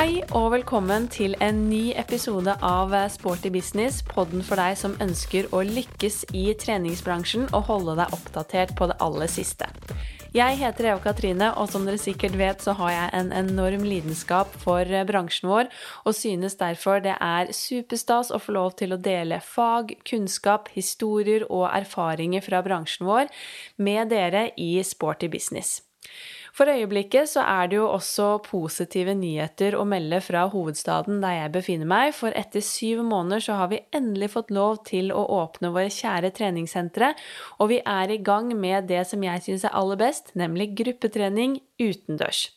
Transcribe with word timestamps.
Hei 0.00 0.22
og 0.32 0.46
velkommen 0.54 1.10
til 1.12 1.34
en 1.44 1.58
ny 1.68 1.90
episode 2.00 2.54
av 2.64 2.94
eh, 2.96 3.02
Sporty 3.12 3.50
business, 3.52 3.98
podden 4.08 4.40
for 4.40 4.56
deg 4.56 4.78
som 4.80 4.94
ønsker 5.04 5.50
å 5.52 5.60
lykkes 5.60 6.22
i 6.32 6.46
treningsbransjen 6.56 7.50
og 7.50 7.66
holde 7.66 7.98
deg 7.98 8.14
oppdatert 8.16 8.72
på 8.78 8.88
det 8.88 8.96
aller 9.04 9.28
siste. 9.28 9.68
Jeg 10.32 10.56
heter 10.62 10.88
Eva 10.94 11.02
Katrine, 11.04 11.50
og 11.52 11.68
som 11.68 11.84
dere 11.84 12.00
sikkert 12.00 12.38
vet, 12.40 12.64
så 12.64 12.72
har 12.80 12.94
jeg 12.94 13.12
en 13.18 13.28
enorm 13.42 13.84
lidenskap 13.84 14.56
for 14.64 14.88
eh, 14.88 15.04
bransjen 15.04 15.52
vår, 15.52 15.68
og 16.08 16.16
synes 16.16 16.56
derfor 16.56 17.04
det 17.04 17.18
er 17.20 17.52
superstas 17.52 18.32
å 18.32 18.40
få 18.40 18.56
lov 18.56 18.78
til 18.80 18.96
å 18.96 19.00
dele 19.04 19.42
fag, 19.44 19.98
kunnskap, 20.08 20.72
historier 20.80 21.44
og 21.50 21.68
erfaringer 21.74 22.48
fra 22.48 22.64
bransjen 22.64 23.04
vår 23.04 23.28
med 23.76 24.16
dere 24.16 24.48
i 24.56 24.78
Sporty 24.80 25.28
business. 25.28 25.82
For 26.56 26.70
øyeblikket 26.70 27.30
så 27.30 27.44
er 27.46 27.70
det 27.70 27.78
jo 27.78 27.86
også 27.90 28.28
positive 28.46 29.14
nyheter 29.16 29.76
å 29.78 29.84
melde 29.88 30.20
fra 30.24 30.46
hovedstaden 30.50 31.20
der 31.22 31.36
jeg 31.36 31.54
befinner 31.54 31.90
meg, 31.90 32.12
for 32.16 32.34
etter 32.36 32.64
syv 32.64 33.04
måneder 33.06 33.44
så 33.44 33.58
har 33.60 33.70
vi 33.72 33.82
endelig 33.96 34.32
fått 34.34 34.52
lov 34.54 34.82
til 34.88 35.12
å 35.14 35.22
åpne 35.40 35.72
våre 35.74 35.92
kjære 35.94 36.32
treningssentre, 36.36 37.12
og 37.58 37.72
vi 37.72 37.80
er 37.84 38.12
i 38.12 38.20
gang 38.24 38.50
med 38.58 38.90
det 38.90 39.04
som 39.08 39.22
jeg 39.24 39.46
syns 39.46 39.66
er 39.68 39.76
aller 39.78 40.00
best, 40.00 40.34
nemlig 40.38 40.72
gruppetrening 40.82 41.60
utendørs. 41.80 42.48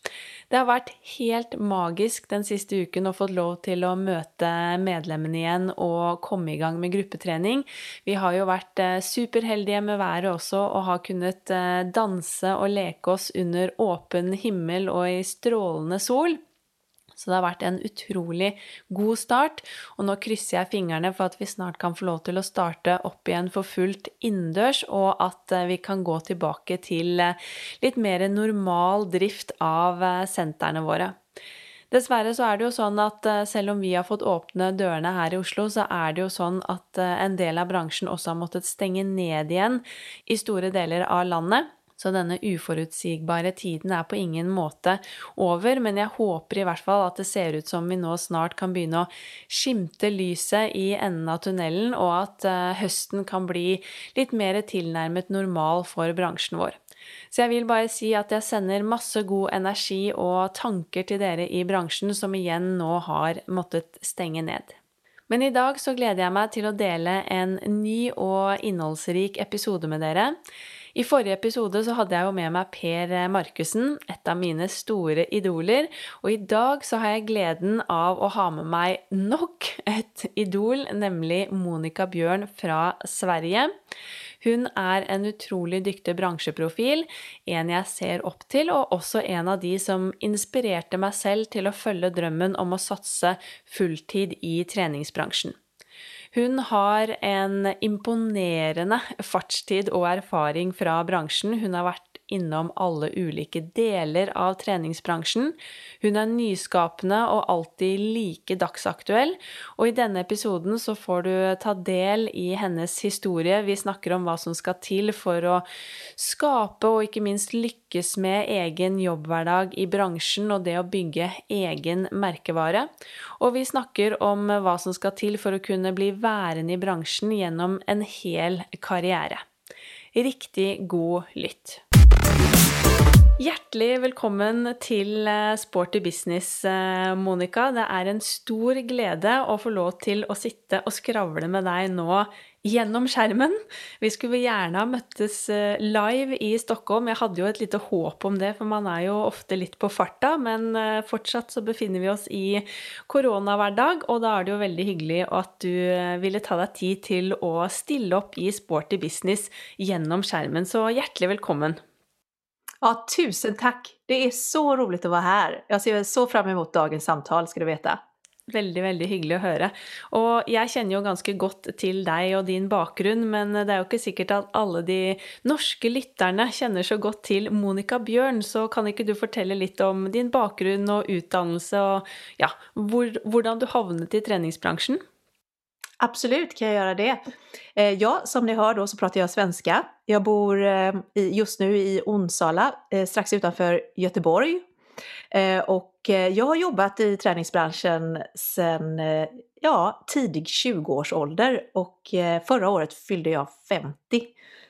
Det 0.54 0.60
har 0.62 0.70
vært 0.70 0.92
helt 1.16 1.56
magisk 1.58 2.28
den 2.30 2.44
siste 2.46 2.84
uken 2.86 3.10
å 3.10 3.16
få 3.18 3.26
lov 3.34 3.56
til 3.66 3.82
å 3.90 3.96
møte 3.98 4.52
medlemmene 4.78 5.40
igjen 5.40 5.66
og 5.74 6.22
komme 6.22 6.54
i 6.54 6.60
gang 6.62 6.78
med 6.78 6.94
gruppetrening. 6.94 7.64
Vi 8.06 8.14
har 8.22 8.38
jo 8.38 8.46
vært 8.46 8.78
eh, 8.78 9.00
superheldige 9.02 9.82
med 9.82 9.98
været 9.98 10.30
også 10.30 10.62
og 10.62 10.86
har 10.92 11.02
kunnet 11.10 11.50
eh, 11.50 11.82
dansa 11.90 12.14
danse 12.14 12.56
og 12.58 12.72
leke 12.72 13.14
oss 13.14 13.32
under 13.36 13.74
åpen 13.82 14.34
himmel 14.34 14.90
og 14.92 15.10
i 15.10 15.22
strålende 15.26 16.00
sol. 16.00 16.38
Så 17.24 17.32
det 17.32 17.38
har 17.38 17.46
vært 17.46 17.64
en 17.64 17.80
utrolig 17.88 18.50
god 18.92 19.20
start, 19.22 19.62
og 19.96 20.10
nå 20.10 20.18
krysser 20.20 20.58
jeg 20.58 20.72
fingrene 20.74 21.14
for 21.16 21.32
at 21.32 21.38
vi 21.40 21.48
snart 21.48 21.80
kan 21.80 21.96
få 21.96 22.10
lov 22.10 22.26
til 22.28 22.36
å 22.36 22.44
starte 22.44 22.98
opp 23.08 23.32
igjen 23.32 23.48
for 23.54 23.64
fullt 23.64 24.10
innendørs, 24.20 24.84
og 24.92 25.16
at 25.24 25.56
eh, 25.56 25.70
vi 25.72 25.80
kan 25.80 26.04
gå 26.04 26.20
tilbake 26.28 26.82
til 26.84 27.16
lite 27.16 27.34
litt 27.84 28.00
mer 28.00 28.26
normal 28.28 29.08
drift 29.12 29.54
av 29.64 30.04
eh, 30.04 30.24
sentrene 30.28 30.84
våre. 30.84 31.14
Dessverre 31.94 32.34
så 32.34 32.48
er 32.48 32.58
det 32.58 32.66
jo 32.66 32.74
sånn 32.76 33.00
at 33.00 33.28
eh, 33.30 33.44
selv 33.48 33.76
om 33.76 33.84
vi 33.84 33.94
har 33.96 34.04
fått 34.08 34.26
åpne 34.28 34.74
dørene 34.76 35.14
her 35.16 35.36
i 35.36 35.40
Oslo, 35.40 35.70
så 35.72 35.86
er 35.88 36.16
det 36.16 36.26
jo 36.26 36.32
sånn 36.34 36.60
at 36.72 37.00
en 37.00 37.38
del 37.40 37.62
av 37.62 37.72
bransjen 37.72 38.12
også 38.12 38.34
har 38.34 38.42
måttet 38.42 38.68
stenge 38.68 39.06
ned 39.08 39.54
igjen 39.54 39.80
i 40.28 40.40
store 40.40 40.74
deler 40.76 41.08
av 41.08 41.24
landet. 41.30 41.72
Så 42.00 42.12
denne 42.12 42.40
uforutsigbare 42.42 43.54
tiden 43.56 43.94
er 43.96 44.06
på 44.10 44.18
ingen 44.18 44.50
måte 44.52 44.98
over, 45.40 45.80
men 45.84 46.00
jeg 46.02 46.12
håper 46.18 46.62
i 46.62 46.66
hvert 46.68 46.84
fall 46.84 47.06
at 47.08 47.22
det 47.22 47.28
ser 47.30 47.58
ut 47.58 47.70
som 47.70 47.88
vi 47.90 48.00
nå 48.02 48.16
snart 48.20 48.58
kan 48.60 48.74
begynne 48.76 49.06
å 49.06 49.12
skimte 49.48 50.10
lyset 50.12 50.74
i 50.76 50.92
enden 50.98 51.30
av 51.32 51.44
tunnelen, 51.46 51.94
og 51.94 52.12
at 52.18 52.48
eh, 52.50 52.82
høsten 52.82 53.28
kan 53.30 53.48
bli 53.50 53.78
litt 54.18 54.34
mer 54.36 54.60
tilnærmet 54.68 55.32
normal 55.34 55.86
for 55.88 56.12
bransjen 56.18 56.60
vår. 56.62 56.80
Så 57.30 57.44
jeg 57.44 57.52
vil 57.52 57.66
bare 57.70 57.90
si 57.92 58.14
at 58.16 58.32
jeg 58.34 58.46
sender 58.46 58.86
masse 58.88 59.24
god 59.28 59.52
energi 59.56 60.06
og 60.14 60.54
tanker 60.58 61.08
til 61.08 61.20
dere 61.22 61.48
i 61.50 61.64
bransjen 61.68 62.14
som 62.16 62.36
igjen 62.38 62.76
nå 62.80 62.98
har 63.08 63.44
måttet 63.52 64.00
stenge 64.06 64.44
ned. 64.46 64.76
Men 65.32 65.42
i 65.42 65.54
dag 65.56 65.80
så 65.82 65.96
gleder 65.98 66.26
jeg 66.26 66.36
meg 66.36 66.52
til 66.54 66.68
å 66.70 66.76
dele 66.78 67.22
en 67.32 67.58
ny 67.82 68.12
og 68.12 68.62
innholdsrik 68.62 69.40
episode 69.42 69.90
med 69.90 70.04
dere. 70.04 70.34
I 70.94 71.02
forrige 71.02 71.34
episode 71.34 71.80
så 71.82 71.96
hadde 71.98 72.14
jeg 72.14 72.28
jo 72.28 72.34
med 72.38 72.52
meg 72.54 72.68
Per 72.70 73.14
Markussen, 73.34 73.96
et 74.06 74.30
av 74.30 74.38
mine 74.38 74.68
store 74.70 75.24
idoler, 75.34 75.88
og 76.22 76.30
i 76.30 76.38
dag 76.38 76.84
så 76.86 77.00
har 77.02 77.16
jeg 77.16 77.24
gleden 77.32 77.80
av 77.90 78.22
å 78.22 78.30
ha 78.36 78.46
med 78.54 78.70
meg 78.70 79.08
nok 79.10 79.72
et 79.90 80.28
idol, 80.38 80.86
nemlig 80.94 81.48
Monica 81.50 82.06
Bjørn 82.06 82.46
fra 82.46 82.94
Sverige. 83.10 83.72
Hun 84.46 84.68
er 84.78 85.08
en 85.10 85.26
utrolig 85.26 85.82
dyktig 85.88 86.14
bransjeprofil, 86.20 87.08
en 87.50 87.74
jeg 87.74 87.90
ser 87.90 88.28
opp 88.30 88.46
til, 88.54 88.70
og 88.70 88.94
også 88.94 89.26
en 89.26 89.50
av 89.50 89.66
de 89.66 89.74
som 89.82 90.12
inspirerte 90.22 91.02
meg 91.02 91.18
selv 91.18 91.50
til 91.58 91.66
å 91.66 91.74
følge 91.74 92.14
drømmen 92.14 92.54
om 92.62 92.78
å 92.78 92.82
satse 92.82 93.34
fulltid 93.66 94.38
i 94.46 94.60
treningsbransjen. 94.70 95.58
Hun 96.34 96.58
har 96.60 97.12
en 97.22 97.68
imponerende 97.86 98.98
fartstid 99.22 99.92
og 99.94 100.08
erfaring 100.10 100.72
fra 100.74 100.96
bransjen. 101.06 101.60
Hun 101.62 101.78
har 101.78 101.86
vært 101.92 102.13
innom 102.34 102.72
alle 102.76 103.10
ulike 103.16 103.62
deler 103.76 104.32
av 104.38 104.58
treningsbransjen. 104.62 105.52
Hun 106.04 106.20
er 106.20 106.30
nyskapende 106.30 107.20
og 107.32 107.46
alltid 107.52 108.02
like 108.16 108.58
dagsaktuell, 108.60 109.36
og 109.78 109.90
i 109.90 109.96
denne 109.96 110.24
episoden 110.26 110.80
så 110.82 110.96
får 110.98 111.26
du 111.28 111.34
ta 111.64 111.76
del 111.78 112.28
i 112.34 112.52
hennes 112.60 112.96
historie. 113.06 113.62
Vi 113.66 113.78
snakker 113.80 114.16
om 114.18 114.28
hva 114.28 114.38
som 114.42 114.58
skal 114.58 114.80
til 114.84 115.14
for 115.16 115.46
å 115.46 115.60
skape 116.20 116.90
og 116.90 117.08
ikke 117.08 117.24
minst 117.26 117.54
lykkes 117.56 118.16
med 118.24 118.50
egen 118.52 119.00
jobbhverdag 119.02 119.78
i 119.80 119.88
bransjen 119.90 120.52
og 120.54 120.66
det 120.68 120.78
å 120.80 120.88
bygge 120.88 121.30
egen 121.54 122.08
merkevare. 122.12 122.88
Og 123.42 123.56
vi 123.58 123.66
snakker 123.68 124.18
om 124.24 124.50
hva 124.50 124.78
som 124.82 124.96
skal 124.96 125.16
til 125.20 125.40
for 125.42 125.56
å 125.56 125.64
kunne 125.64 125.94
bli 125.96 126.12
værende 126.18 126.76
i 126.76 126.82
bransjen 126.82 127.34
gjennom 127.36 127.80
en 127.88 128.06
hel 128.06 128.64
karriere. 128.84 129.42
Riktig 130.14 130.88
god 130.88 131.34
lytt. 131.34 131.80
Hjertelig 133.42 133.96
velkommen 134.04 134.68
til 134.78 135.26
eh, 135.26 135.56
Sporty 135.58 135.98
business, 136.06 136.62
eh, 136.70 137.16
Monica. 137.18 137.72
Det 137.74 137.82
er 137.90 138.10
en 138.12 138.20
stor 138.22 138.78
glede 138.86 139.32
å 139.50 139.56
få 139.58 139.72
lov 139.74 139.96
til 140.04 140.20
å 140.30 140.36
sitte 140.38 140.84
og 140.86 140.94
skravle 140.94 141.48
med 141.50 141.66
deg 141.66 141.88
nå 141.96 142.20
gjennom 142.70 143.08
skjermen. 143.10 143.56
Vi 144.04 144.12
skulle 144.14 144.38
gjerne 144.38 144.78
ha 144.78 144.86
møttes 144.86 145.48
eh, 145.50 145.82
live 145.82 146.38
i 146.46 146.52
Stockholm. 146.62 147.10
Jeg 147.10 147.18
hadde 147.24 147.42
jo 147.42 147.48
et 147.50 147.62
lite 147.64 147.80
håp 147.88 148.28
om 148.30 148.38
det, 148.38 148.52
for 148.60 148.70
man 148.70 148.86
er 148.92 149.08
jo 149.08 149.16
ofte 149.24 149.58
litt 149.58 149.80
på 149.82 149.90
farta. 149.90 150.36
Men 150.38 150.70
fortsatt 151.10 151.56
så 151.56 151.64
befinner 151.66 152.04
vi 152.04 152.12
oss 152.14 152.28
i 152.30 152.62
koronahverdag, 153.10 154.06
og 154.14 154.22
da 154.22 154.36
er 154.36 154.46
det 154.46 154.54
jo 154.54 154.60
veldig 154.62 154.86
hyggelig 154.92 155.24
at 155.40 155.58
du 155.66 155.74
ville 156.22 156.44
ta 156.46 156.60
deg 156.62 156.78
tid 156.78 157.02
til 157.10 157.34
å 157.42 157.66
stille 157.66 158.14
opp 158.22 158.38
i 158.38 158.54
Sporty 158.54 159.02
business 159.02 159.50
gjennom 159.82 160.22
skjermen. 160.22 160.70
Så 160.70 160.86
hjertelig 160.94 161.34
velkommen. 161.34 161.80
Ja, 162.86 163.06
tusen 163.18 163.56
tack! 163.56 163.96
Det 164.06 164.26
är 164.26 164.32
så 164.32 164.76
roligt 164.76 165.06
att 165.06 165.12
vara 165.12 165.22
här. 165.22 165.64
Jag 165.68 165.82
ser 165.82 166.04
så 166.04 166.28
fram 166.28 166.50
emot 166.50 166.74
dagens 166.74 167.04
samtal, 167.04 167.48
ska 167.48 167.60
du 167.60 167.66
veta. 167.66 168.00
Väldigt, 168.54 168.84
väldigt 168.84 169.08
hyggelig 169.08 169.36
att 169.36 169.42
höra. 169.42 169.70
Och 170.02 170.44
jag 170.48 170.70
känner 170.70 170.96
ju 170.96 171.04
ganska 171.04 171.32
gott 171.32 171.68
till 171.78 172.04
dig 172.04 172.38
och 172.38 172.46
din 172.46 172.70
bakgrund, 172.70 173.26
men 173.26 173.54
det 173.54 173.60
är 173.60 173.76
ju 173.76 173.84
inte 173.84 174.00
säkert 174.00 174.32
att 174.32 174.50
alla 174.54 174.82
de 174.82 175.20
norska 175.42 175.90
lytterne 175.90 176.52
känner 176.52 176.84
så 176.84 176.98
gott 176.98 177.24
till 177.24 177.52
Monica 177.52 178.00
Björn, 178.00 178.44
så 178.44 178.68
kan 178.68 178.88
inte 178.88 179.04
du 179.04 179.14
berätta 179.14 179.44
lite 179.44 179.86
om 179.86 180.12
din 180.12 180.30
bakgrund 180.30 180.92
och 180.92 181.06
utdannelse, 181.08 181.80
och 181.80 182.08
ja, 182.38 182.50
hur 182.76 183.60
du 183.60 183.66
hamnade 183.66 184.18
i 184.18 184.22
träningsbranschen? 184.22 185.00
Absolut 186.04 186.58
kan 186.58 186.68
jag 186.68 186.76
göra 186.76 186.96
det. 186.96 187.20
Eh, 187.76 187.94
ja, 187.94 188.22
som 188.26 188.46
ni 188.46 188.54
hör 188.54 188.74
då 188.74 188.88
så 188.88 188.98
pratar 188.98 189.20
jag 189.20 189.30
svenska. 189.30 189.86
Jag 190.06 190.24
bor 190.24 190.66
eh, 190.66 190.94
just 191.14 191.60
nu 191.60 191.78
i 191.78 192.02
Onsala, 192.06 192.76
eh, 192.92 193.06
strax 193.06 193.34
utanför 193.34 193.82
Göteborg. 193.96 194.62
Eh, 195.30 195.60
och 195.60 196.10
eh, 196.10 196.28
jag 196.28 196.46
har 196.46 196.56
jobbat 196.56 197.00
i 197.00 197.18
träningsbranschen 197.18 198.24
sedan 198.36 199.00
eh, 199.00 199.28
ja, 199.62 200.06
tidig 200.08 200.46
20-årsålder 200.46 201.62
och 201.74 202.00
förra 202.48 202.70
året 202.70 202.94
fyllde 202.94 203.30
jag 203.30 203.48
50. 203.70 203.96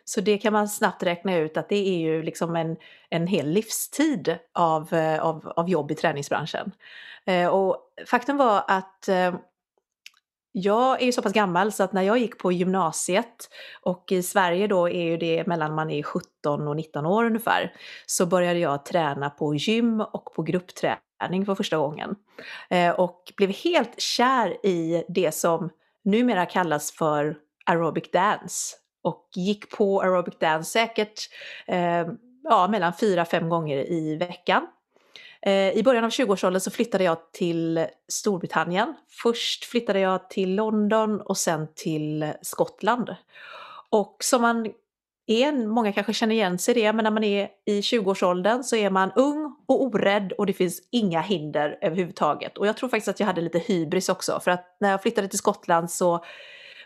Så 0.06 0.22
det 0.22 0.38
kan 0.38 0.54
man 0.54 0.70
snabbt 0.70 1.04
räkna 1.04 1.38
ut 1.38 1.58
att 1.58 1.70
det 1.70 1.88
är 1.88 1.98
ju 1.98 2.24
liksom 2.24 2.56
en, 2.56 2.78
en 3.10 3.28
hel 3.28 3.50
livstid 3.50 4.38
av, 4.54 4.88
av, 5.22 5.54
av 5.56 5.70
jobb 5.70 5.92
i 5.92 5.96
träningsbranschen. 5.96 6.72
Och 7.52 7.78
faktum 8.08 8.38
var 8.38 8.64
att 8.68 9.10
jag 10.56 11.02
är 11.02 11.06
ju 11.06 11.12
så 11.12 11.22
pass 11.22 11.34
gammal 11.34 11.72
så 11.72 11.84
att 11.84 11.94
när 11.94 12.02
jag 12.02 12.18
gick 12.18 12.38
på 12.38 12.52
gymnasiet 12.52 13.50
och 13.82 14.12
i 14.12 14.24
Sverige 14.24 14.68
då 14.68 14.90
är 14.90 15.04
ju 15.04 15.18
det 15.18 15.48
mellan 15.48 15.76
man 15.76 15.90
är 15.90 16.04
17 16.04 16.68
och 16.68 16.76
19 16.76 17.06
år 17.06 17.26
ungefär 17.26 17.74
så 18.06 18.26
började 18.26 18.60
jag 18.60 18.86
träna 18.86 19.30
på 19.30 19.56
gym 19.56 20.02
och 20.02 20.34
på 20.36 20.44
gruppträning 20.44 21.46
för 21.46 21.56
första 21.56 21.78
gången. 21.78 22.16
Eh, 22.70 22.92
och 22.92 23.34
blev 23.38 23.50
helt 23.50 24.02
kär 24.02 24.66
i 24.66 25.04
det 25.08 25.36
som 25.36 25.70
numera 26.04 26.46
kallas 26.46 26.92
för 26.92 27.38
aerobic 27.66 28.12
dance 28.12 28.76
och 29.04 29.30
gick 29.36 29.78
på 29.78 30.02
aerobic 30.02 30.40
dance 30.40 30.72
säkert 30.72 31.30
eh, 31.68 32.08
ja, 32.44 32.68
mellan 32.68 32.92
4-5 32.92 33.50
gånger 33.50 33.92
i 33.92 34.16
veckan. 34.16 34.68
Eh, 35.46 35.78
I 35.78 35.84
början 35.84 36.04
av 36.04 36.10
20-årsåldern 36.10 36.60
så 36.60 36.72
flyttade 36.72 37.04
jag 37.04 37.32
till 37.32 37.88
Storbritannien. 38.08 38.94
Först 39.24 39.66
flyttade 39.66 40.00
jag 40.00 40.30
till 40.30 40.56
London 40.56 41.22
och 41.22 41.38
sen 41.38 41.68
till 41.76 42.34
Skottland. 42.42 43.16
Och 43.90 44.18
som 44.20 44.42
man 44.42 44.74
är, 45.28 45.68
många 45.68 45.94
kanske 45.94 46.14
känner 46.14 46.36
igen 46.36 46.60
sig 46.60 46.78
i 46.78 46.82
det, 46.82 46.94
men 46.94 47.04
när 47.04 47.12
man 47.12 47.24
är 47.24 47.50
i 47.66 47.82
20-årsåldern 47.82 48.64
så 48.64 48.76
är 48.76 48.90
man 48.90 49.12
ung 49.16 49.56
och 49.68 49.84
orädd 49.84 50.32
och 50.32 50.46
det 50.46 50.54
finns 50.54 50.82
inga 50.92 51.22
hinder 51.22 51.78
överhuvudtaget. 51.82 52.58
Och 52.58 52.68
jag 52.68 52.78
tror 52.78 52.90
faktiskt 52.90 53.08
att 53.08 53.20
jag 53.20 53.28
hade 53.28 53.42
lite 53.42 53.60
hybris 53.60 54.10
också, 54.10 54.40
för 54.40 54.52
att 54.52 54.78
när 54.80 54.92
jag 54.92 55.02
flyttade 55.02 55.28
till 55.28 55.38
Skottland 55.38 55.92
så 55.92 56.26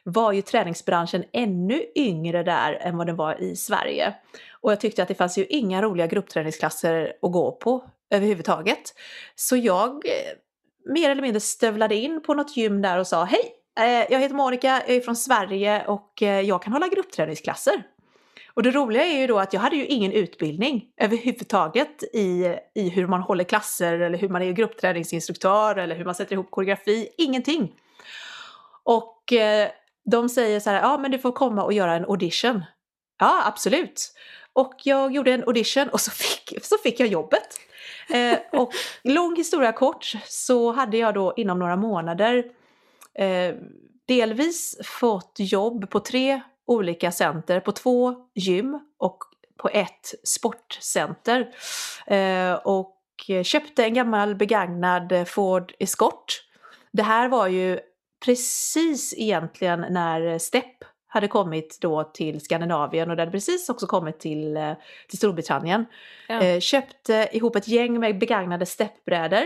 var 0.03 0.31
ju 0.31 0.41
träningsbranschen 0.41 1.23
ännu 1.33 1.83
yngre 1.95 2.43
där 2.43 2.73
än 2.73 2.97
vad 2.97 3.07
den 3.07 3.15
var 3.15 3.41
i 3.41 3.55
Sverige. 3.55 4.15
Och 4.51 4.71
jag 4.71 4.79
tyckte 4.79 5.01
att 5.01 5.07
det 5.07 5.15
fanns 5.15 5.37
ju 5.37 5.45
inga 5.45 5.81
roliga 5.81 6.07
gruppträningsklasser 6.07 7.13
att 7.21 7.31
gå 7.31 7.51
på 7.51 7.89
överhuvudtaget. 8.09 8.93
Så 9.35 9.57
jag 9.57 9.89
eh, 10.05 10.91
mer 10.93 11.09
eller 11.09 11.21
mindre 11.21 11.39
stövlade 11.39 11.95
in 11.95 12.23
på 12.23 12.33
något 12.33 12.57
gym 12.57 12.81
där 12.81 12.99
och 12.99 13.07
sa 13.07 13.23
hej, 13.23 13.53
eh, 13.79 14.11
jag 14.13 14.19
heter 14.19 14.35
Monica, 14.35 14.81
jag 14.87 14.95
är 14.95 15.01
från 15.01 15.15
Sverige 15.15 15.85
och 15.85 16.23
eh, 16.23 16.41
jag 16.41 16.61
kan 16.61 16.73
hålla 16.73 16.87
gruppträningsklasser. 16.87 17.83
Och 18.53 18.63
det 18.63 18.71
roliga 18.71 19.05
är 19.05 19.19
ju 19.19 19.27
då 19.27 19.39
att 19.39 19.53
jag 19.53 19.61
hade 19.61 19.75
ju 19.75 19.85
ingen 19.85 20.11
utbildning 20.11 20.85
överhuvudtaget 20.97 22.03
i, 22.03 22.55
i 22.75 22.89
hur 22.89 23.07
man 23.07 23.21
håller 23.21 23.43
klasser 23.43 23.99
eller 23.99 24.17
hur 24.17 24.29
man 24.29 24.41
är 24.41 24.51
gruppträningsinstruktör 24.51 25.75
eller 25.75 25.95
hur 25.95 26.05
man 26.05 26.15
sätter 26.15 26.33
ihop 26.33 26.51
koreografi. 26.51 27.09
Ingenting. 27.17 27.73
Och 28.83 29.33
eh, 29.33 29.69
de 30.11 30.29
säger 30.29 30.59
så 30.59 30.69
här, 30.69 30.81
ja 30.81 30.97
men 30.97 31.11
du 31.11 31.19
får 31.19 31.31
komma 31.31 31.63
och 31.63 31.73
göra 31.73 31.95
en 31.95 32.05
audition. 32.05 32.63
Ja, 33.19 33.43
absolut. 33.45 34.13
Och 34.53 34.73
jag 34.83 35.11
gjorde 35.11 35.33
en 35.33 35.43
audition 35.43 35.89
och 35.89 36.01
så 36.01 36.11
fick, 36.11 36.65
så 36.65 36.77
fick 36.77 36.99
jag 36.99 37.07
jobbet. 37.07 37.59
Eh, 38.09 38.39
och 38.51 38.71
lång 39.03 39.35
historia 39.35 39.71
kort 39.71 40.13
så 40.25 40.71
hade 40.71 40.97
jag 40.97 41.13
då 41.13 41.33
inom 41.37 41.59
några 41.59 41.75
månader 41.75 42.45
eh, 43.13 43.55
delvis 44.05 44.77
fått 44.83 45.35
jobb 45.37 45.89
på 45.89 45.99
tre 45.99 46.41
olika 46.65 47.11
center, 47.11 47.59
på 47.59 47.71
två 47.71 48.15
gym 48.35 48.79
och 48.97 49.17
på 49.57 49.69
ett 49.69 50.13
sportcenter. 50.23 51.55
Eh, 52.07 52.53
och 52.53 52.93
köpte 53.43 53.83
en 53.83 53.93
gammal 53.93 54.35
begagnad 54.35 55.27
Ford 55.27 55.73
Escort. 55.79 56.43
Det 56.91 57.03
här 57.03 57.29
var 57.29 57.47
ju 57.47 57.79
precis 58.25 59.13
egentligen 59.17 59.85
när 59.89 60.39
Step 60.39 60.83
hade 61.07 61.27
kommit 61.27 61.77
då 61.81 62.03
till 62.03 62.41
Skandinavien 62.41 63.09
och 63.09 63.15
det 63.15 63.21
hade 63.21 63.31
precis 63.31 63.69
också 63.69 63.87
kommit 63.87 64.19
till, 64.19 64.57
eh, 64.57 64.73
till 65.09 65.17
Storbritannien. 65.17 65.85
Ja. 66.27 66.41
Eh, 66.41 66.59
köpte 66.59 67.29
ihop 67.31 67.55
ett 67.55 67.67
gäng 67.67 67.99
med 67.99 68.19
begagnade 68.19 68.65
steppbrädor. 68.65 69.43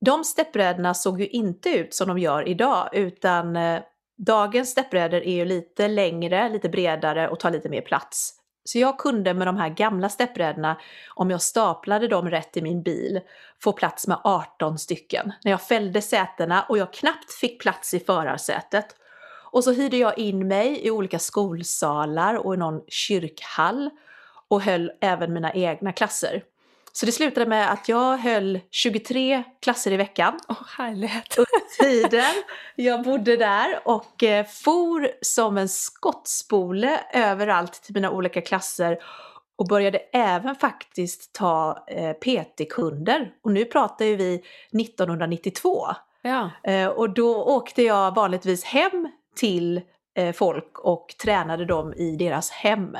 De 0.00 0.24
steppbrädorna 0.24 0.94
såg 0.94 1.20
ju 1.20 1.26
inte 1.26 1.70
ut 1.70 1.94
som 1.94 2.08
de 2.08 2.18
gör 2.18 2.48
idag 2.48 2.88
utan 2.92 3.56
eh, 3.56 3.80
dagens 4.18 4.70
steppbrädor 4.70 5.20
är 5.20 5.34
ju 5.34 5.44
lite 5.44 5.88
längre, 5.88 6.48
lite 6.48 6.68
bredare 6.68 7.28
och 7.28 7.40
tar 7.40 7.50
lite 7.50 7.68
mer 7.68 7.80
plats. 7.80 8.32
Så 8.64 8.78
jag 8.78 8.98
kunde 8.98 9.34
med 9.34 9.46
de 9.46 9.56
här 9.56 9.68
gamla 9.68 10.08
steppbrädorna, 10.08 10.80
om 11.14 11.30
jag 11.30 11.42
staplade 11.42 12.08
dem 12.08 12.30
rätt 12.30 12.56
i 12.56 12.62
min 12.62 12.82
bil, 12.82 13.20
få 13.62 13.72
plats 13.72 14.06
med 14.06 14.18
18 14.24 14.78
stycken. 14.78 15.32
När 15.44 15.50
jag 15.50 15.62
fällde 15.62 16.02
sätena 16.02 16.62
och 16.68 16.78
jag 16.78 16.92
knappt 16.92 17.32
fick 17.32 17.62
plats 17.62 17.94
i 17.94 18.00
förarsätet. 18.00 18.86
Och 19.50 19.64
så 19.64 19.72
hyrde 19.72 19.96
jag 19.96 20.18
in 20.18 20.48
mig 20.48 20.86
i 20.86 20.90
olika 20.90 21.18
skolsalar 21.18 22.34
och 22.34 22.54
i 22.54 22.56
någon 22.56 22.80
kyrkhall 22.88 23.90
och 24.48 24.62
höll 24.62 24.92
även 25.00 25.32
mina 25.32 25.52
egna 25.52 25.92
klasser. 25.92 26.42
Så 26.92 27.06
det 27.06 27.12
slutade 27.12 27.46
med 27.46 27.72
att 27.72 27.88
jag 27.88 28.16
höll 28.16 28.60
23 28.70 29.42
klasser 29.60 29.92
i 29.92 29.96
veckan. 29.96 30.40
Åh, 30.48 30.56
oh, 30.56 30.66
härligt! 30.78 31.38
Under 31.38 31.82
tiden 31.82 32.42
jag 32.74 33.04
bodde 33.04 33.36
där 33.36 33.80
och 33.84 34.22
eh, 34.22 34.46
for 34.46 35.10
som 35.22 35.58
en 35.58 35.68
skottspole 35.68 37.00
överallt 37.12 37.72
till 37.72 37.94
mina 37.94 38.10
olika 38.10 38.40
klasser 38.40 38.98
och 39.56 39.66
började 39.66 39.98
även 40.12 40.54
faktiskt 40.54 41.32
ta 41.32 41.84
eh, 41.86 42.12
PT-kunder. 42.12 43.32
Och 43.42 43.52
nu 43.52 43.64
pratar 43.64 44.04
ju 44.04 44.16
vi 44.16 44.34
1992. 44.82 45.86
Ja. 46.22 46.50
Eh, 46.62 46.88
och 46.88 47.10
då 47.10 47.44
åkte 47.44 47.82
jag 47.82 48.14
vanligtvis 48.14 48.64
hem 48.64 49.08
till 49.36 49.80
eh, 50.16 50.32
folk 50.32 50.78
och 50.78 51.14
tränade 51.22 51.64
dem 51.64 51.94
i 51.94 52.16
deras 52.16 52.50
hem. 52.50 52.96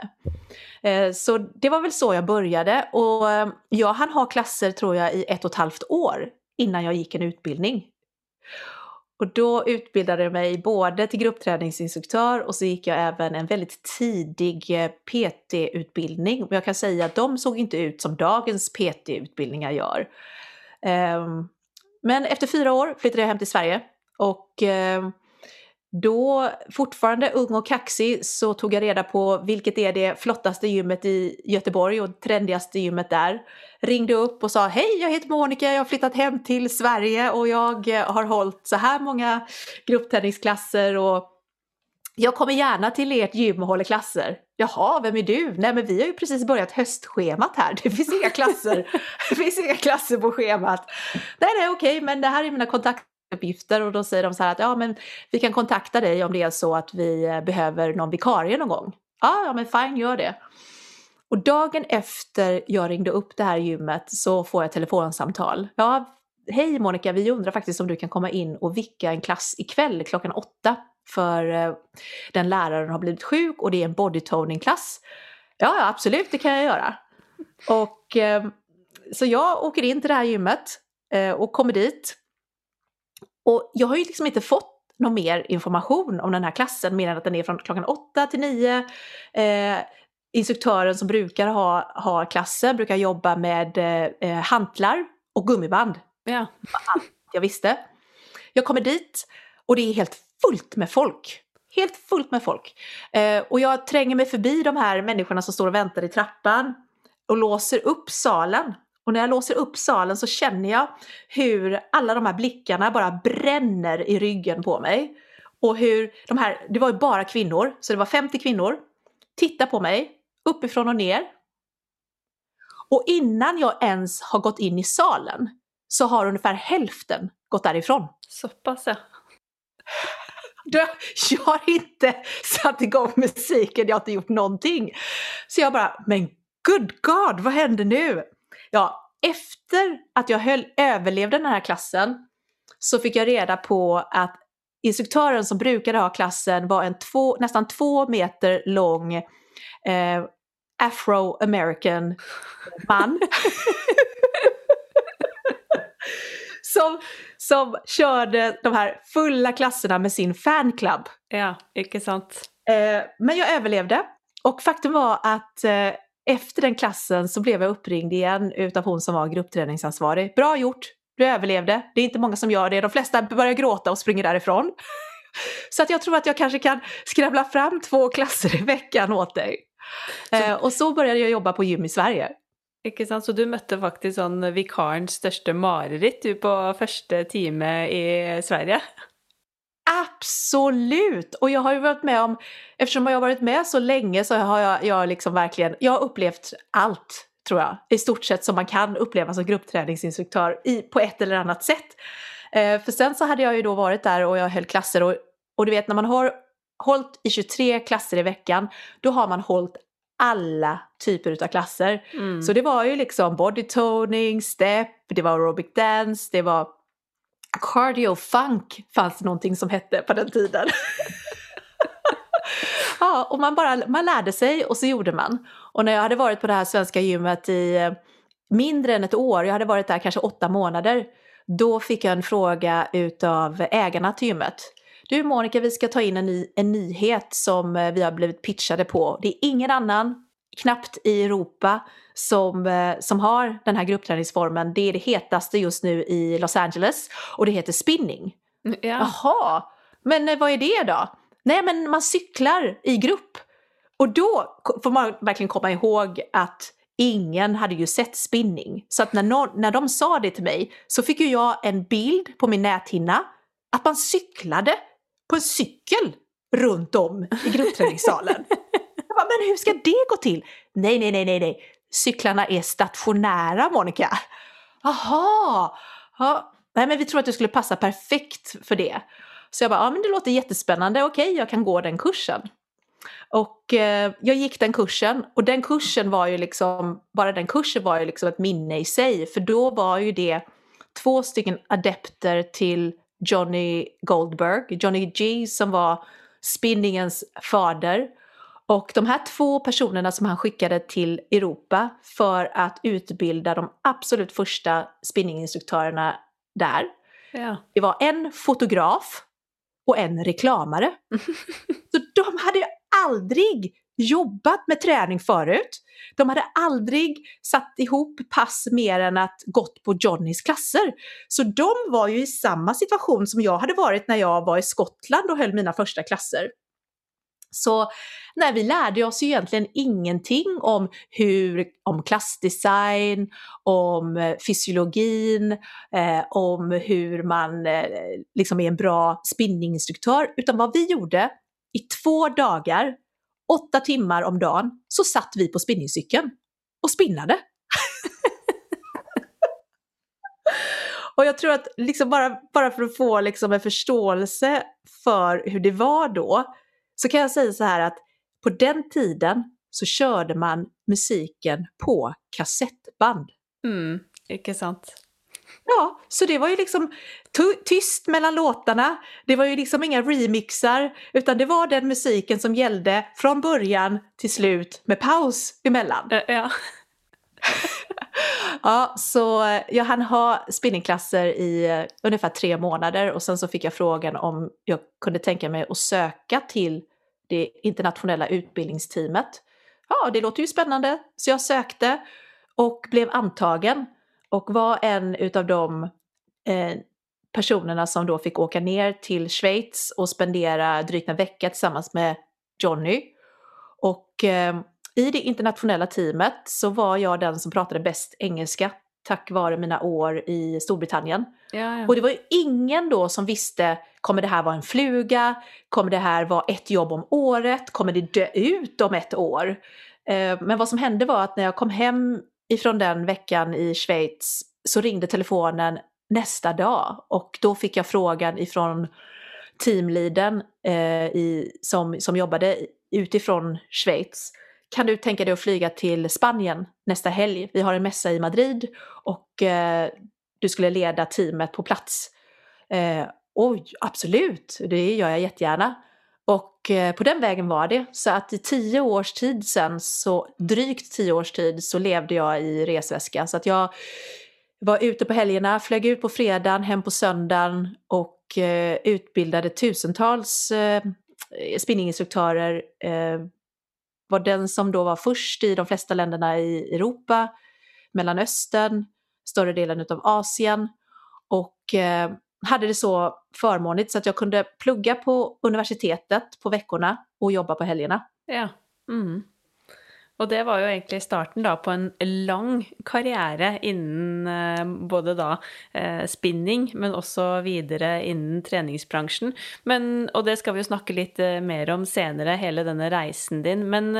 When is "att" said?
17.04-17.14, 54.52-54.58, 56.74-56.94, 87.16-87.24, 140.14-140.28, 144.10-144.36, 165.22-165.64, 175.82-175.90, 176.16-176.26, 256.32-256.72, 259.02-259.12, 263.76-263.84, 277.18-277.26, 302.54-302.80, 319.16-319.36, 351.50-351.66, 352.82-352.96, 357.80-357.98, 385.68-385.76, 421.22-421.36, 435.32-435.40, 448.10-448.32, 453.36-453.46, 473.98-474.06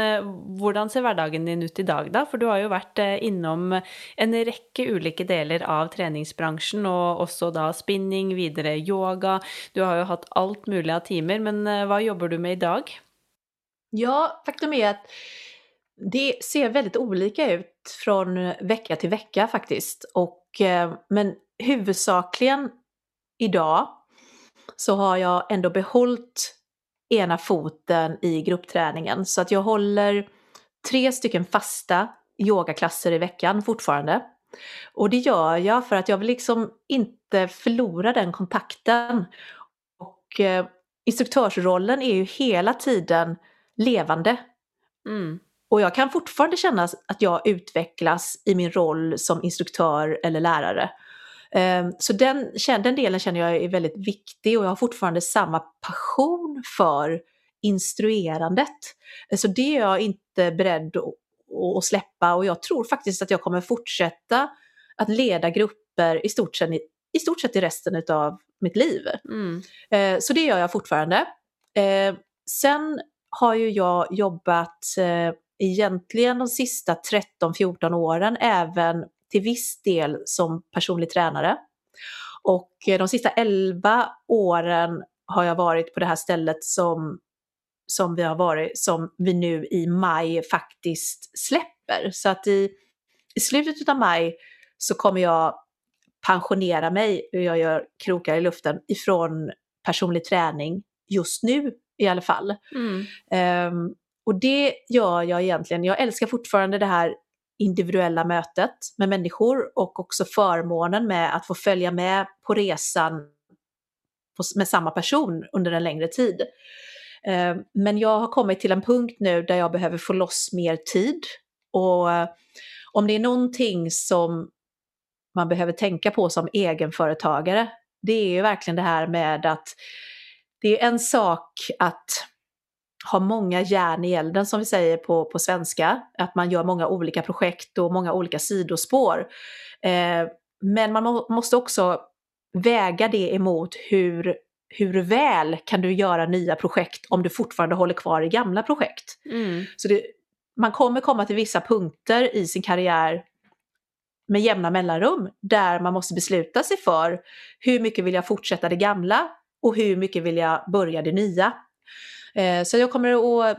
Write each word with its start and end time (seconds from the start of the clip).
hvordan 0.56 0.90
ser 0.92 1.04
hverdagen 1.04 1.49
din 1.49 1.64
ut 1.66 1.80
i 1.82 1.87
dag, 1.87 2.08
da? 2.14 2.25
For 2.28 2.40
du 2.40 2.49
har 2.49 2.62
jo 2.62 2.73
vært 2.73 3.00
innom 3.20 3.76
en 3.76 4.37
rekke 4.49 4.88
ulike 4.96 5.26
deler 5.28 5.64
av 5.68 5.92
treningsbransjen, 5.92 6.87
og 6.88 7.26
også 7.26 7.52
da 7.54 7.68
spinning, 7.76 8.32
videre 8.38 8.76
yoga. 8.78 9.38
Du 9.76 9.85
har 9.85 10.00
jo 10.00 10.11
hatt 10.14 10.28
alt 10.38 10.64
mulig 10.70 10.94
av 10.94 11.04
timer, 11.08 11.42
men 11.44 11.64
hva 11.88 12.00
jobber 12.02 12.32
du 12.32 12.40
med 12.40 12.56
i 12.56 12.64
dag? 12.64 12.96
Ja, 13.90 14.42
faktum 14.46 14.73
är 14.73 14.90
att 14.90 15.06
det 15.96 16.44
ser 16.44 16.68
väldigt 16.68 16.96
olika 16.96 17.52
ut 17.52 17.96
från 18.04 18.36
eh, 18.36 18.54
vecka 18.60 18.96
till 18.96 19.10
vecka 19.10 19.48
faktiskt. 19.48 20.04
Och, 20.14 20.60
eh, 20.60 20.94
men 21.08 21.34
huvudsakligen 21.58 22.70
idag 23.38 23.88
så 24.76 24.96
har 24.96 25.16
jag 25.16 25.52
ändå 25.52 25.70
behållit 25.70 26.56
ena 27.08 27.38
foten 27.38 28.18
i 28.22 28.42
gruppträningen. 28.42 29.26
Så 29.26 29.40
att 29.40 29.50
jag 29.50 29.62
håller 29.62 30.28
tre 30.90 31.12
stycken 31.12 31.44
fasta 31.44 32.08
yogaklasser 32.38 33.12
i 33.12 33.18
veckan 33.18 33.62
fortfarande. 33.62 34.24
Och 34.92 35.10
det 35.10 35.16
gör 35.16 35.56
jag 35.56 35.88
för 35.88 35.96
att 35.96 36.08
jag 36.08 36.18
vill 36.18 36.26
liksom 36.26 36.70
inte 36.88 37.48
förlora 37.48 38.12
den 38.12 38.32
kontakten. 38.32 39.24
Och 39.98 40.40
eh, 40.40 40.66
instruktörsrollen 41.04 42.02
är 42.02 42.14
ju 42.14 42.24
hela 42.24 42.74
tiden 42.74 43.36
levande. 43.76 44.36
Mm. 45.08 45.40
Och 45.68 45.80
jag 45.80 45.94
kan 45.94 46.11
fortfarande 46.11 46.56
känna 46.56 46.82
att 46.82 47.23
jag 47.23 47.46
utvecklas 47.46 48.42
i 48.44 48.54
min 48.54 48.73
roll 48.73 49.18
som 49.18 49.44
instruktör 49.44 50.20
eller 50.23 50.40
lärare. 50.40 50.90
Ehm, 51.50 51.92
så 51.99 52.12
den, 52.12 52.52
den 52.66 52.96
delen 52.96 53.20
känner 53.20 53.40
jag 53.40 53.56
är 53.56 53.68
väldigt 53.68 53.96
viktig 53.96 54.58
och 54.58 54.64
jag 54.64 54.68
har 54.68 54.76
fortfarande 54.76 55.20
samma 55.20 55.58
passion 55.58 56.62
för 56.76 57.20
instruerandet. 57.62 58.68
Så 59.37 59.49
det 59.49 59.76
är 59.76 59.80
jag 59.80 60.00
inte 60.00 60.52
beredd 60.52 60.96
att 61.76 61.85
släppa 61.85 62.35
och 62.35 62.44
jag 62.44 62.62
tror 62.62 62.85
faktiskt 62.85 63.23
att 63.23 63.30
jag 63.30 63.40
kommer 63.40 63.61
fortsätta 63.61 64.49
att 64.96 65.08
leda 65.08 65.50
grupper 65.50 66.26
i 66.26 66.28
stort 66.28 66.56
sett 66.56 66.70
i, 67.12 67.18
stort 67.18 67.40
sett 67.40 67.56
i 67.56 67.61
resten 67.61 68.02
av 68.08 68.38
mitt 68.61 68.76
liv. 68.76 69.02
Mm. 69.28 69.62
Ehm, 69.90 70.20
så 70.20 70.32
det 70.32 70.40
gör 70.40 70.58
jag 70.58 70.73
fortfarande. 70.73 71.26
Ehm, 71.75 72.16
sen 72.50 73.00
har 73.30 73.54
ju 73.54 73.70
jag 73.70 74.06
jobbat 74.11 74.85
eh, 74.99 75.35
egentligen 75.58 76.38
de 76.38 76.48
sista 76.48 76.96
13-14 77.42 77.94
åren 77.94 78.36
även 78.40 79.04
till 79.30 79.40
viss 79.40 79.82
del 79.82 80.16
som 80.25 80.62
personlig 80.75 81.10
tränare. 81.10 81.56
Och 82.42 82.70
eh, 82.88 82.98
de 82.98 83.08
sista 83.08 83.28
11 83.28 84.08
åren 84.28 85.02
har 85.26 85.44
jag 85.44 85.54
varit 85.54 85.94
på 85.94 86.00
det 86.00 86.06
här 86.06 86.16
stället 86.16 86.64
som, 86.64 87.18
som 87.86 88.14
vi 88.14 88.22
har 88.22 88.36
varit, 88.36 88.78
som 88.78 89.14
vi 89.18 89.34
nu 89.34 89.66
i 89.70 89.86
maj 89.86 90.42
faktiskt 90.42 91.38
släpper. 91.38 92.10
Så 92.12 92.28
att 92.28 92.46
i, 92.46 92.70
i 93.34 93.40
slutet 93.40 93.88
av 93.88 93.98
maj 93.98 94.36
så 94.78 94.94
kommer 94.94 95.20
jag 95.20 95.54
pensionera 96.26 96.90
mig, 96.90 97.28
jag 97.33 97.59
gör 97.59 97.85
krokar 98.04 98.37
i 98.37 98.40
luften, 98.40 98.81
ifrån 98.88 99.50
personlig 99.85 100.24
träning 100.24 100.83
just 101.09 101.42
nu 101.42 101.72
i 101.98 102.07
alla 102.07 102.20
fall. 102.20 102.54
Mm. 102.74 103.72
Um, 103.74 103.94
och 104.26 104.40
det 104.40 104.74
gör 104.88 105.22
jag 105.22 105.42
egentligen, 105.42 105.84
jag 105.84 106.00
älskar 106.00 106.26
fortfarande 106.26 106.78
det 106.78 106.86
här 106.86 107.14
individuella 107.58 108.24
mötet 108.24 108.74
med 108.98 109.08
människor 109.08 109.78
och 109.78 110.00
också 110.00 110.24
förmånen 110.24 111.06
med 111.06 111.36
att 111.36 111.46
få 111.46 111.54
följa 111.54 111.90
med 111.90 112.26
på 112.46 112.54
resan 112.54 113.12
med 114.56 114.68
samma 114.68 114.90
person 114.90 115.44
under 115.52 115.72
en 115.72 115.84
längre 115.84 116.08
tid. 116.08 116.40
Eh, 117.26 117.56
men 117.74 117.98
jag 117.98 118.20
har 118.20 118.28
kommit 118.28 118.60
till 118.60 118.72
en 118.72 118.82
punkt 118.82 119.16
nu 119.20 119.42
där 119.42 119.56
jag 119.56 119.72
behöver 119.72 119.98
få 119.98 120.12
loss 120.12 120.50
mer 120.52 120.76
tid. 120.76 121.20
Och 121.72 122.12
eh, 122.12 122.28
om 122.92 123.06
det 123.06 123.14
är 123.14 123.18
någonting 123.18 123.90
som 123.90 124.50
man 125.34 125.48
behöver 125.48 125.72
tänka 125.72 126.10
på 126.10 126.30
som 126.30 126.48
egenföretagare, 126.52 127.68
det 128.02 128.12
är 128.12 128.28
ju 128.28 128.42
verkligen 128.42 128.76
det 128.76 128.82
här 128.82 129.06
med 129.06 129.46
att 129.46 129.68
det 130.60 130.80
är 130.80 130.88
en 130.88 130.98
sak 130.98 131.52
att 131.78 132.10
ha 133.12 133.21
många 133.21 133.61
järn 133.61 134.05
i 134.05 134.12
elden 134.12 134.47
som 134.47 134.59
vi 134.59 134.64
säger 134.64 134.97
på, 134.97 135.25
på 135.25 135.38
svenska. 135.38 136.03
Att 136.19 136.35
man 136.35 136.51
gör 136.51 136.64
många 136.64 136.88
olika 136.88 137.23
projekt 137.23 137.79
och 137.79 137.92
många 137.92 138.12
olika 138.12 138.38
sidospår. 138.38 139.27
Eh, 139.83 140.29
men 140.61 140.92
man 140.92 141.03
må, 141.03 141.27
måste 141.31 141.57
också 141.57 142.01
väga 142.59 143.09
det 143.09 143.35
emot 143.35 143.75
hur, 143.90 144.37
hur 144.69 145.03
väl 145.03 145.57
kan 145.64 145.81
du 145.81 145.92
göra 145.92 146.27
nya 146.27 146.57
projekt 146.57 147.07
om 147.09 147.23
du 147.23 147.31
fortfarande 147.31 147.75
håller 147.75 147.95
kvar 147.95 148.23
i 148.23 148.29
gamla 148.29 148.62
projekt. 148.62 149.19
Mm. 149.31 149.64
Så 149.77 149.88
det, 149.88 150.03
man 150.57 150.73
kommer 150.73 151.01
komma 151.01 151.25
till 151.25 151.37
vissa 151.37 151.61
punkter 151.61 152.37
i 152.37 152.47
sin 152.47 152.62
karriär 152.62 153.25
med 154.29 154.40
jämna 154.40 154.71
mellanrum 154.71 155.29
där 155.42 155.81
man 155.81 155.92
måste 155.92 156.14
besluta 156.14 156.62
sig 156.62 156.77
för 156.77 157.21
hur 157.59 157.81
mycket 157.81 158.05
vill 158.05 158.14
jag 158.14 158.27
fortsätta 158.27 158.69
det 158.69 158.77
gamla 158.77 159.31
och 159.62 159.77
hur 159.77 159.97
mycket 159.97 160.23
vill 160.23 160.37
jag 160.37 160.64
börja 160.73 161.03
det 161.03 161.12
nya. 161.12 161.53
Eh, 162.37 162.64
så 162.64 162.79
jag 162.79 162.90
kommer 162.90 163.49
att 163.51 163.59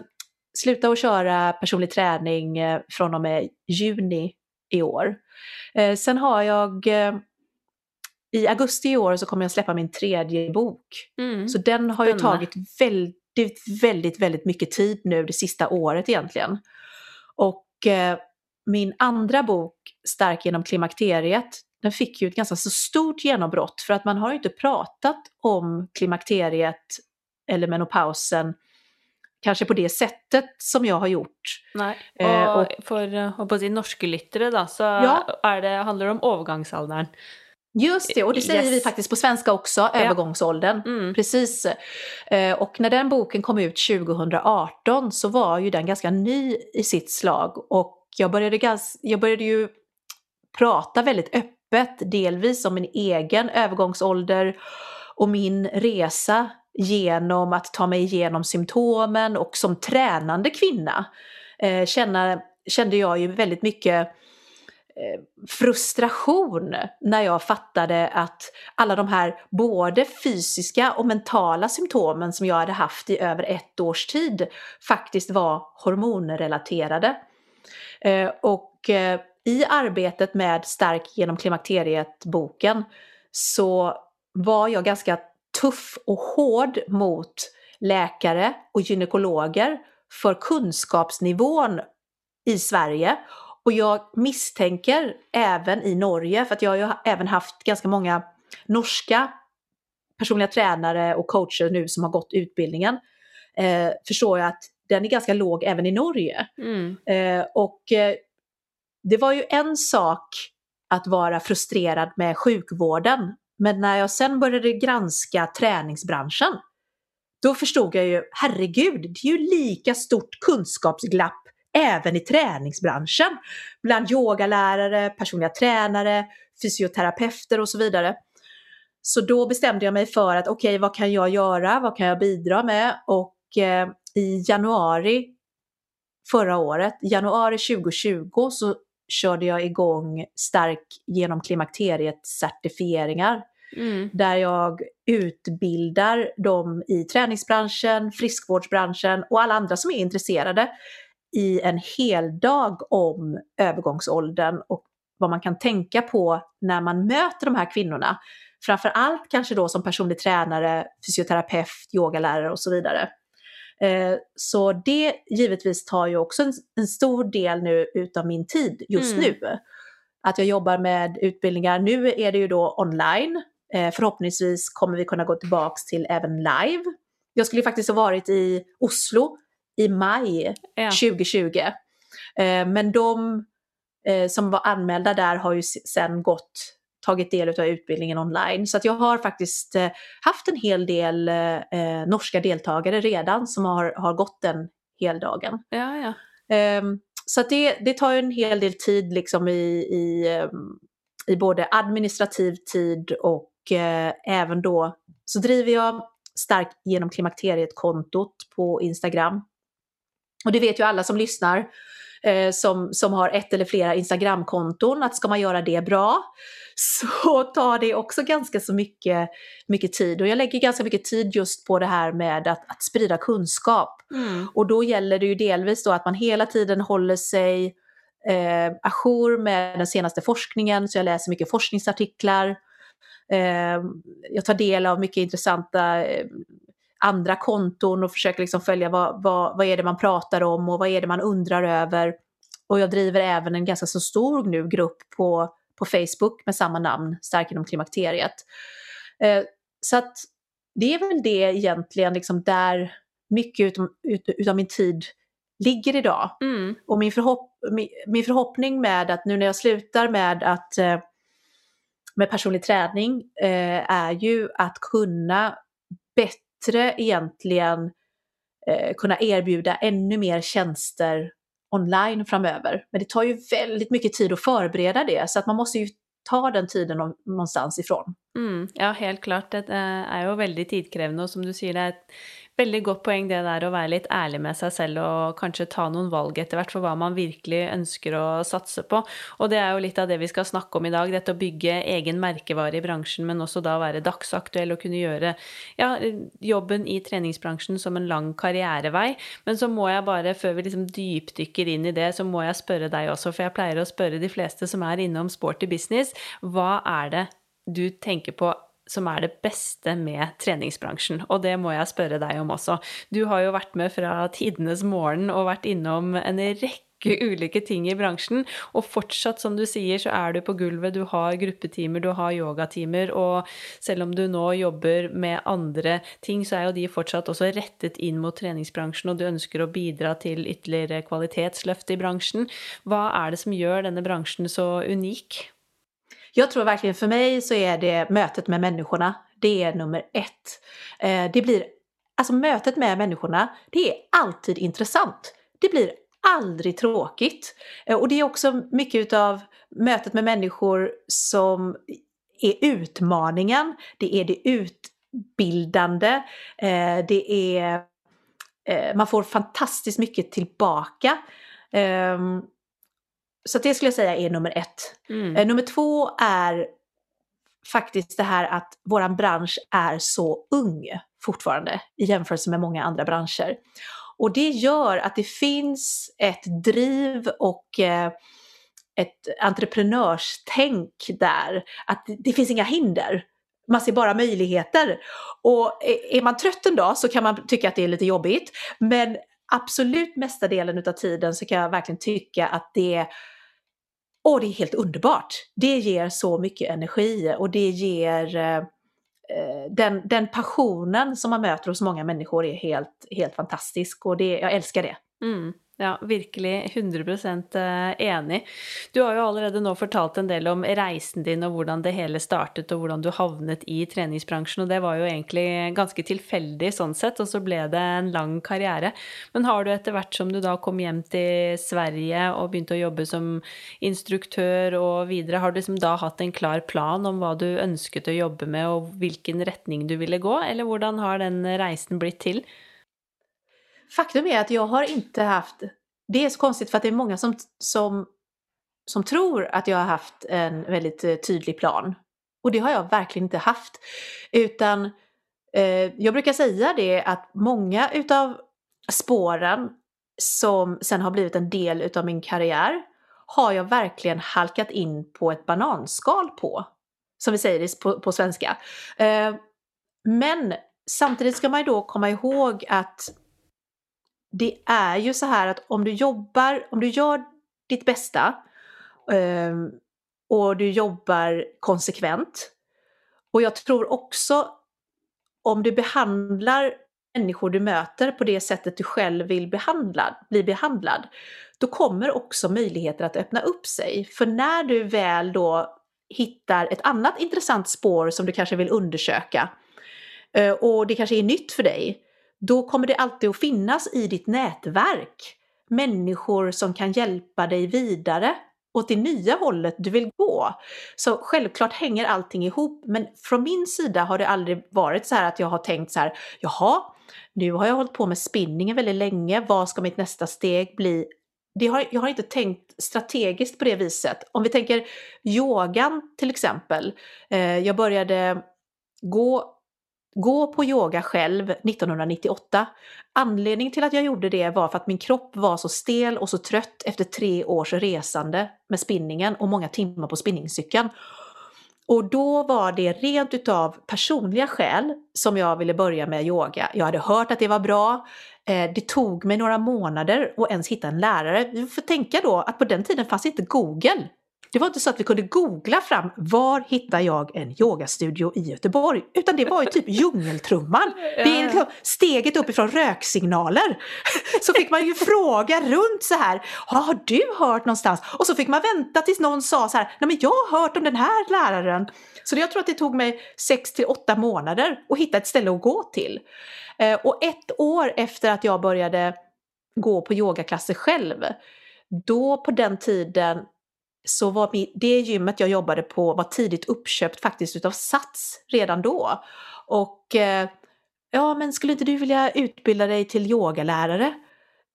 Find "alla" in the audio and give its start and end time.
68.75-68.95, 149.41-149.53, 210.83-211.03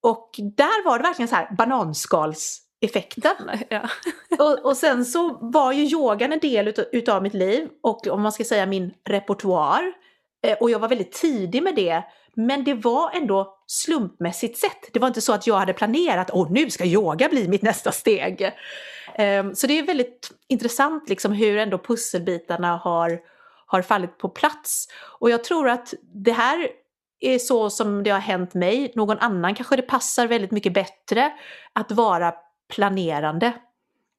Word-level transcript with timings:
Och 0.02 0.30
där 0.56 0.84
var 0.84 0.98
det 0.98 1.02
verkligen 1.02 1.28
så 1.28 1.34
här 1.34 1.54
bananskalseffekten. 1.56 3.50
Ja. 3.68 3.88
och, 4.38 4.64
och 4.64 4.76
sen 4.76 5.04
så 5.04 5.38
var 5.40 5.72
ju 5.72 5.82
yogan 5.82 6.32
en 6.32 6.38
del 6.38 6.68
utav, 6.68 6.84
utav 6.92 7.22
mitt 7.22 7.34
liv 7.34 7.68
och 7.82 8.06
om 8.06 8.22
man 8.22 8.32
ska 8.32 8.44
säga 8.44 8.66
min 8.66 8.94
repertoar. 9.08 9.92
Eh, 10.42 10.56
och 10.60 10.70
jag 10.70 10.78
var 10.78 10.88
väldigt 10.88 11.12
tidig 11.12 11.62
med 11.62 11.74
det. 11.74 12.02
Men 12.34 12.64
det 12.64 12.74
var 12.74 13.10
ändå 13.10 13.58
slumpmässigt 13.66 14.58
sett. 14.58 14.92
Det 14.92 15.00
var 15.00 15.08
inte 15.08 15.20
så 15.20 15.32
att 15.32 15.46
jag 15.46 15.56
hade 15.56 15.72
planerat, 15.72 16.30
åh 16.32 16.50
nu 16.50 16.70
ska 16.70 16.84
yoga 16.84 17.28
bli 17.28 17.48
mitt 17.48 17.62
nästa 17.62 17.92
steg. 17.92 18.52
Ehm, 19.14 19.54
så 19.54 19.66
det 19.66 19.78
är 19.78 19.82
väldigt 19.82 20.30
intressant 20.48 21.08
liksom 21.08 21.32
hur 21.32 21.56
ändå 21.56 21.78
pusselbitarna 21.78 22.76
har, 22.76 23.20
har 23.66 23.82
fallit 23.82 24.18
på 24.18 24.28
plats. 24.28 24.88
Och 25.20 25.30
jag 25.30 25.44
tror 25.44 25.68
att 25.68 25.94
det 26.14 26.32
här 26.32 26.68
är 27.20 27.38
så 27.38 27.70
som 27.70 28.02
det 28.02 28.10
har 28.10 28.18
hänt 28.18 28.54
mig. 28.54 28.92
Någon 28.94 29.18
annan 29.18 29.54
kanske 29.54 29.76
det 29.76 29.82
passar 29.82 30.26
väldigt 30.26 30.50
mycket 30.50 30.74
bättre 30.74 31.32
att 31.72 31.92
vara 31.92 32.34
planerande. 32.74 33.52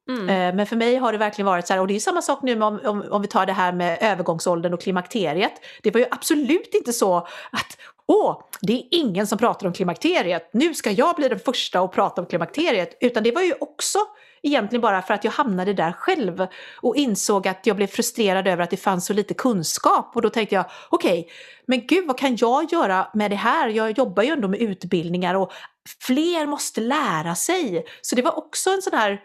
Mm. 0.08 0.28
Eh, 0.28 0.54
men 0.54 0.66
för 0.66 0.76
mig 0.76 0.96
har 0.96 1.12
det 1.12 1.18
verkligen 1.18 1.46
varit 1.46 1.66
så 1.66 1.72
här, 1.72 1.80
och 1.80 1.86
det 1.86 1.96
är 1.96 2.00
samma 2.00 2.22
sak 2.22 2.42
nu 2.42 2.62
om, 2.62 2.80
om, 2.84 3.04
om 3.10 3.22
vi 3.22 3.28
tar 3.28 3.46
det 3.46 3.52
här 3.52 3.72
med 3.72 3.98
övergångsåldern 4.00 4.74
och 4.74 4.80
klimakteriet. 4.80 5.52
Det 5.82 5.90
var 5.90 6.00
ju 6.00 6.06
absolut 6.10 6.74
inte 6.74 6.92
så 6.92 7.16
att 7.50 7.76
åh, 8.06 8.42
det 8.60 8.72
är 8.72 8.84
ingen 8.90 9.26
som 9.26 9.38
pratar 9.38 9.66
om 9.66 9.72
klimakteriet, 9.72 10.50
nu 10.52 10.74
ska 10.74 10.90
jag 10.90 11.16
bli 11.16 11.28
den 11.28 11.38
första 11.38 11.80
att 11.80 11.92
prata 11.92 12.20
om 12.20 12.26
klimakteriet. 12.26 12.98
Utan 13.00 13.22
det 13.22 13.32
var 13.32 13.42
ju 13.42 13.54
också 13.60 13.98
egentligen 14.42 14.80
bara 14.80 15.02
för 15.02 15.14
att 15.14 15.24
jag 15.24 15.32
hamnade 15.32 15.72
där 15.72 15.92
själv 15.92 16.46
och 16.76 16.96
insåg 16.96 17.48
att 17.48 17.66
jag 17.66 17.76
blev 17.76 17.86
frustrerad 17.86 18.48
över 18.48 18.62
att 18.62 18.70
det 18.70 18.76
fanns 18.76 19.06
så 19.06 19.12
lite 19.12 19.34
kunskap. 19.34 20.10
Och 20.14 20.22
då 20.22 20.30
tänkte 20.30 20.54
jag, 20.54 20.64
okej, 20.90 21.20
okay, 21.20 21.32
men 21.66 21.86
gud 21.86 22.06
vad 22.06 22.18
kan 22.18 22.36
jag 22.36 22.72
göra 22.72 23.08
med 23.14 23.30
det 23.30 23.36
här? 23.36 23.68
Jag 23.68 23.98
jobbar 23.98 24.22
ju 24.22 24.30
ändå 24.30 24.48
med 24.48 24.60
utbildningar 24.60 25.34
och 25.34 25.52
fler 26.00 26.46
måste 26.46 26.80
lära 26.80 27.34
sig. 27.34 27.86
Så 28.00 28.16
det 28.16 28.22
var 28.22 28.38
också 28.38 28.70
en 28.70 28.82
sån 28.82 28.98
här, 28.98 29.20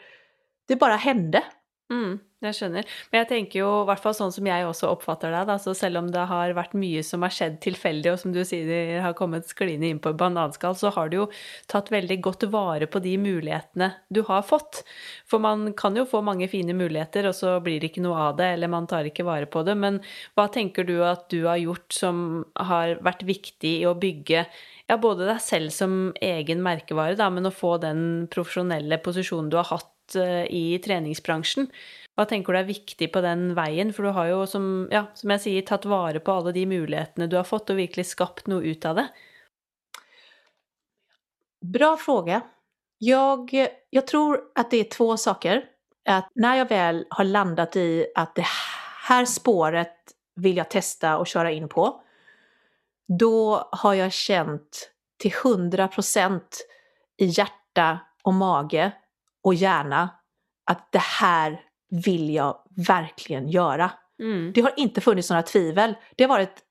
det 0.69 0.75
bara 0.79 0.95
hände. 0.95 1.43
Mm. 1.91 2.19
jag 2.39 2.55
känner. 2.55 2.85
Men 3.11 3.17
jag 3.17 3.27
tänker 3.29 3.59
ju, 3.59 3.81
i 3.81 3.85
hvert 3.85 3.99
fall 3.99 4.13
sånn 4.13 4.31
som 4.31 4.47
jag 4.47 4.69
också 4.69 4.87
uppfattar 4.87 5.31
det, 5.31 5.45
da, 5.45 5.57
så 5.59 5.73
selv 5.73 5.97
om 5.97 6.11
det 6.11 6.19
har 6.29 6.51
varit 6.53 6.73
mycket 6.73 7.05
som 7.05 7.21
har 7.25 7.29
skjedd 7.29 7.57
tilfeldig, 7.61 8.13
och 8.13 8.19
som 8.19 8.33
du 8.33 8.45
säger, 8.45 8.95
det 8.95 9.01
har 9.01 9.13
kommit 9.13 9.47
skliende 9.47 9.87
in 9.87 9.99
på 9.99 10.13
bananskall, 10.13 10.75
så 10.75 10.89
har 10.93 11.09
du 11.09 11.17
jo 11.17 11.25
tatt 11.67 11.91
väldigt 11.91 12.21
godt 12.21 12.43
vare 12.43 12.87
på 12.87 12.99
de 12.99 13.17
möjligheterna 13.17 13.91
du 14.09 14.21
har 14.21 14.41
fått. 14.41 14.83
För 15.25 15.39
man 15.39 15.73
kan 15.73 15.95
ju 15.95 16.05
få 16.05 16.21
många 16.21 16.47
fina 16.47 16.73
möjligheter 16.73 17.25
och 17.25 17.35
så 17.35 17.59
blir 17.59 17.81
det 17.81 17.89
ikke 17.89 18.05
noe 18.05 18.29
av 18.29 18.37
det, 18.37 18.53
eller 18.53 18.67
man 18.67 18.87
tar 18.87 19.03
inte 19.03 19.23
vare 19.23 19.45
på 19.45 19.63
det. 19.63 19.75
Men 19.75 20.01
vad 20.33 20.53
tänker 20.53 20.83
du 20.83 21.05
att 21.05 21.29
du 21.29 21.43
har 21.45 21.57
gjort 21.57 21.91
som 21.93 22.45
har 22.55 22.99
varit 23.01 23.23
viktig 23.23 23.81
i 23.81 23.85
å 23.85 23.97
bygge 23.97 24.45
ja, 24.87 24.97
både 24.97 25.25
deg 25.25 25.41
selv 25.41 25.73
som 25.73 26.13
egen 26.21 26.61
merkevare, 26.63 27.17
da, 27.17 27.29
men 27.29 27.49
å 27.49 27.51
få 27.53 27.77
den 27.81 28.27
professionella 28.31 28.97
position 28.97 29.49
du 29.49 29.57
har 29.57 29.73
haft 29.73 29.89
hatt 30.09 30.15
eh, 30.15 30.45
i 30.45 30.79
treningsbransjen. 30.79 31.69
Hva 32.15 32.25
tenker 32.25 32.53
du 32.53 32.59
er 32.59 32.67
viktig 32.67 33.11
på 33.13 33.21
den 33.21 33.55
veien? 33.55 33.93
For 33.93 34.03
du 34.03 34.11
har 34.11 34.27
jo, 34.27 34.45
som, 34.45 34.87
ja, 34.91 35.07
som 35.15 35.29
jeg 35.31 35.41
sier, 35.41 35.61
tatt 35.65 35.85
vare 35.85 36.19
på 36.19 36.31
alle 36.31 36.51
de 36.51 36.65
mulighetene 36.65 37.27
du 37.27 37.37
har 37.37 37.43
fått, 37.43 37.69
och 37.69 37.77
verkligen 37.77 38.05
skapat 38.05 38.47
något 38.47 38.63
ut 38.63 38.85
av 38.85 38.95
det. 38.95 39.07
Bra 41.61 41.97
fråga. 41.97 42.41
Jag, 42.97 43.49
jag 43.89 44.07
tror 44.07 44.41
att 44.55 44.71
det 44.71 44.77
är 44.77 44.89
två 44.89 45.17
saker. 45.17 45.65
Att 46.05 46.29
när 46.35 46.55
jag 46.55 46.69
väl 46.69 47.05
har 47.09 47.23
landat 47.23 47.75
i 47.75 48.07
att 48.15 48.35
det 48.35 48.45
här 49.07 49.25
spåret 49.25 49.95
vill 50.35 50.57
jag 50.57 50.69
testa 50.69 51.17
och 51.17 51.27
köra 51.27 51.51
in 51.51 51.69
på. 51.69 52.01
Då 53.19 53.69
har 53.71 53.93
jag 53.93 54.11
känt 54.11 54.91
till 55.17 55.31
100% 55.31 56.41
i 57.17 57.25
hjärta 57.25 57.99
och 58.23 58.33
mage 58.33 58.91
och 59.43 59.53
hjärna 59.53 60.09
att 60.65 60.91
det 60.91 61.01
här 61.01 61.61
vill 62.05 62.33
jag 62.33 62.63
verkligen 62.87 63.49
göra. 63.49 63.91
Mm. 64.21 64.53
Det 64.53 64.61
har 64.61 64.73
inte 64.77 65.01
funnits 65.01 65.29
några 65.29 65.43
tvivel. 65.43 65.95
Det 66.15 66.23
har 66.23 66.29
varit 66.29 66.63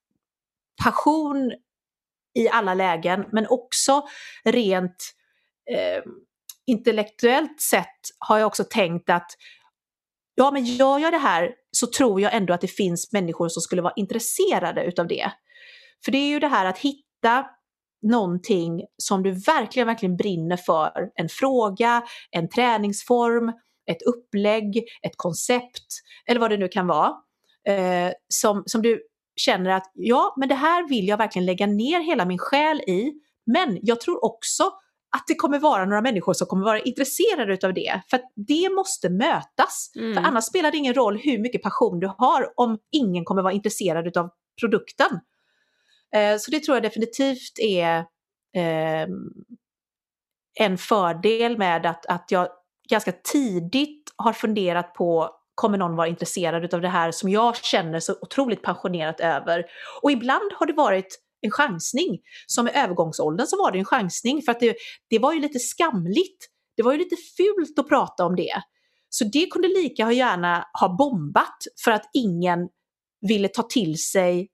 passion 0.84 1.52
i 2.34 2.48
alla 2.48 2.74
lägen 2.74 3.24
men 3.32 3.46
också 3.48 4.02
rent 4.44 5.14
eh, 5.70 6.02
intellektuellt 6.66 7.60
sett 7.60 8.00
har 8.18 8.38
jag 8.38 8.46
också 8.46 8.64
tänkt 8.64 9.10
att 9.10 9.30
ja 10.34 10.50
men 10.50 10.64
gör 10.64 10.98
jag 10.98 11.12
det 11.12 11.18
här 11.18 11.54
så 11.70 11.86
tror 11.86 12.20
jag 12.20 12.34
ändå 12.34 12.54
att 12.54 12.60
det 12.60 12.68
finns 12.68 13.12
människor 13.12 13.48
som 13.48 13.62
skulle 13.62 13.82
vara 13.82 13.92
intresserade 13.96 14.84
utav 14.84 15.06
det. 15.06 15.32
För 16.04 16.12
det 16.12 16.18
är 16.18 16.28
ju 16.28 16.40
det 16.40 16.48
här 16.48 16.64
att 16.64 16.78
hitta 16.78 17.46
någonting 18.02 18.84
som 18.96 19.22
du 19.22 19.30
verkligen, 19.30 19.86
verkligen 19.86 20.16
brinner 20.16 20.56
för. 20.56 21.10
En 21.14 21.28
fråga, 21.28 22.02
en 22.30 22.48
träningsform, 22.48 23.52
ett 23.90 24.02
upplägg, 24.02 24.76
ett 25.02 25.16
koncept 25.16 25.86
eller 26.26 26.40
vad 26.40 26.50
det 26.50 26.56
nu 26.56 26.68
kan 26.68 26.86
vara. 26.86 27.12
Eh, 27.68 28.12
som, 28.28 28.62
som 28.66 28.82
du 28.82 29.02
känner 29.36 29.70
att 29.70 29.90
ja, 29.94 30.34
men 30.36 30.48
det 30.48 30.54
här 30.54 30.88
vill 30.88 31.08
jag 31.08 31.16
verkligen 31.16 31.46
lägga 31.46 31.66
ner 31.66 32.00
hela 32.00 32.24
min 32.24 32.38
själ 32.38 32.80
i. 32.80 33.12
Men 33.46 33.78
jag 33.82 34.00
tror 34.00 34.24
också 34.24 34.62
att 35.16 35.24
det 35.26 35.34
kommer 35.34 35.58
vara 35.58 35.84
några 35.84 36.02
människor 36.02 36.32
som 36.32 36.46
kommer 36.46 36.64
vara 36.64 36.80
intresserade 36.80 37.54
utav 37.54 37.74
det. 37.74 38.02
För 38.10 38.16
att 38.16 38.32
det 38.34 38.74
måste 38.74 39.10
mötas. 39.10 39.92
Mm. 39.96 40.14
För 40.14 40.22
annars 40.22 40.44
spelar 40.44 40.70
det 40.70 40.76
ingen 40.76 40.94
roll 40.94 41.18
hur 41.18 41.38
mycket 41.38 41.62
passion 41.62 42.00
du 42.00 42.06
har 42.18 42.52
om 42.56 42.78
ingen 42.92 43.24
kommer 43.24 43.42
vara 43.42 43.52
intresserad 43.52 44.06
utav 44.06 44.30
produkten. 44.60 45.20
Eh, 46.14 46.38
så 46.38 46.50
det 46.50 46.60
tror 46.64 46.76
jag 46.76 46.82
definitivt 46.82 47.58
är 47.58 48.04
ehm, 48.56 49.10
en 50.60 50.78
fördel 50.78 51.58
med 51.58 51.86
att, 51.86 52.06
att 52.06 52.26
jag 52.28 52.48
ganska 52.88 53.12
tidigt 53.12 54.12
har 54.16 54.32
funderat 54.32 54.94
på 54.94 55.30
kommer 55.54 55.78
någon 55.78 55.96
vara 55.96 56.08
intresserad 56.08 56.74
av 56.74 56.80
det 56.80 56.88
här 56.88 57.12
som 57.12 57.28
jag 57.28 57.56
känner 57.56 58.00
så 58.00 58.16
otroligt 58.20 58.62
passionerat 58.62 59.20
över. 59.20 59.64
Och 60.02 60.10
ibland 60.10 60.52
har 60.54 60.66
det 60.66 60.72
varit 60.72 61.18
en 61.40 61.50
chansning. 61.50 62.18
Som 62.46 62.68
i 62.68 62.70
övergångsåldern 62.70 63.46
så 63.46 63.56
var 63.56 63.72
det 63.72 63.78
en 63.78 63.84
chansning 63.84 64.42
för 64.42 64.52
att 64.52 64.60
det, 64.60 64.76
det 65.10 65.18
var 65.18 65.32
ju 65.32 65.40
lite 65.40 65.58
skamligt. 65.58 66.46
Det 66.76 66.82
var 66.82 66.92
ju 66.92 66.98
lite 66.98 67.16
fult 67.36 67.78
att 67.78 67.88
prata 67.88 68.24
om 68.24 68.36
det. 68.36 68.62
Så 69.08 69.24
det 69.24 69.46
kunde 69.46 69.68
lika 69.68 70.12
gärna 70.12 70.64
ha 70.80 70.96
bombat 70.96 71.58
för 71.84 71.90
att 71.90 72.10
ingen 72.12 72.68
ville 73.28 73.48
ta 73.48 73.62
till 73.62 73.98
sig 73.98 74.48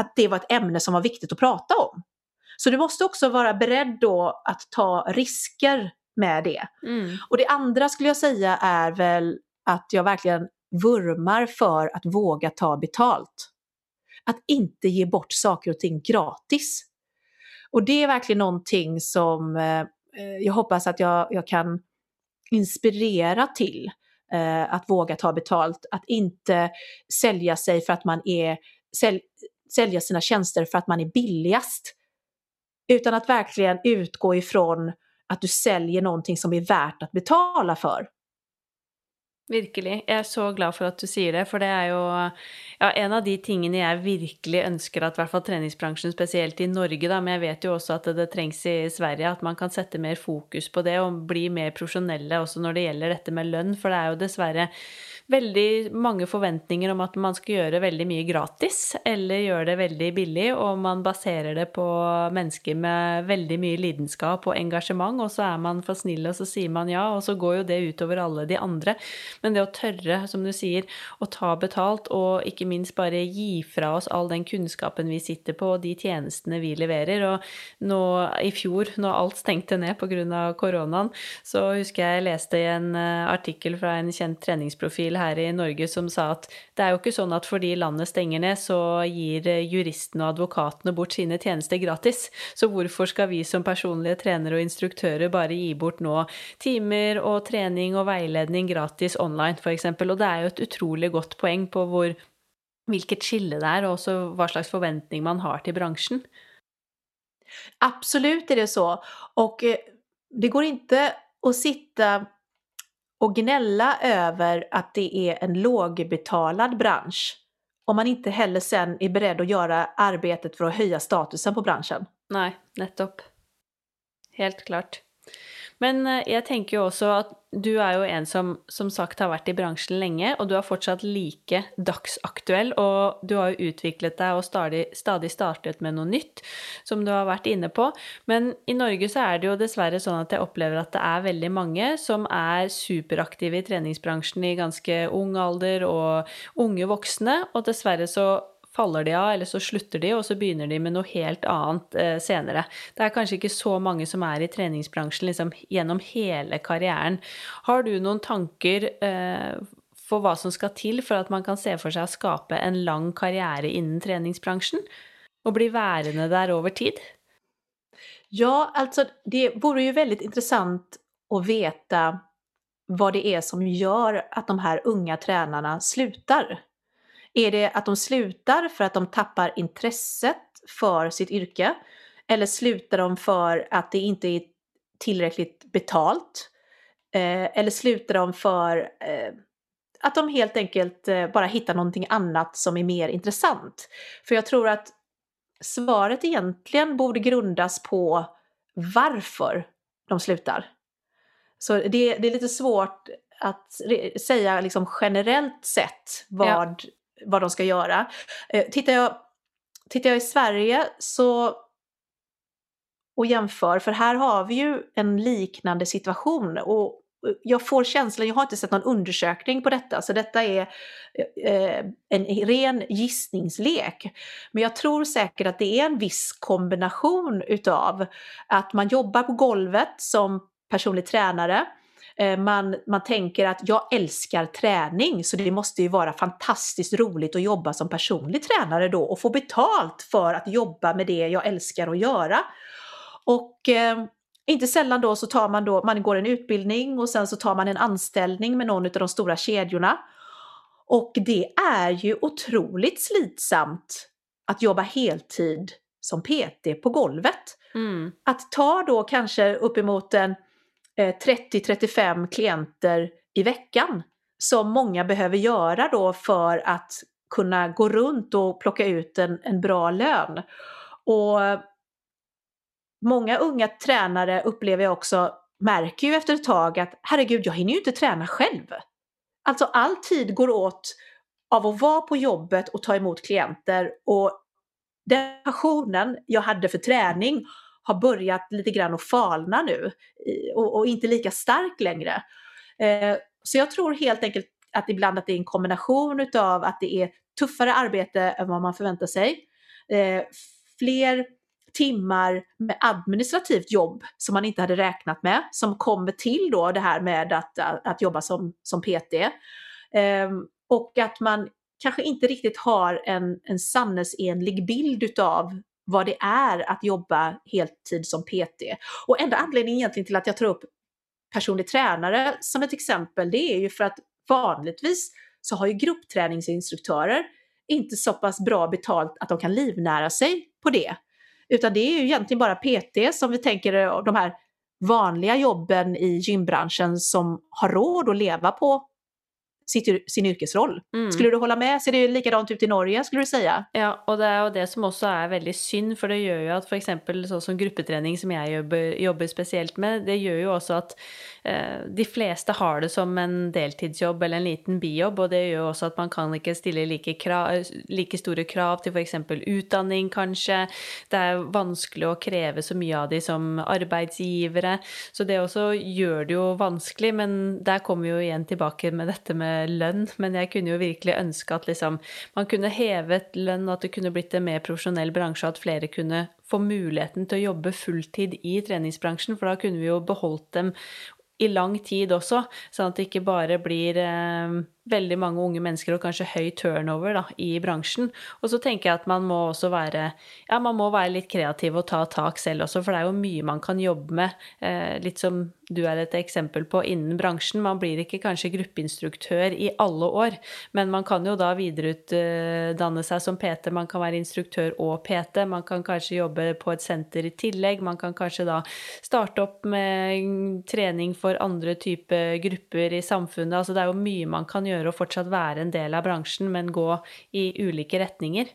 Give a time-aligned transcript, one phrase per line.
[0.00, 2.02] att det var ett ämne som var viktigt att prata om.
[2.56, 6.62] Så du måste också vara beredd då att ta risker med det.
[6.86, 7.16] Mm.
[7.30, 10.48] Och det andra skulle jag säga är väl att jag verkligen
[10.82, 13.50] vurmar för att våga ta betalt.
[14.24, 16.82] Att inte ge bort saker och ting gratis.
[17.70, 19.86] Och det är verkligen någonting som eh,
[20.40, 21.80] jag hoppas att jag, jag kan
[22.50, 23.90] inspirera till.
[24.32, 26.70] Eh, att våga ta betalt, att inte
[27.20, 28.58] sälja sig för att man är,
[28.96, 29.20] säl,
[29.72, 31.96] sälja sina tjänster för att man är billigast.
[32.88, 34.92] Utan att verkligen utgå ifrån
[35.26, 38.08] att du säljer någonting som är värt att betala för.
[39.50, 40.04] Virkelig.
[40.06, 42.30] Jag är så glad för att du säger det, för det är ju
[42.78, 46.66] ja, en av de tingene jag verkligen önskar att i hvert fall treningsbransjen, spesielt i
[46.66, 49.56] Norge, da, men jag vet ju också att det, det trengs i Sverige, att man
[49.56, 53.30] kan sätta mer fokus på det och bli mer profesjonelle också när det gäller detta
[53.30, 54.68] med lön, för det är ju dessverre
[55.30, 60.08] veldig mange forventninger om at man skal gjøre veldig mye gratis, eller gjøre det veldig
[60.16, 61.84] billig, og man baserer det på
[62.34, 66.46] mennesker med veldig mye lidenskap og engasjement, og så er man for snill, og så
[66.48, 68.96] sier man ja, og så går jo det utover alle de andre.
[69.44, 70.88] Men det å tørre, som du sier,
[71.20, 75.58] å ta betalt, og ikke minst bare gi fra oss all den kunnskapen vi sitter
[75.58, 78.02] på, og de tjenestene vi leverer, og nå
[78.42, 80.42] i fjor, når alt stengte ned pga.
[80.58, 81.12] koronaen,
[81.46, 85.38] så husker jeg jeg leste i en eh, artikel artikkel fra en kjent treningsprofil här
[85.38, 88.10] i Norge som sa att det är ju inte så att för att landet eh,
[88.10, 92.30] stänger ner så ger juristerna och advokaterna bort sina tjänster gratis.
[92.54, 96.26] Så varför ska vi som personliga tränare och instruktörer bara ge bort nå
[96.58, 100.10] timmar och träning och vägledning gratis online, till exempel?
[100.10, 102.14] Och det är ju ett otroligt gott poäng på vår,
[102.86, 106.20] vilket skille det är och också vad slags förväntning man har till branschen.
[107.78, 109.04] Absolut är det så.
[109.34, 109.76] Och eh,
[110.30, 111.12] det går inte
[111.46, 112.26] att sitta
[113.20, 117.36] och gnälla över att det är en lågbetalad bransch
[117.84, 121.62] om man inte heller sen är beredd att göra arbetet för att höja statusen på
[121.62, 122.06] branschen.
[122.28, 123.22] Nej, nettopp.
[124.32, 125.00] Helt klart.
[125.78, 129.30] Men eh, jag tänker ju också att du er jo en som som sagt har
[129.32, 134.18] vært i bransjen lenge, og du er fortsatt like dagsaktuell, og du har jo utviklet
[134.20, 136.44] deg og stadig, stadig startet med noe nytt,
[136.86, 137.88] som du har vært inne på.
[138.30, 141.26] Men i Norge så er det jo dessverre sånn at jeg opplever at det er
[141.26, 146.30] veldig mange som er superaktive i treningsbransjen i ganske ung alder, og
[146.62, 148.30] unge voksne, og dessverre så
[148.76, 151.96] faller de av, eller så slutter de, og så begynner de med noe helt annet
[151.98, 152.64] eh, senere.
[152.94, 157.18] Det er kanskje ikke så mange som er i treningsbransjen liksom, gjennom hele karrieren.
[157.66, 159.58] Har du noen tanker eh,
[160.10, 162.82] for hva som skal til for at man kan se for seg å skape en
[162.86, 164.86] lang karriere innen treningsbransjen?
[165.44, 166.92] Och bli værende där över tid?
[168.28, 170.96] Ja, alltså det vore ju väldigt intressant
[171.34, 172.20] att veta
[172.86, 176.60] vad det är som gör att de här unga tränarna slutar.
[177.34, 180.36] Är det att de slutar för att de tappar intresset
[180.78, 181.74] för sitt yrke?
[182.26, 184.42] Eller slutar de för att det inte är
[184.98, 186.50] tillräckligt betalt?
[187.14, 189.32] Eh, eller slutar de för eh,
[190.00, 193.88] att de helt enkelt eh, bara hittar någonting annat som är mer intressant?
[194.24, 194.88] För jag tror att
[195.60, 198.26] svaret egentligen borde grundas på
[198.74, 199.66] varför
[200.08, 200.70] de slutar.
[201.58, 203.08] Så det, det är lite svårt
[203.40, 203.72] att
[204.26, 206.82] säga liksom generellt sett vad,
[207.26, 208.10] vad de ska göra.
[208.48, 209.16] Eh, tittar, jag,
[209.90, 211.56] tittar jag i Sverige så
[213.16, 218.28] och jämför, för här har vi ju en liknande situation och eh, jag får känslan,
[218.28, 220.68] jag har inte sett någon undersökning på detta, så detta är
[221.44, 224.12] eh, eh, en ren gissningslek.
[224.52, 228.06] Men jag tror säkert att det är en viss kombination utav
[228.46, 230.40] att man jobbar på golvet som
[230.70, 231.66] personlig tränare,
[232.38, 237.42] man, man tänker att jag älskar träning så det måste ju vara fantastiskt roligt att
[237.42, 241.88] jobba som personlig tränare då och få betalt för att jobba med det jag älskar
[241.88, 242.38] att göra.
[243.24, 244.04] Och eh,
[244.46, 247.54] inte sällan då så tar man då, man går en utbildning och sen så tar
[247.54, 249.98] man en anställning med någon av de stora kedjorna.
[250.86, 254.08] Och det är ju otroligt slitsamt
[254.46, 257.58] att jobba heltid som PT på golvet.
[257.74, 258.12] Mm.
[258.24, 260.36] Att ta då kanske uppemot en eh,
[261.00, 264.02] Eh, 30-35 klienter i veckan
[264.38, 266.92] som många behöver göra då för att
[267.34, 270.42] kunna gå runt och plocka ut en, en bra lön.
[271.06, 271.38] Och
[273.06, 277.72] många unga tränare upplever jag också märker ju efter ett tag att herregud, jag hinner
[277.72, 278.66] ju inte träna själv.
[279.44, 280.96] Alltså all tid går åt
[281.50, 284.32] av att vara på jobbet och ta emot klienter och
[285.06, 287.44] den passionen jag hade för träning
[287.90, 289.90] har börjat lite grann att falna nu
[290.54, 292.22] och, och inte lika stark längre.
[292.78, 296.78] Eh, så jag tror helt enkelt att ibland att det är en kombination utav att
[296.80, 299.38] det är tuffare arbete än vad man förväntar sig.
[299.88, 300.22] Eh,
[300.78, 301.26] fler
[301.72, 306.80] timmar med administrativt jobb som man inte hade räknat med, som kommer till då det
[306.80, 309.14] här med att, att, att jobba som, som PT.
[309.94, 310.30] Eh,
[310.68, 316.70] och att man kanske inte riktigt har en, en sannesenlig bild utav vad det är
[316.70, 318.62] att jobba heltid som PT.
[319.06, 320.64] Och enda anledningen egentligen till att jag tar upp
[321.34, 327.24] personlig tränare som ett exempel, det är ju för att vanligtvis så har ju gruppträningsinstruktörer
[327.68, 330.96] inte så pass bra betalt att de kan livnära sig på det.
[331.48, 334.32] Utan det är ju egentligen bara PT som vi tänker eh, de här
[334.80, 338.89] vanliga jobben i gymbranschen som har råd att leva på
[339.72, 340.80] sitt, sin yrkesroll.
[340.94, 341.12] Mm.
[341.12, 341.82] Skulle du hålla med?
[341.82, 343.64] Ser det likadant ut i Norge skulle du säga?
[343.72, 346.50] Ja, och det är ju det som också är väldigt synd, för det gör ju
[346.50, 350.48] att för exempel så som gruppeträning som jag jobbar, jobbar speciellt med, det gör ju
[350.48, 350.96] också att
[351.44, 355.70] Eh, de flesta har det som en deltidsjobb eller en liten bijobb, och det gjør
[355.70, 359.14] også at man kan ikke stille like, krav, like store krav til f.eks.
[359.48, 360.66] utdanning, kanskje.
[361.08, 364.78] Det er vanskelig å kreve så mye av de som arbeidsgivere,
[365.12, 367.14] så det også gjør det jo vanskelig.
[367.16, 367.32] Men
[367.64, 370.06] der kommer vi jo igjen tilbake med dette med lønn.
[370.22, 372.00] Men jeg kunne jo virkelig ønske at liksom,
[372.38, 376.28] man kunne hevet lønn, at det kunne blitt en mer profesjonell bransje, at flere kunne
[376.50, 380.74] få muligheten til å jobbe fulltid i treningsbransjen, for da kunne vi jo beholdt dem
[381.40, 382.42] i lang tid også,
[382.74, 387.16] sånn at det ikke bare blir eh, veldig mange unge mennesker og kanskje høy turnover
[387.16, 388.10] da, i bransjen.
[388.40, 391.78] Og så tenker jeg at man må også være ja, man må være litt kreativ
[391.80, 394.36] og ta tak selv også, for det er jo mye man kan jobbe med.
[394.60, 397.62] Eh, litt som du er et eksempel på innen bransjen.
[397.62, 400.38] Man blir ikke kanskje gruppeinstruktør i alle år,
[400.74, 403.70] men man kan jo da videreutdanne seg som PT.
[403.74, 405.44] Man kan være instruktør og PT.
[405.50, 407.84] Man kan kanskje jobbe på et senter i tillegg.
[407.86, 408.58] Man kan kanskje da
[408.98, 413.60] starte opp med trening for andre typer grupper i samfunnet.
[413.60, 416.52] Altså det er jo mye man kan gjøre och fortsatt vara en del av branschen
[416.52, 418.46] men gå i olika riktningar.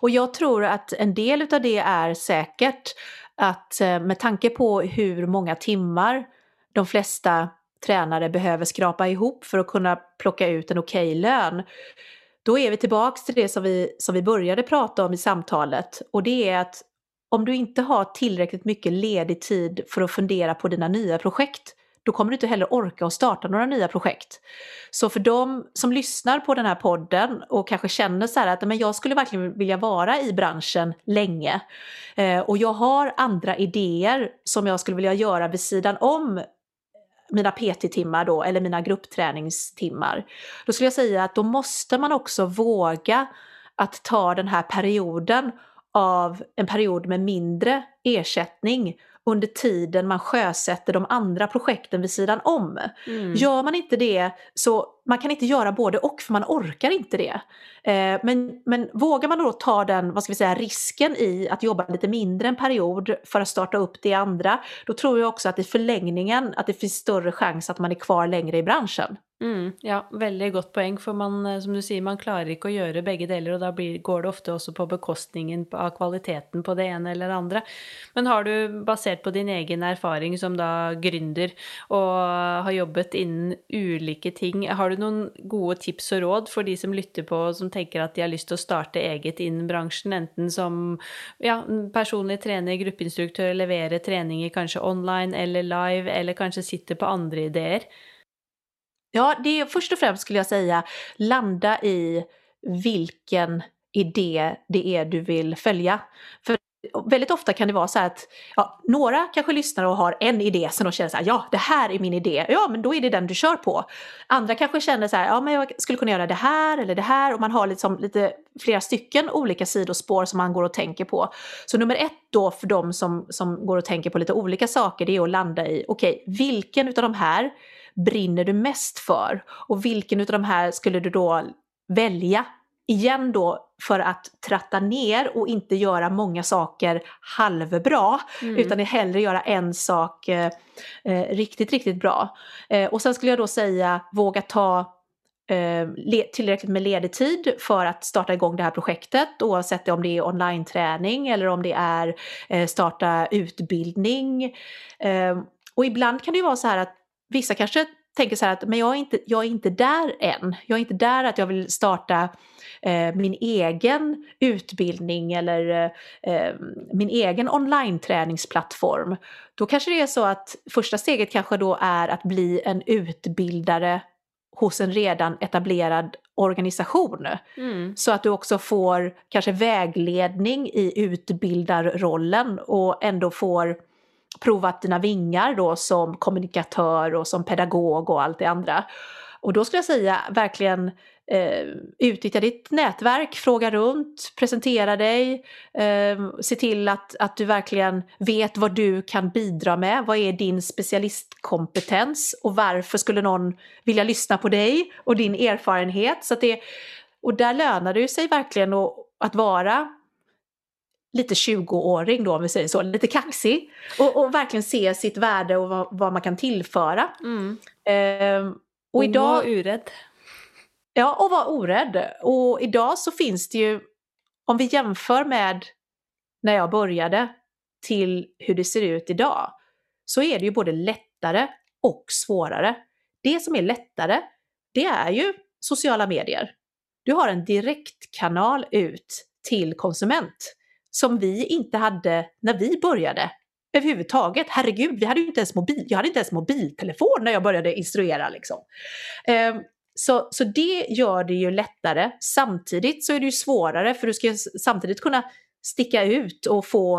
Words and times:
Och 0.00 0.10
jag 0.10 0.34
tror 0.34 0.64
att 0.64 0.92
en 0.92 1.14
del 1.14 1.42
av 1.42 1.62
det 1.62 1.78
är 1.78 2.14
säkert 2.14 2.94
att 3.34 3.80
eh, 3.80 4.00
med 4.00 4.18
tanke 4.18 4.50
på 4.50 4.80
hur 4.80 5.26
många 5.26 5.54
timmar 5.54 6.26
de 6.72 6.86
flesta 6.86 7.48
tränare 7.86 8.30
behöver 8.30 8.64
skrapa 8.64 9.08
ihop 9.08 9.44
för 9.44 9.58
att 9.58 9.66
kunna 9.66 9.96
plocka 9.96 10.48
ut 10.48 10.70
en 10.70 10.78
okej 10.78 11.10
okay 11.10 11.20
lön. 11.20 11.62
Då 12.42 12.58
är 12.58 12.70
vi 12.70 12.76
tillbaks 12.76 13.24
till 13.24 13.34
det 13.34 13.48
som 13.48 13.62
vi, 13.62 13.96
som 13.98 14.14
vi 14.14 14.22
började 14.22 14.62
prata 14.62 15.04
om 15.04 15.12
i 15.12 15.16
samtalet 15.16 16.02
och 16.12 16.22
det 16.22 16.48
är 16.48 16.58
att 16.58 16.82
om 17.28 17.44
du 17.44 17.54
inte 17.54 17.82
har 17.82 18.04
tillräckligt 18.04 18.64
mycket 18.64 18.92
ledig 18.92 19.40
tid 19.40 19.80
för 19.88 20.02
att 20.02 20.10
fundera 20.10 20.54
på 20.54 20.68
dina 20.68 20.88
nya 20.88 21.18
projekt 21.18 21.74
då 22.08 22.12
kommer 22.12 22.30
du 22.30 22.34
inte 22.34 22.46
heller 22.46 22.74
orka 22.74 23.06
att 23.06 23.12
starta 23.12 23.48
några 23.48 23.66
nya 23.66 23.88
projekt. 23.88 24.40
Så 24.90 25.08
för 25.08 25.20
de 25.20 25.66
som 25.72 25.92
lyssnar 25.92 26.40
på 26.40 26.54
den 26.54 26.66
här 26.66 26.74
podden 26.74 27.42
och 27.48 27.68
kanske 27.68 27.88
känner 27.88 28.26
så 28.26 28.40
här 28.40 28.46
att 28.46 28.62
men 28.62 28.78
jag 28.78 28.94
skulle 28.94 29.14
verkligen 29.14 29.58
vilja 29.58 29.76
vara 29.76 30.20
i 30.20 30.32
branschen 30.32 30.94
länge 31.04 31.60
eh, 32.16 32.40
och 32.40 32.58
jag 32.58 32.72
har 32.72 33.14
andra 33.16 33.56
idéer 33.56 34.30
som 34.44 34.66
jag 34.66 34.80
skulle 34.80 34.94
vilja 34.94 35.14
göra 35.14 35.48
vid 35.48 35.60
sidan 35.60 35.96
om 36.00 36.40
mina 37.30 37.50
PT-timmar 37.50 38.24
då, 38.24 38.42
eller 38.42 38.60
mina 38.60 38.80
gruppträningstimmar. 38.80 40.26
Då 40.66 40.72
skulle 40.72 40.86
jag 40.86 40.92
säga 40.92 41.24
att 41.24 41.34
då 41.34 41.42
måste 41.42 41.98
man 41.98 42.12
också 42.12 42.46
våga 42.46 43.26
att 43.76 44.02
ta 44.02 44.34
den 44.34 44.48
här 44.48 44.62
perioden 44.62 45.52
av 45.92 46.42
en 46.56 46.66
period 46.66 47.06
med 47.06 47.20
mindre 47.20 47.82
ersättning 48.04 48.96
under 49.30 49.46
tiden 49.46 50.06
man 50.06 50.18
sjösätter 50.18 50.92
de 50.92 51.06
andra 51.08 51.46
projekten 51.46 52.00
vid 52.00 52.10
sidan 52.10 52.40
om. 52.44 52.78
Mm. 53.06 53.34
Gör 53.34 53.62
man 53.62 53.74
inte 53.74 53.96
det 53.96 54.30
så 54.54 54.86
man 55.08 55.18
kan 55.18 55.30
inte 55.30 55.46
göra 55.46 55.72
både 55.72 55.98
och 55.98 56.22
för 56.22 56.32
man 56.32 56.44
orkar 56.44 56.90
inte 56.90 57.16
det. 57.16 57.40
Eh, 57.82 58.20
men, 58.22 58.62
men 58.66 58.90
vågar 58.92 59.28
man 59.28 59.38
då 59.38 59.52
ta 59.52 59.84
den 59.84 60.12
vad 60.12 60.24
ska 60.24 60.30
vi 60.30 60.36
säga, 60.36 60.54
risken 60.54 61.16
i 61.16 61.48
att 61.50 61.62
jobba 61.62 61.86
lite 61.88 62.08
mindre 62.08 62.48
en 62.48 62.56
period 62.56 63.14
för 63.24 63.40
att 63.40 63.48
starta 63.48 63.78
upp 63.78 64.02
det 64.02 64.14
andra, 64.14 64.60
då 64.86 64.92
tror 64.92 65.20
jag 65.20 65.28
också 65.28 65.48
att 65.48 65.58
i 65.58 65.64
förlängningen 65.64 66.54
att 66.56 66.66
det 66.66 66.72
finns 66.72 66.94
större 66.94 67.32
chans 67.32 67.70
att 67.70 67.78
man 67.78 67.90
är 67.90 67.94
kvar 67.94 68.26
längre 68.26 68.56
i 68.56 68.62
branschen. 68.62 69.16
Mm, 69.40 69.72
ja, 69.80 70.08
väldigt 70.12 70.52
gott 70.52 70.72
poäng, 70.72 70.98
för 70.98 71.12
man, 71.12 71.46
eh, 71.46 71.60
som 71.60 71.72
du 71.72 71.82
säger, 71.82 72.02
man 72.02 72.18
klarar 72.18 72.48
inte 72.48 72.68
att 72.68 72.74
göra 72.74 73.02
bägge 73.02 73.26
delar 73.26 73.52
och 73.52 73.60
då 73.60 73.72
blir, 73.72 73.98
går 73.98 74.22
det 74.22 74.28
ofta 74.28 74.54
också 74.54 74.72
på 74.72 74.86
bekostningen 74.86 75.66
av 75.72 75.90
kvaliteten 75.90 76.62
på 76.62 76.74
det 76.74 76.84
ena 76.84 77.10
eller 77.10 77.28
det 77.28 77.34
andra. 77.34 77.62
Men 78.14 78.26
har 78.26 78.44
du, 78.44 78.84
baserat 78.84 79.22
på 79.22 79.30
din 79.30 79.48
egen 79.48 79.82
erfarenhet 79.82 80.40
som 80.40 80.56
då 80.56 80.64
gründer 81.00 81.50
och 81.88 81.98
har 82.64 82.70
jobbat 82.70 83.14
inom 83.14 83.54
olika 83.68 84.30
ting, 84.30 84.70
har 84.70 84.90
du 84.90 84.96
några 84.98 85.30
goda 85.38 85.80
tips 85.80 86.12
och 86.12 86.20
råd 86.20 86.48
för 86.48 86.62
de 86.62 86.76
som 86.76 86.94
lyssnar 86.94 87.24
på 87.24 87.36
och 87.36 87.56
som 87.56 87.70
tänker 87.70 88.00
att 88.00 88.14
de 88.14 88.20
har 88.20 88.28
lust 88.28 88.52
att 88.52 88.60
starta 88.60 88.98
eget 88.98 89.40
inom 89.40 89.66
branschen, 89.66 90.12
enten 90.12 90.50
som 90.50 90.98
ja, 91.38 91.64
personlig 91.92 92.40
tränare, 92.40 92.76
gruppinstruktör, 92.76 93.54
leverera 93.54 93.98
träning 93.98 94.50
kanske 94.50 94.80
online 94.80 95.34
eller 95.34 95.62
live, 95.62 96.10
eller 96.10 96.32
kanske 96.32 96.62
sitter 96.62 96.94
på 96.94 97.06
andra 97.06 97.38
idéer? 97.38 97.82
Ja, 99.10 99.40
det 99.44 99.60
är 99.60 99.66
först 99.66 99.92
och 99.92 99.98
främst 99.98 100.22
skulle 100.22 100.38
jag 100.38 100.46
säga 100.46 100.84
landa 101.16 101.82
i 101.82 102.24
vilken 102.84 103.62
idé 103.92 104.56
det 104.68 104.96
är 104.96 105.04
du 105.04 105.20
vill 105.20 105.56
följa. 105.56 106.00
För 106.46 106.56
väldigt 107.10 107.30
ofta 107.30 107.52
kan 107.52 107.68
det 107.68 107.74
vara 107.74 107.88
så 107.88 107.98
att 107.98 108.28
ja, 108.56 108.80
några 108.84 109.26
kanske 109.34 109.52
lyssnar 109.52 109.84
och 109.84 109.96
har 109.96 110.16
en 110.20 110.40
idé 110.40 110.68
som 110.72 110.84
de 110.84 110.92
känner 110.92 111.08
så 111.10 111.16
här, 111.16 111.24
ja 111.24 111.48
det 111.50 111.56
här 111.56 111.90
är 111.90 111.98
min 111.98 112.14
idé, 112.14 112.46
ja 112.48 112.68
men 112.70 112.82
då 112.82 112.94
är 112.94 113.00
det 113.00 113.10
den 113.10 113.26
du 113.26 113.34
kör 113.34 113.56
på. 113.56 113.84
Andra 114.26 114.54
kanske 114.54 114.80
känner 114.80 115.08
så 115.08 115.16
här, 115.16 115.26
ja 115.26 115.40
men 115.40 115.54
jag 115.54 115.72
skulle 115.78 115.98
kunna 115.98 116.10
göra 116.10 116.26
det 116.26 116.34
här 116.34 116.78
eller 116.78 116.94
det 116.94 117.02
här 117.02 117.34
och 117.34 117.40
man 117.40 117.50
har 117.50 117.66
liksom 117.66 117.98
lite 117.98 118.32
flera 118.60 118.80
stycken 118.80 119.30
olika 119.30 119.66
sidospår 119.66 120.24
som 120.24 120.36
man 120.36 120.52
går 120.52 120.62
och 120.62 120.74
tänker 120.74 121.04
på. 121.04 121.32
Så 121.66 121.78
nummer 121.78 121.94
ett 121.94 122.12
då 122.30 122.50
för 122.50 122.66
de 122.66 122.92
som, 122.92 123.26
som 123.28 123.66
går 123.66 123.76
och 123.76 123.84
tänker 123.84 124.10
på 124.10 124.18
lite 124.18 124.32
olika 124.32 124.66
saker 124.66 125.06
det 125.06 125.16
är 125.16 125.22
att 125.22 125.30
landa 125.30 125.66
i, 125.66 125.84
okej 125.88 126.10
okay, 126.10 126.34
vilken 126.38 126.88
utav 126.88 127.02
de 127.02 127.14
här 127.14 127.50
brinner 128.04 128.44
du 128.44 128.52
mest 128.52 128.98
för? 128.98 129.44
Och 129.68 129.84
vilken 129.84 130.20
utav 130.20 130.32
de 130.32 130.44
här 130.44 130.70
skulle 130.70 131.00
du 131.00 131.10
då 131.10 131.42
välja? 131.88 132.46
Igen 132.86 133.32
då 133.32 133.67
för 133.82 134.00
att 134.00 134.30
tratta 134.48 134.80
ner 134.80 135.36
och 135.36 135.48
inte 135.48 135.76
göra 135.76 136.10
många 136.10 136.42
saker 136.42 137.02
halvbra 137.20 138.20
mm. 138.42 138.56
utan 138.56 138.78
hellre 138.78 139.20
göra 139.20 139.40
en 139.40 139.74
sak 139.74 140.28
eh, 140.28 140.50
eh, 141.04 141.36
riktigt, 141.36 141.72
riktigt 141.72 142.00
bra. 142.00 142.36
Eh, 142.68 142.88
och 142.88 143.02
sen 143.02 143.14
skulle 143.14 143.32
jag 143.32 143.38
då 143.38 143.46
säga 143.46 144.00
våga 144.12 144.42
ta 144.42 144.78
eh, 145.50 145.88
tillräckligt 146.32 146.72
med 146.72 146.82
ledig 146.82 147.12
tid 147.12 147.54
för 147.58 147.86
att 147.86 148.04
starta 148.04 148.34
igång 148.34 148.56
det 148.56 148.62
här 148.62 148.70
projektet 148.70 149.42
oavsett 149.42 149.88
om 149.88 150.02
det 150.02 150.08
är 150.08 150.26
online-träning 150.26 151.28
eller 151.28 151.46
om 151.46 151.62
det 151.62 151.72
är 151.72 152.14
eh, 152.48 152.66
starta 152.66 153.28
utbildning. 153.30 154.54
Och 155.74 155.84
ibland 155.84 156.22
kan 156.22 156.32
det 156.32 156.38
ju 156.38 156.44
vara 156.44 156.56
så 156.56 156.68
här 156.68 156.78
att 156.78 156.94
Vissa 157.30 157.54
kanske 157.54 157.86
tänker 158.18 158.36
så 158.36 158.44
här 158.44 158.52
att 158.52 158.68
men 158.68 158.78
jag, 158.78 158.90
är 158.90 158.98
inte, 158.98 159.18
jag 159.26 159.44
är 159.44 159.48
inte 159.48 159.70
där 159.70 160.12
än. 160.20 160.56
Jag 160.66 160.76
är 160.76 160.80
inte 160.80 160.94
där 160.94 161.24
att 161.24 161.38
jag 161.38 161.46
vill 161.46 161.72
starta 161.72 162.28
eh, 162.82 163.14
min 163.14 163.34
egen 163.40 164.26
utbildning 164.40 165.32
eller 165.32 165.84
eh, 166.22 166.54
min 166.92 167.08
egen 167.08 167.48
online-träningsplattform. 167.48 169.16
Då 169.54 169.66
kanske 169.66 169.90
det 169.90 170.00
är 170.00 170.06
så 170.06 170.24
att 170.24 170.56
första 170.70 170.98
steget 170.98 171.32
kanske 171.32 171.56
då 171.56 171.78
är 171.80 172.08
att 172.08 172.22
bli 172.22 172.60
en 172.64 172.82
utbildare 172.86 174.00
hos 174.56 174.80
en 174.80 174.92
redan 174.92 175.36
etablerad 175.40 176.16
organisation. 176.34 177.26
Mm. 177.56 177.96
Så 177.96 178.12
att 178.12 178.22
du 178.22 178.28
också 178.28 178.58
får 178.58 179.14
kanske 179.28 179.52
vägledning 179.52 180.66
i 180.66 180.92
utbildarrollen 180.96 182.58
och 182.58 183.04
ändå 183.04 183.30
får 183.30 183.87
provat 184.40 184.82
dina 184.82 184.98
vingar 184.98 185.54
då 185.54 185.76
som 185.76 186.16
kommunikatör 186.16 187.14
och 187.14 187.26
som 187.26 187.44
pedagog 187.44 188.10
och 188.10 188.22
allt 188.22 188.38
det 188.38 188.46
andra. 188.46 188.84
Och 189.40 189.52
då 189.52 189.64
skulle 189.64 189.78
jag 189.78 189.84
säga 189.84 190.18
verkligen 190.30 190.90
eh, 191.30 191.66
utnyttja 191.98 192.40
ditt 192.40 192.70
nätverk, 192.70 193.34
fråga 193.34 193.70
runt, 193.70 194.32
presentera 194.38 194.96
dig, 194.96 195.44
eh, 195.74 196.30
se 196.40 196.54
till 196.54 196.88
att, 196.88 197.16
att 197.18 197.36
du 197.36 197.44
verkligen 197.44 198.02
vet 198.18 198.56
vad 198.56 198.74
du 198.74 199.02
kan 199.02 199.28
bidra 199.28 199.76
med. 199.76 200.06
Vad 200.06 200.16
är 200.16 200.32
din 200.32 200.62
specialistkompetens 200.62 202.40
och 202.42 202.56
varför 202.56 202.98
skulle 202.98 203.22
någon 203.22 203.56
vilja 203.84 204.04
lyssna 204.04 204.38
på 204.38 204.48
dig 204.48 204.92
och 205.04 205.16
din 205.16 205.34
erfarenhet? 205.34 206.24
Så 206.24 206.34
det, 206.34 206.60
och 207.22 207.36
där 207.36 207.54
lönar 207.54 207.94
det 207.94 208.08
sig 208.08 208.28
verkligen 208.28 208.72
att, 208.74 208.94
att 209.18 209.34
vara 209.34 209.97
lite 211.12 211.34
20-åring 211.34 212.24
då 212.24 212.34
om 212.34 212.42
vi 212.42 212.48
säger 212.48 212.68
så, 212.68 212.82
lite 212.82 213.06
kaxig. 213.06 213.70
Och, 213.98 214.16
och 214.16 214.34
verkligen 214.34 214.62
se 214.62 214.94
sitt 214.94 215.16
värde 215.16 215.56
och 215.56 215.68
vad, 215.68 215.88
vad 215.90 216.12
man 216.12 216.22
kan 216.22 216.36
tillföra. 216.36 217.10
Mm. 217.20 217.58
Eh, 217.84 218.52
och, 218.52 218.56
och 218.92 219.04
idag... 219.04 219.22
vara 219.22 219.42
orädd. 219.42 219.90
Ja, 220.92 221.14
och 221.14 221.30
vara 221.30 221.46
orädd. 221.46 222.14
Och 222.22 222.60
idag 222.60 222.98
så 222.98 223.10
finns 223.10 223.48
det 223.48 223.58
ju, 223.58 223.80
om 224.44 224.56
vi 224.56 224.64
jämför 224.64 225.24
med 225.24 225.64
när 226.42 226.54
jag 226.54 226.70
började 226.70 227.28
till 227.86 228.26
hur 228.38 228.54
det 228.54 228.64
ser 228.64 228.82
ut 228.82 229.10
idag, 229.10 229.52
så 230.04 230.22
är 230.22 230.38
det 230.38 230.44
ju 230.44 230.50
både 230.50 230.72
lättare 230.72 231.46
och 231.82 232.04
svårare. 232.08 232.76
Det 233.22 233.40
som 233.40 233.56
är 233.56 233.62
lättare, 233.62 234.20
det 234.74 234.84
är 234.84 235.10
ju 235.10 235.34
sociala 235.60 236.06
medier. 236.06 236.54
Du 237.02 237.12
har 237.12 237.28
en 237.28 237.44
direktkanal 237.44 238.66
ut 238.70 239.26
till 239.48 239.74
konsument 239.74 240.57
som 241.00 241.18
vi 241.18 241.46
inte 241.46 241.78
hade 241.78 242.26
när 242.40 242.58
vi 242.58 242.78
började 242.82 243.30
överhuvudtaget. 243.76 244.46
Herregud, 244.48 245.00
vi 245.00 245.06
hade 245.06 245.20
ju 245.20 245.26
inte 245.26 245.40
ens 245.40 245.54
mobil, 245.54 245.86
jag 245.88 245.96
hade 245.96 246.08
inte 246.08 246.18
ens 246.18 246.32
mobiltelefon 246.32 247.18
när 247.20 247.32
jag 247.32 247.42
började 247.42 247.74
instruera. 247.74 248.28
Liksom. 248.28 248.58
Eh, 249.28 249.56
så, 249.94 250.28
så 250.30 250.44
det 250.44 250.86
gör 250.88 251.24
det 251.24 251.34
ju 251.34 251.50
lättare. 251.50 252.10
Samtidigt 252.20 253.04
så 253.04 253.12
är 253.12 253.20
det 253.20 253.26
ju 253.26 253.32
svårare 253.32 253.94
för 253.94 254.06
du 254.06 254.14
ska 254.14 254.34
samtidigt 254.60 255.00
kunna 255.00 255.24
sticka 255.62 256.04
ut 256.04 256.46
och 256.46 256.66
få 256.66 256.98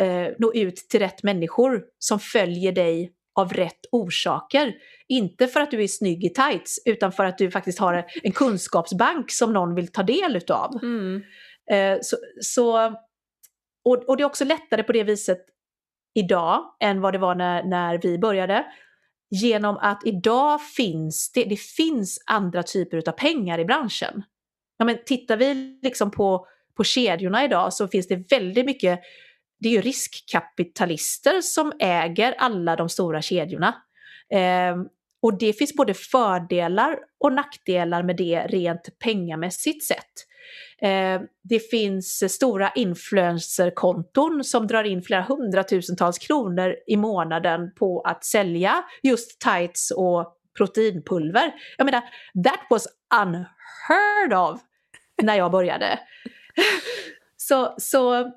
eh, 0.00 0.28
nå 0.38 0.52
ut 0.54 0.76
till 0.76 1.00
rätt 1.00 1.22
människor 1.22 1.84
som 1.98 2.20
följer 2.20 2.72
dig 2.72 3.12
av 3.34 3.52
rätt 3.52 3.80
orsaker. 3.92 4.74
Inte 5.08 5.46
för 5.46 5.60
att 5.60 5.70
du 5.70 5.82
är 5.82 5.86
snygg 5.86 6.24
i 6.24 6.30
tights 6.32 6.78
utan 6.84 7.12
för 7.12 7.24
att 7.24 7.38
du 7.38 7.50
faktiskt 7.50 7.78
har 7.78 8.04
en 8.22 8.32
kunskapsbank 8.32 9.30
som 9.30 9.52
någon 9.52 9.74
vill 9.74 9.92
ta 9.92 10.02
del 10.02 10.36
utav. 10.36 10.78
Mm. 10.82 11.22
Eh, 11.70 11.98
så, 12.02 12.16
så 12.40 12.94
och, 13.88 14.08
och 14.08 14.16
det 14.16 14.22
är 14.22 14.26
också 14.26 14.44
lättare 14.44 14.82
på 14.82 14.92
det 14.92 15.04
viset 15.04 15.38
idag 16.14 16.76
än 16.80 17.00
vad 17.00 17.14
det 17.14 17.18
var 17.18 17.34
när, 17.34 17.62
när 17.62 17.98
vi 18.02 18.18
började. 18.18 18.66
Genom 19.30 19.76
att 19.76 20.02
idag 20.04 20.62
finns 20.62 21.32
det, 21.32 21.44
det 21.44 21.60
finns 21.60 22.22
andra 22.26 22.62
typer 22.62 23.08
av 23.08 23.12
pengar 23.12 23.58
i 23.58 23.64
branschen. 23.64 24.22
Ja, 24.78 24.84
men 24.84 24.98
tittar 25.06 25.36
vi 25.36 25.78
liksom 25.82 26.10
på, 26.10 26.46
på 26.76 26.84
kedjorna 26.84 27.44
idag 27.44 27.72
så 27.72 27.88
finns 27.88 28.08
det 28.08 28.32
väldigt 28.32 28.66
mycket, 28.66 29.00
det 29.60 29.68
är 29.68 29.72
ju 29.72 29.80
riskkapitalister 29.80 31.40
som 31.40 31.72
äger 31.78 32.34
alla 32.38 32.76
de 32.76 32.88
stora 32.88 33.22
kedjorna. 33.22 33.74
Eh, 34.32 34.76
och 35.22 35.38
det 35.38 35.52
finns 35.52 35.74
både 35.74 35.94
fördelar 35.94 36.98
och 37.20 37.32
nackdelar 37.32 38.02
med 38.02 38.16
det 38.16 38.46
rent 38.46 38.98
pengamässigt 38.98 39.84
sett. 39.84 40.27
Eh, 40.82 41.20
det 41.42 41.70
finns 41.70 42.34
stora 42.34 42.72
influencerkonton 42.74 44.44
som 44.44 44.66
drar 44.66 44.84
in 44.84 45.02
flera 45.02 45.22
hundratusentals 45.22 46.18
kronor 46.18 46.76
i 46.86 46.96
månaden 46.96 47.74
på 47.74 48.00
att 48.00 48.24
sälja 48.24 48.84
just 49.02 49.40
tights 49.40 49.90
och 49.90 50.34
proteinpulver. 50.58 51.52
Jag 51.78 51.84
menar, 51.84 52.00
that 52.44 52.60
was 52.70 52.86
unheard 53.22 54.52
of 54.52 54.60
när 55.22 55.34
jag 55.34 55.50
började. 55.50 55.98
så, 57.36 57.74
så 57.78 58.32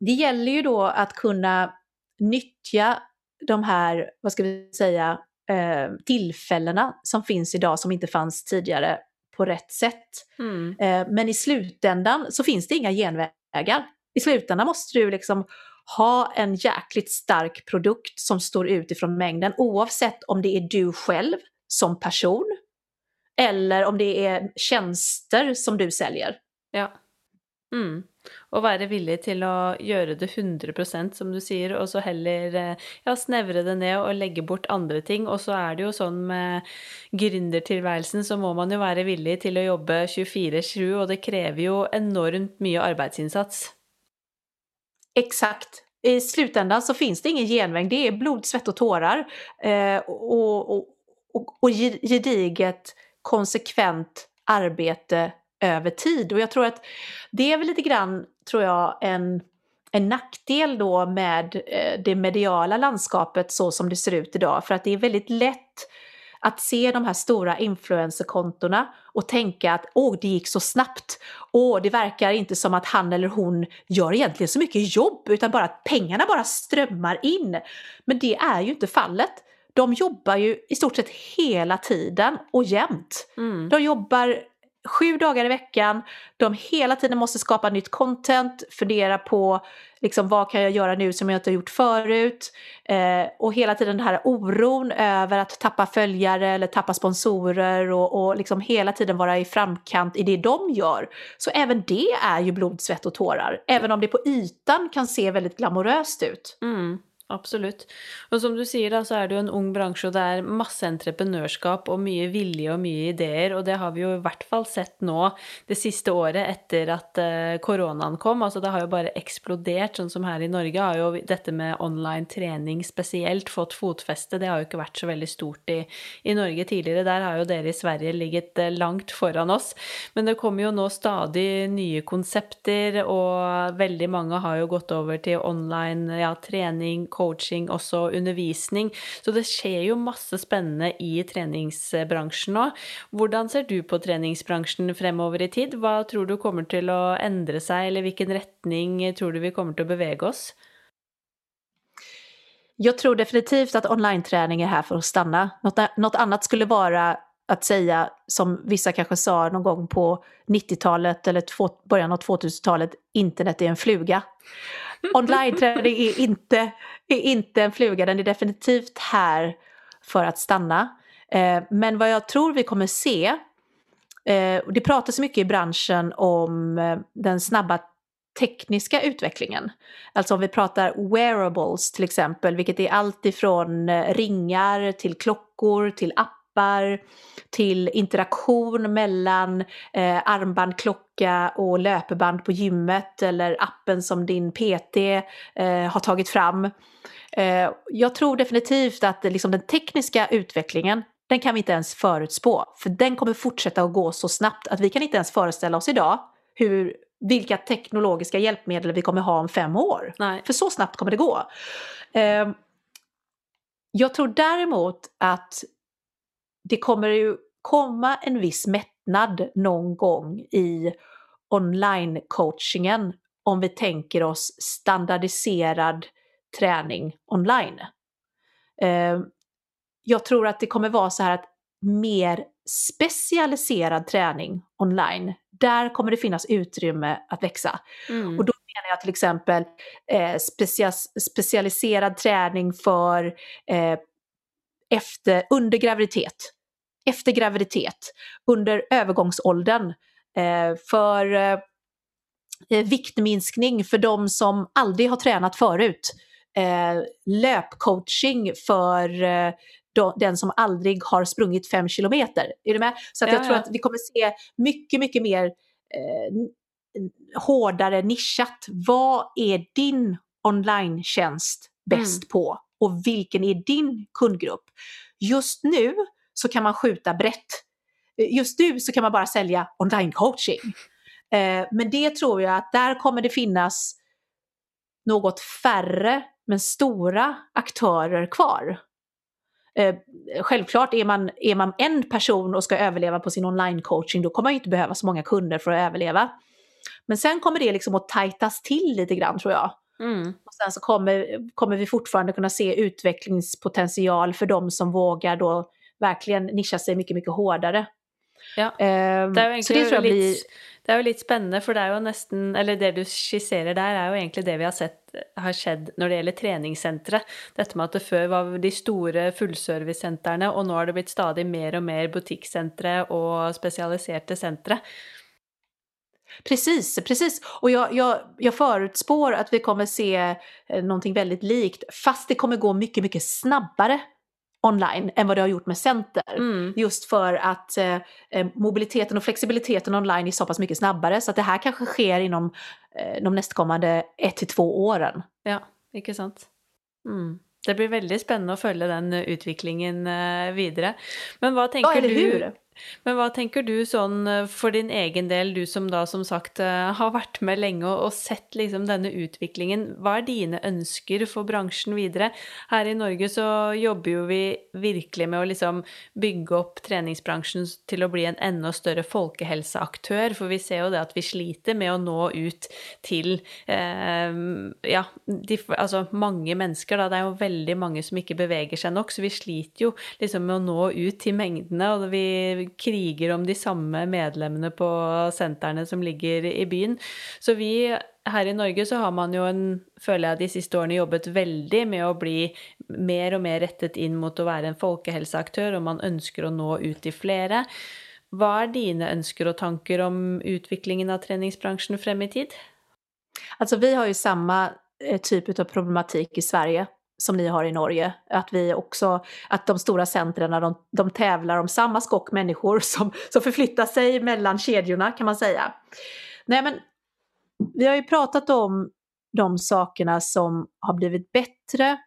det 0.00 0.12
gäller 0.12 0.52
ju 0.52 0.62
då 0.62 0.82
att 0.82 1.12
kunna 1.12 1.74
nyttja 2.18 3.02
de 3.46 3.64
här, 3.64 4.10
vad 4.20 4.32
ska 4.32 4.42
vi 4.42 4.70
säga, 4.72 5.18
eh, 5.50 5.90
tillfällena 6.06 6.94
som 7.02 7.22
finns 7.22 7.54
idag 7.54 7.78
som 7.78 7.92
inte 7.92 8.06
fanns 8.06 8.44
tidigare 8.44 8.98
på 9.36 9.44
rätt 9.44 9.72
sätt. 9.72 10.08
Mm. 10.38 10.76
Eh, 10.78 11.12
men 11.12 11.28
i 11.28 11.34
slutändan 11.34 12.26
så 12.30 12.44
finns 12.44 12.68
det 12.68 12.74
inga 12.74 12.92
genvägar. 12.92 13.86
I 14.14 14.20
slutändan 14.20 14.66
måste 14.66 14.98
du 14.98 15.10
liksom 15.10 15.44
ha 15.96 16.32
en 16.36 16.54
jäkligt 16.54 17.10
stark 17.10 17.66
produkt 17.66 18.20
som 18.20 18.40
står 18.40 18.68
ut 18.68 18.90
ifrån 18.90 19.18
mängden 19.18 19.52
oavsett 19.56 20.22
om 20.26 20.42
det 20.42 20.56
är 20.56 20.68
du 20.70 20.92
själv 20.92 21.36
som 21.66 22.00
person 22.00 22.56
eller 23.36 23.84
om 23.84 23.98
det 23.98 24.26
är 24.26 24.52
tjänster 24.56 25.54
som 25.54 25.76
du 25.76 25.90
säljer. 25.90 26.36
Ja. 26.70 26.92
Mm. 27.74 28.02
Och 28.50 28.62
vara 28.62 28.86
villig 28.86 29.22
till 29.22 29.42
att 29.42 29.80
göra 29.80 30.14
det 30.14 30.26
100% 30.26 31.12
som 31.12 31.32
du 31.32 31.40
säger 31.40 31.72
och 31.72 31.88
så 31.88 31.98
heller 31.98 32.54
eh, 32.54 32.76
ja, 33.04 33.16
snevre 33.16 33.62
det 33.62 33.74
ner 33.74 34.00
och 34.00 34.14
lägga 34.14 34.42
bort 34.42 34.66
andra 34.68 35.00
ting. 35.00 35.28
Och 35.28 35.40
så 35.40 35.52
är 35.52 35.74
det 35.74 35.82
ju 35.82 35.92
så 35.92 36.10
med 36.10 36.60
gründertilværelsen, 37.10 38.24
så 38.24 38.36
må 38.36 38.54
man 38.54 38.70
ju 38.70 38.76
vara 38.76 39.02
villig 39.02 39.40
till 39.40 39.56
att 39.56 39.64
jobba 39.64 39.92
24-7 39.92 40.94
och 40.94 41.08
det 41.08 41.16
kräver 41.16 41.62
ju 41.62 41.86
enormt 41.92 42.60
mycket 42.60 42.82
arbetsinsats. 42.82 43.74
Exakt. 45.14 45.84
I 46.02 46.20
slutändan 46.20 46.82
så 46.82 46.94
finns 46.94 47.22
det 47.22 47.28
ingen 47.28 47.46
genväg, 47.46 47.88
det 47.88 48.06
är 48.06 48.12
blod, 48.12 48.46
svett 48.46 48.68
och 48.68 48.76
tårar. 48.76 49.24
Eh, 49.62 49.98
och, 49.98 50.70
och, 50.70 50.88
och, 51.34 51.62
och 51.62 51.70
gediget 52.02 52.94
konsekvent 53.22 54.28
arbete 54.44 55.32
över 55.62 55.90
tid. 55.90 56.32
Och 56.32 56.40
jag 56.40 56.50
tror 56.50 56.64
att 56.64 56.84
det 57.30 57.52
är 57.52 57.58
väl 57.58 57.66
lite 57.66 57.82
grann, 57.82 58.24
tror 58.50 58.62
jag, 58.62 58.98
en, 59.00 59.40
en 59.90 60.08
nackdel 60.08 60.78
då 60.78 61.06
med 61.06 61.62
eh, 61.66 62.00
det 62.04 62.14
mediala 62.14 62.76
landskapet 62.76 63.52
så 63.52 63.70
som 63.70 63.88
det 63.88 63.96
ser 63.96 64.14
ut 64.14 64.36
idag. 64.36 64.64
För 64.66 64.74
att 64.74 64.84
det 64.84 64.90
är 64.90 64.96
väldigt 64.96 65.30
lätt 65.30 65.88
att 66.44 66.60
se 66.60 66.92
de 66.92 67.04
här 67.04 67.12
stora 67.12 67.58
influencerkontona 67.58 68.94
och 69.14 69.28
tänka 69.28 69.72
att 69.72 69.84
åh, 69.94 70.16
det 70.20 70.28
gick 70.28 70.48
så 70.48 70.60
snabbt. 70.60 71.18
Åh, 71.52 71.82
det 71.82 71.90
verkar 71.90 72.32
inte 72.32 72.56
som 72.56 72.74
att 72.74 72.86
han 72.86 73.12
eller 73.12 73.28
hon 73.28 73.66
gör 73.86 74.14
egentligen 74.14 74.48
så 74.48 74.58
mycket 74.58 74.96
jobb 74.96 75.28
utan 75.28 75.50
bara 75.50 75.64
att 75.64 75.84
pengarna 75.84 76.24
bara 76.28 76.44
strömmar 76.44 77.18
in. 77.22 77.60
Men 78.04 78.18
det 78.18 78.36
är 78.36 78.60
ju 78.60 78.70
inte 78.70 78.86
fallet. 78.86 79.32
De 79.74 79.92
jobbar 79.92 80.36
ju 80.36 80.56
i 80.68 80.74
stort 80.74 80.96
sett 80.96 81.08
hela 81.08 81.78
tiden 81.78 82.38
och 82.52 82.64
jämt. 82.64 83.26
Mm. 83.36 83.68
De 83.68 83.82
jobbar 83.82 84.38
sju 84.88 85.16
dagar 85.16 85.44
i 85.44 85.48
veckan, 85.48 86.02
de 86.36 86.54
hela 86.54 86.96
tiden 86.96 87.18
måste 87.18 87.38
skapa 87.38 87.70
nytt 87.70 87.90
content, 87.90 88.62
fundera 88.70 89.18
på 89.18 89.60
liksom, 90.00 90.28
vad 90.28 90.50
kan 90.50 90.62
jag 90.62 90.70
göra 90.70 90.94
nu 90.94 91.12
som 91.12 91.30
jag 91.30 91.38
inte 91.38 91.50
har 91.50 91.54
gjort 91.54 91.70
förut. 91.70 92.52
Eh, 92.84 93.26
och 93.38 93.54
hela 93.54 93.74
tiden 93.74 93.96
den 93.96 94.06
här 94.06 94.20
oron 94.24 94.92
över 94.92 95.38
att 95.38 95.60
tappa 95.60 95.86
följare 95.86 96.48
eller 96.48 96.66
tappa 96.66 96.94
sponsorer 96.94 97.90
och, 97.90 98.24
och 98.24 98.36
liksom 98.36 98.60
hela 98.60 98.92
tiden 98.92 99.16
vara 99.16 99.38
i 99.38 99.44
framkant 99.44 100.16
i 100.16 100.22
det 100.22 100.36
de 100.36 100.70
gör. 100.70 101.08
Så 101.38 101.50
även 101.50 101.82
det 101.86 102.06
är 102.24 102.40
ju 102.40 102.52
blod, 102.52 102.80
svett 102.80 103.06
och 103.06 103.14
tårar, 103.14 103.60
även 103.66 103.92
om 103.92 104.00
det 104.00 104.08
på 104.08 104.18
ytan 104.26 104.88
kan 104.92 105.06
se 105.06 105.30
väldigt 105.30 105.56
glamoröst 105.56 106.22
ut. 106.22 106.58
Mm. 106.62 106.98
Absolutt. 107.32 107.86
Og 108.30 108.40
som 108.42 108.56
du 108.56 108.62
sier, 108.68 108.92
da, 108.92 109.00
så 109.06 109.16
er 109.16 109.28
det 109.28 109.36
jo 109.36 109.42
en 109.46 109.52
ung 109.52 109.70
bransje, 109.72 110.10
og 110.10 110.16
det 110.16 110.22
er 110.22 110.44
masse 110.44 110.84
entreprenørskap 110.84 111.88
og 111.92 112.00
mye 112.02 112.26
vilje 112.32 112.74
og 112.74 112.80
mye 112.82 113.08
ideer, 113.12 113.54
og 113.56 113.64
det 113.68 113.78
har 113.80 113.94
vi 113.96 114.04
jo 114.04 114.10
i 114.18 114.20
hvert 114.22 114.44
fall 114.48 114.66
sett 114.68 114.98
nå 115.04 115.30
det 115.70 115.78
siste 115.80 116.12
året 116.12 116.42
etter 116.44 116.92
at 116.92 117.20
uh, 117.20 117.30
eh, 117.32 117.58
koronaen 117.64 118.18
kom. 118.20 118.44
Altså 118.44 118.60
det 118.60 118.72
har 118.74 118.84
jo 118.84 118.90
bare 118.92 119.14
eksplodert, 119.18 119.96
sånn 119.96 120.10
som 120.12 120.26
her 120.28 120.44
i 120.44 120.50
Norge 120.52 120.82
har 120.82 120.98
jo 120.98 121.08
dette 121.28 121.54
med 121.56 121.80
online 121.82 122.28
trening 122.30 122.82
spesielt 122.84 123.50
fått 123.52 123.76
fotfeste. 123.76 124.40
Det 124.42 124.50
har 124.50 124.60
jo 124.60 124.68
ikke 124.68 124.82
vært 124.82 125.00
så 125.00 125.08
veldig 125.08 125.30
stort 125.30 125.72
i, 125.72 125.80
i 126.28 126.36
Norge 126.36 126.66
tidligere. 126.68 127.06
Der 127.08 127.26
har 127.26 127.40
jo 127.40 127.48
dere 127.48 127.72
i 127.72 127.76
Sverige 127.76 128.12
ligget 128.16 128.60
eh, 128.60 128.68
uh, 128.68 128.76
langt 128.76 129.14
foran 129.16 129.52
oss. 129.54 129.72
Men 130.16 130.28
det 130.28 130.36
kommer 130.40 130.66
jo 130.66 130.74
nå 130.76 130.88
stadig 130.92 131.48
nye 131.72 132.04
konsepter, 132.04 133.02
og 133.06 133.80
veldig 133.80 134.12
mange 134.12 134.42
har 134.44 134.60
jo 134.60 134.70
gått 134.76 134.92
over 134.92 135.20
til 135.22 135.40
online 135.40 136.20
ja, 136.20 136.34
trening, 136.42 137.06
coaching, 137.06 137.21
coaching 137.22 137.70
også 137.72 138.08
undervisning. 138.18 138.90
Så 139.22 139.34
det 139.34 139.46
skjer 139.48 139.86
jo 139.88 139.98
masse 140.00 140.38
spennende 140.42 140.92
i 141.02 141.14
treningsbransjen 141.28 142.58
nå. 142.58 142.66
Hvordan 143.14 143.50
ser 143.52 143.68
du 143.70 143.78
på 143.86 144.00
treningsbransjen 144.02 144.92
fremover 144.98 145.46
i 145.46 145.50
tid? 145.52 145.78
Hva 145.80 146.02
tror 146.10 146.26
du 146.28 146.36
kommer 146.42 146.66
til 146.68 146.90
å 146.92 147.14
endre 147.22 147.62
seg, 147.62 147.88
eller 147.88 148.06
hvilken 148.06 148.34
retning 148.34 149.00
tror 149.18 149.32
du 149.32 149.42
vi 149.42 149.54
kommer 149.54 149.78
til 149.78 149.86
å 149.86 149.94
bevege 149.94 150.28
oss? 150.32 150.50
Jag 152.76 152.98
tror 152.98 153.16
definitivt 153.16 153.74
att 153.74 153.90
online-träning 153.90 154.62
är 154.62 154.66
här 154.66 154.82
för 154.82 154.96
att 154.96 155.04
stanna. 155.04 155.50
Något, 155.62 155.96
något 155.96 156.14
annat 156.14 156.44
skulle 156.44 156.64
vara 156.64 157.18
att 157.48 157.64
säga, 157.64 158.10
som 158.26 158.62
vissa 158.64 158.92
kanske 158.92 159.16
sa 159.16 159.48
någon 159.48 159.62
gång 159.62 159.86
på 159.86 160.24
90-talet 160.46 161.26
eller 161.28 161.40
två, 161.40 161.70
början 161.84 162.12
av 162.12 162.18
2000-talet, 162.18 162.90
internet 163.12 163.62
är 163.62 163.66
en 163.66 163.76
fluga. 163.76 164.22
Online-träning 165.14 165.96
är 165.96 166.20
inte, 166.20 166.72
är 167.08 167.18
inte 167.18 167.62
en 167.62 167.72
fluga, 167.72 168.06
den 168.06 168.18
är 168.18 168.24
definitivt 168.24 168.98
här 168.98 169.56
för 170.02 170.24
att 170.24 170.38
stanna. 170.38 170.96
Eh, 171.28 171.62
men 171.70 171.98
vad 171.98 172.10
jag 172.10 172.28
tror 172.28 172.52
vi 172.52 172.62
kommer 172.62 172.86
se, 172.86 173.26
eh, 174.24 174.62
det 174.68 174.80
pratas 174.84 175.18
mycket 175.18 175.38
i 175.38 175.44
branschen 175.44 176.12
om 176.16 176.78
eh, 176.78 176.98
den 177.12 177.40
snabba 177.40 177.78
tekniska 178.40 179.02
utvecklingen. 179.02 179.70
Alltså 180.12 180.34
om 180.34 180.40
vi 180.40 180.48
pratar 180.48 181.10
wearables 181.10 181.92
till 181.92 182.04
exempel, 182.04 182.56
vilket 182.56 182.80
är 182.80 182.88
allt 182.88 183.26
ifrån 183.26 183.90
ringar 184.04 184.92
till 184.92 185.14
klockor 185.14 185.90
till 185.90 186.12
appar 186.16 186.41
appar 186.52 187.00
till 187.50 187.90
interaktion 187.92 188.92
mellan 188.94 189.60
eh, 189.92 190.22
armband, 190.24 190.78
klocka 190.78 191.52
och 191.56 191.78
löpeband 191.78 192.44
på 192.44 192.52
gymmet 192.52 193.22
eller 193.22 193.56
appen 193.58 194.02
som 194.02 194.26
din 194.26 194.52
PT 194.52 194.96
eh, 194.96 195.90
har 195.90 196.00
tagit 196.00 196.28
fram. 196.28 196.64
Eh, 197.32 197.70
jag 197.90 198.14
tror 198.14 198.36
definitivt 198.36 199.04
att 199.04 199.24
liksom, 199.24 199.50
den 199.50 199.66
tekniska 199.66 200.26
utvecklingen 200.26 201.02
den 201.28 201.40
kan 201.40 201.54
vi 201.54 201.60
inte 201.60 201.72
ens 201.72 201.94
förutspå. 201.94 202.64
För 202.78 202.90
den 202.90 203.16
kommer 203.16 203.32
fortsätta 203.32 203.82
att 203.82 203.92
gå 203.92 204.12
så 204.12 204.28
snabbt 204.28 204.68
att 204.68 204.80
vi 204.80 204.90
kan 204.90 205.02
inte 205.02 205.16
ens 205.16 205.30
föreställa 205.30 205.76
oss 205.76 205.88
idag 205.88 206.18
hur, 206.54 206.96
vilka 207.20 207.56
teknologiska 207.56 208.38
hjälpmedel 208.38 208.92
vi 208.92 209.02
kommer 209.02 209.20
ha 209.20 209.38
om 209.38 209.48
fem 209.48 209.76
år. 209.76 210.14
Nej. 210.18 210.42
För 210.46 210.52
så 210.52 210.70
snabbt 210.70 210.96
kommer 210.96 211.10
det 211.10 211.16
gå. 211.16 211.42
Eh, 212.12 212.48
jag 213.92 214.14
tror 214.14 214.28
däremot 214.28 215.00
att 215.18 215.64
det 216.64 216.76
kommer 216.76 217.08
ju 217.08 217.36
komma 217.62 218.16
en 218.16 218.40
viss 218.40 218.66
mättnad 218.66 219.50
någon 219.54 219.96
gång 219.96 220.40
i 220.40 220.92
online-coachingen 221.48 223.12
om 223.42 223.60
vi 223.60 223.68
tänker 223.68 224.22
oss 224.22 224.56
standardiserad 224.62 226.06
träning 226.58 227.12
online. 227.26 227.80
Eh, 228.82 229.20
jag 230.02 230.24
tror 230.24 230.46
att 230.46 230.60
det 230.60 230.66
kommer 230.66 230.88
vara 230.88 231.10
så 231.10 231.22
här 231.22 231.34
att 231.34 231.44
mer 231.80 232.44
specialiserad 232.68 234.06
träning 234.06 234.62
online, 234.78 235.34
där 235.50 235.94
kommer 235.94 236.10
det 236.10 236.16
finnas 236.16 236.46
utrymme 236.48 237.18
att 237.28 237.42
växa. 237.42 237.80
Mm. 238.08 238.38
Och 238.38 238.44
då 238.44 238.52
menar 238.74 238.88
jag 238.88 239.00
till 239.00 239.10
exempel 239.10 239.64
eh, 240.12 240.36
specialiserad 241.20 242.16
träning 242.16 242.72
för 242.72 243.24
eh, 243.66 243.98
efter, 244.92 245.42
under 245.50 245.78
graviditet, 245.78 246.52
efter 247.06 247.32
graviditet, 247.32 248.12
under 248.50 248.82
övergångsåldern, 248.90 249.94
eh, 250.36 250.76
för 250.90 251.32
eh, 251.32 251.58
viktminskning 252.84 253.84
för 253.84 253.98
de 253.98 254.28
som 254.28 254.70
aldrig 254.72 255.10
har 255.10 255.16
tränat 255.16 255.56
förut, 255.56 256.12
eh, 256.56 257.02
löpcoaching 257.26 258.52
för 258.66 259.22
eh, 259.22 259.52
den 260.16 260.36
som 260.36 260.52
aldrig 260.56 261.04
har 261.04 261.24
sprungit 261.24 261.70
fem 261.70 261.88
kilometer. 261.88 262.52
Är 262.64 262.72
du 262.72 262.78
med? 262.78 262.94
Så 263.12 263.24
att 263.24 263.32
ja, 263.32 263.36
jag 263.36 263.44
tror 263.44 263.56
ja. 263.56 263.62
att 263.62 263.68
vi 263.70 263.78
kommer 263.78 263.98
se 263.98 264.36
mycket, 264.56 265.00
mycket 265.00 265.22
mer 265.22 265.44
eh, 265.44 267.42
hårdare 267.42 268.02
nischat. 268.02 268.66
Vad 268.68 269.26
är 269.36 269.64
din 269.74 270.16
online-tjänst 270.42 271.70
bäst 271.90 272.22
mm. 272.22 272.28
på? 272.32 272.58
Och 272.82 273.06
vilken 273.06 273.44
är 273.44 273.54
din 273.66 274.06
kundgrupp? 274.18 274.64
Just 275.20 275.64
nu 275.64 275.94
så 276.34 276.48
kan 276.48 276.62
man 276.62 276.74
skjuta 276.74 277.14
brett. 277.14 277.46
Just 278.16 278.58
nu 278.58 278.80
så 278.80 278.92
kan 278.92 279.02
man 279.02 279.12
bara 279.12 279.26
sälja 279.26 279.68
online-coaching. 279.78 280.58
Eh, 281.32 281.66
men 281.72 281.90
det 281.90 282.16
tror 282.16 282.42
jag 282.42 282.56
att 282.56 282.72
där 282.72 282.98
kommer 282.98 283.22
det 283.22 283.28
finnas 283.28 283.94
något 285.06 285.40
färre 285.40 286.22
men 286.46 286.60
stora 286.60 287.36
aktörer 287.54 288.26
kvar. 288.30 288.80
Eh, 289.74 289.94
självklart 290.40 290.94
är 290.94 291.04
man, 291.04 291.30
är 291.36 291.54
man 291.54 291.72
en 291.78 292.10
person 292.10 292.54
och 292.54 292.64
ska 292.64 292.76
överleva 292.78 293.20
på 293.20 293.30
sin 293.30 293.44
online-coaching 293.44 294.22
då 294.22 294.30
kommer 294.30 294.46
man 294.46 294.54
inte 294.54 294.68
behöva 294.68 294.94
så 294.94 295.06
många 295.06 295.22
kunder 295.22 295.58
för 295.58 295.70
att 295.70 295.86
överleva. 295.86 296.30
Men 297.06 297.18
sen 297.18 297.40
kommer 297.40 297.58
det 297.58 297.72
liksom 297.72 297.94
att 297.94 298.08
tajtas 298.08 298.62
till 298.62 298.94
lite 298.96 299.14
grann 299.14 299.38
tror 299.38 299.52
jag. 299.52 299.70
Mm. 300.00 300.28
Och 300.44 300.54
sen 300.54 300.72
så 300.72 300.80
kommer, 300.80 301.48
kommer 301.54 301.76
vi 301.76 301.86
fortfarande 301.86 302.32
kunna 302.32 302.50
se 302.50 302.80
utvecklingspotential 302.80 304.34
för 304.34 304.46
de 304.46 304.70
som 304.70 304.92
vågar 304.92 305.36
då 305.36 305.70
verkligen 306.00 306.46
nischa 306.46 306.78
sig 306.78 306.96
mycket, 306.96 307.14
mycket 307.14 307.32
hårdare. 307.32 307.86
Ja. 308.56 308.70
Um, 308.70 309.32
det 309.34 309.40
er 309.40 309.46
jo 309.46 309.54
egentlig 309.54 309.76
det 309.78 310.00
litt, 310.02 310.12
blir... 310.12 310.38
det 310.82 310.92
er 310.92 310.98
jo 310.98 311.06
litt 311.06 311.22
spennende, 311.22 311.60
for 311.62 311.78
det 311.78 311.84
er 311.84 311.92
jo 311.94 312.00
nesten 312.02 312.56
Eller 312.58 312.78
det 312.80 312.90
du 312.96 313.04
skisserer 313.06 313.76
der, 313.78 313.98
er 314.00 314.10
jo 314.10 314.18
egentlig 314.18 314.44
det 314.48 314.56
vi 314.58 314.66
har 314.66 314.74
sett 314.74 314.98
har 315.38 315.54
skjedd 315.56 315.92
når 316.00 316.08
det 316.08 316.18
gjelder 316.18 316.36
treningssentre. 316.40 317.18
Dette 317.58 317.78
med 317.78 317.90
at 317.90 317.96
det 317.98 318.04
før 318.06 318.28
var 318.32 318.52
de 318.62 318.70
store 318.72 319.26
fullservicesentrene, 319.36 320.48
og 320.50 320.64
nå 320.66 320.78
har 320.78 320.88
det 320.88 320.96
blitt 320.96 321.12
stadig 321.12 321.44
mer 321.46 321.76
og 321.78 321.84
mer 321.84 322.08
butikksentre 322.14 322.94
og 323.12 323.52
spesialiserte 323.56 324.38
sentre. 324.40 324.80
Precis, 326.44 326.98
precis. 327.06 327.40
Och 327.60 327.70
jag, 327.70 327.94
jag, 327.94 328.18
jag 328.38 328.54
förutspår 328.54 329.32
att 329.32 329.52
vi 329.52 329.58
kommer 329.58 329.86
se 329.86 330.36
eh, 330.68 330.84
någonting 330.84 331.14
väldigt 331.14 331.42
likt, 331.42 331.84
fast 332.04 332.28
det 332.28 332.34
kommer 332.34 332.56
gå 332.56 332.72
mycket, 332.72 333.02
mycket 333.02 333.22
snabbare 333.22 334.00
online 334.62 335.10
än 335.16 335.26
vad 335.26 335.36
det 335.36 335.40
har 335.40 335.48
gjort 335.48 335.66
med 335.66 335.78
center. 335.78 336.36
Mm. 336.36 336.72
Just 336.76 337.04
för 337.04 337.34
att 337.34 337.78
eh, 337.78 337.94
eh, 338.30 338.46
mobiliteten 338.54 339.16
och 339.16 339.22
flexibiliteten 339.22 339.94
online 339.94 340.26
är 340.26 340.30
så 340.30 340.46
pass 340.46 340.58
mycket 340.58 340.78
snabbare 340.78 341.20
så 341.20 341.30
att 341.30 341.36
det 341.36 341.42
här 341.42 341.58
kanske 341.58 341.86
sker 341.86 342.20
inom 342.20 342.52
eh, 342.94 343.22
de 343.22 343.34
nästkommande 343.34 344.04
ett 344.18 344.36
till 344.36 344.46
två 344.46 344.86
åren. 344.86 345.22
Ja, 345.42 345.62
inte 345.92 346.14
sant. 346.14 346.46
Mm. 347.08 347.38
Det 347.66 347.74
blir 347.74 347.88
väldigt 347.88 348.22
spännande 348.22 348.52
att 348.52 348.60
följa 348.60 348.86
den 348.86 349.12
utvecklingen 349.12 350.04
vidare. 350.54 350.94
Men 351.40 351.54
vad 351.54 351.72
tänker 351.72 351.94
ja, 351.94 352.00
du? 352.00 352.52
Men 353.02 353.16
vad 353.16 353.34
tänker 353.34 353.62
du 353.62 353.86
sånn 353.86 354.26
eh, 354.26 354.46
för 354.46 354.70
din 354.70 354.90
egen 354.90 355.28
del, 355.28 355.54
du 355.54 355.66
som 355.66 355.90
då 355.90 356.06
som 356.06 356.24
sagt 356.24 356.60
eh, 356.60 356.92
har 356.92 357.10
varit 357.10 357.40
med 357.40 357.58
länge 357.58 357.86
och 357.86 358.12
sett 358.12 358.54
liksom 358.54 358.86
denne 358.86 359.10
utviklingen. 359.10 359.94
Vad 359.98 360.18
är 360.18 360.22
dina 360.22 360.60
ønsker 360.62 361.26
for 361.26 361.44
bransjen 361.44 361.94
videre? 361.94 362.30
Her 362.68 362.86
i 362.86 362.94
Norge 362.94 363.28
så 363.28 363.74
jobbar 363.76 364.10
ju 364.10 364.26
vi 364.26 364.56
verkligen 364.72 365.30
med 365.30 365.42
att 365.42 365.48
liksom 365.48 365.82
bygge 366.14 366.56
opp 366.56 366.82
treningsbransjen 366.82 367.66
til 367.86 368.04
å 368.04 368.08
bli 368.08 368.24
en 368.24 368.38
ännu 368.38 368.72
större 368.72 369.02
folkhälsoaktör. 369.02 370.34
För 370.34 370.46
vi 370.46 370.58
ser 370.58 370.84
ju 370.84 370.90
det 370.90 371.00
att 371.00 371.16
vi 371.16 371.22
sliter 371.22 371.74
med 371.74 371.94
att 371.94 372.00
nå 372.00 372.30
ut 372.30 372.68
till 373.00 373.40
eh, 373.66 374.32
ja, 374.82 375.04
de, 375.24 375.58
altså 375.68 376.06
mange 376.10 376.54
mennesker. 376.54 376.98
Da. 376.98 377.08
Det 377.08 377.16
är 377.16 377.24
ju 377.24 377.34
väldigt 377.34 377.78
många 377.78 378.02
som 378.02 378.18
inte 378.18 378.34
beveger 378.34 378.76
sig 378.76 378.90
nok, 378.90 379.10
så 379.10 379.22
vi 379.22 379.30
sliter 379.30 379.84
ju 379.84 379.92
liksom 380.18 380.46
med 380.46 380.56
att 380.56 380.62
nå 380.62 380.90
ut 380.90 381.20
till 381.20 381.34
mängderna. 381.34 381.94
och 381.94 382.12
vi 382.12 382.61
kriger 382.80 383.34
om 383.34 383.46
de 383.46 383.54
samme 383.58 384.04
medlemmene 384.10 384.70
på 384.74 384.88
sentrene 385.34 385.84
som 385.88 386.02
ligger 386.04 386.46
i 386.48 386.64
byen. 386.68 386.98
Så 387.40 387.54
vi 387.58 387.90
her 388.28 388.46
i 388.46 388.54
Norge 388.54 388.86
så 388.86 389.00
har 389.02 389.10
man 389.14 389.34
jo 389.34 389.44
en, 389.48 389.64
føler 390.00 390.32
jeg 390.32 390.42
de 390.42 390.50
siste 390.54 390.78
årene 390.78 391.00
jobbet 391.00 391.28
veldig 391.34 391.82
med 391.90 392.06
å 392.06 392.14
bli 392.18 392.52
mer 392.92 393.36
og 393.36 393.44
mer 393.46 393.60
rettet 393.64 393.98
inn 394.00 394.14
mot 394.20 394.38
å 394.38 394.46
være 394.46 394.72
en 394.72 394.78
folkehelseaktør, 394.78 395.78
og 395.78 395.86
man 395.88 396.02
ønsker 396.06 396.46
å 396.46 396.54
nå 396.54 396.76
ut 396.84 397.02
til 397.02 397.16
flere. 397.16 397.64
Hva 398.32 398.52
er 398.62 398.72
dine 398.72 399.10
ønsker 399.12 399.50
og 399.50 399.58
tanker 399.60 400.04
om 400.06 400.40
utviklingen 400.40 401.10
av 401.12 401.24
treningsbransjen 401.26 402.00
frem 402.00 402.22
i 402.24 402.30
tid? 402.32 402.54
Alltså 403.58 403.76
vi 403.76 403.94
har 403.94 404.06
ju 404.06 404.14
samma 404.14 404.72
eh, 405.04 405.20
typ 405.20 405.48
av 405.58 405.64
problematik 405.64 406.38
i 406.38 406.42
Sverige 406.42 406.86
som 407.22 407.36
ni 407.36 407.46
har 407.46 407.64
i 407.64 407.72
Norge. 407.72 408.14
Att 408.30 408.48
vi 408.52 408.74
också, 408.74 409.24
att 409.48 409.66
de 409.66 409.78
stora 409.78 410.06
centren 410.06 410.50
de, 410.50 410.74
de 410.96 411.10
tävlar 411.10 411.58
om 411.58 411.68
samma 411.68 412.00
skock 412.00 412.32
människor 412.32 412.80
som, 412.82 413.12
som 413.32 413.42
förflyttar 413.42 413.86
sig 413.86 414.20
mellan 414.20 414.58
kedjorna 414.58 415.12
kan 415.12 415.24
man 415.24 415.36
säga. 415.36 415.74
Nej 416.46 416.62
men, 416.62 416.74
vi 417.74 417.86
har 417.86 417.94
ju 417.94 418.02
pratat 418.02 418.50
om 418.50 418.90
de 419.36 419.58
sakerna 419.58 420.20
som 420.20 420.66
har 420.80 420.94
blivit 420.94 421.32
bättre 421.32 421.98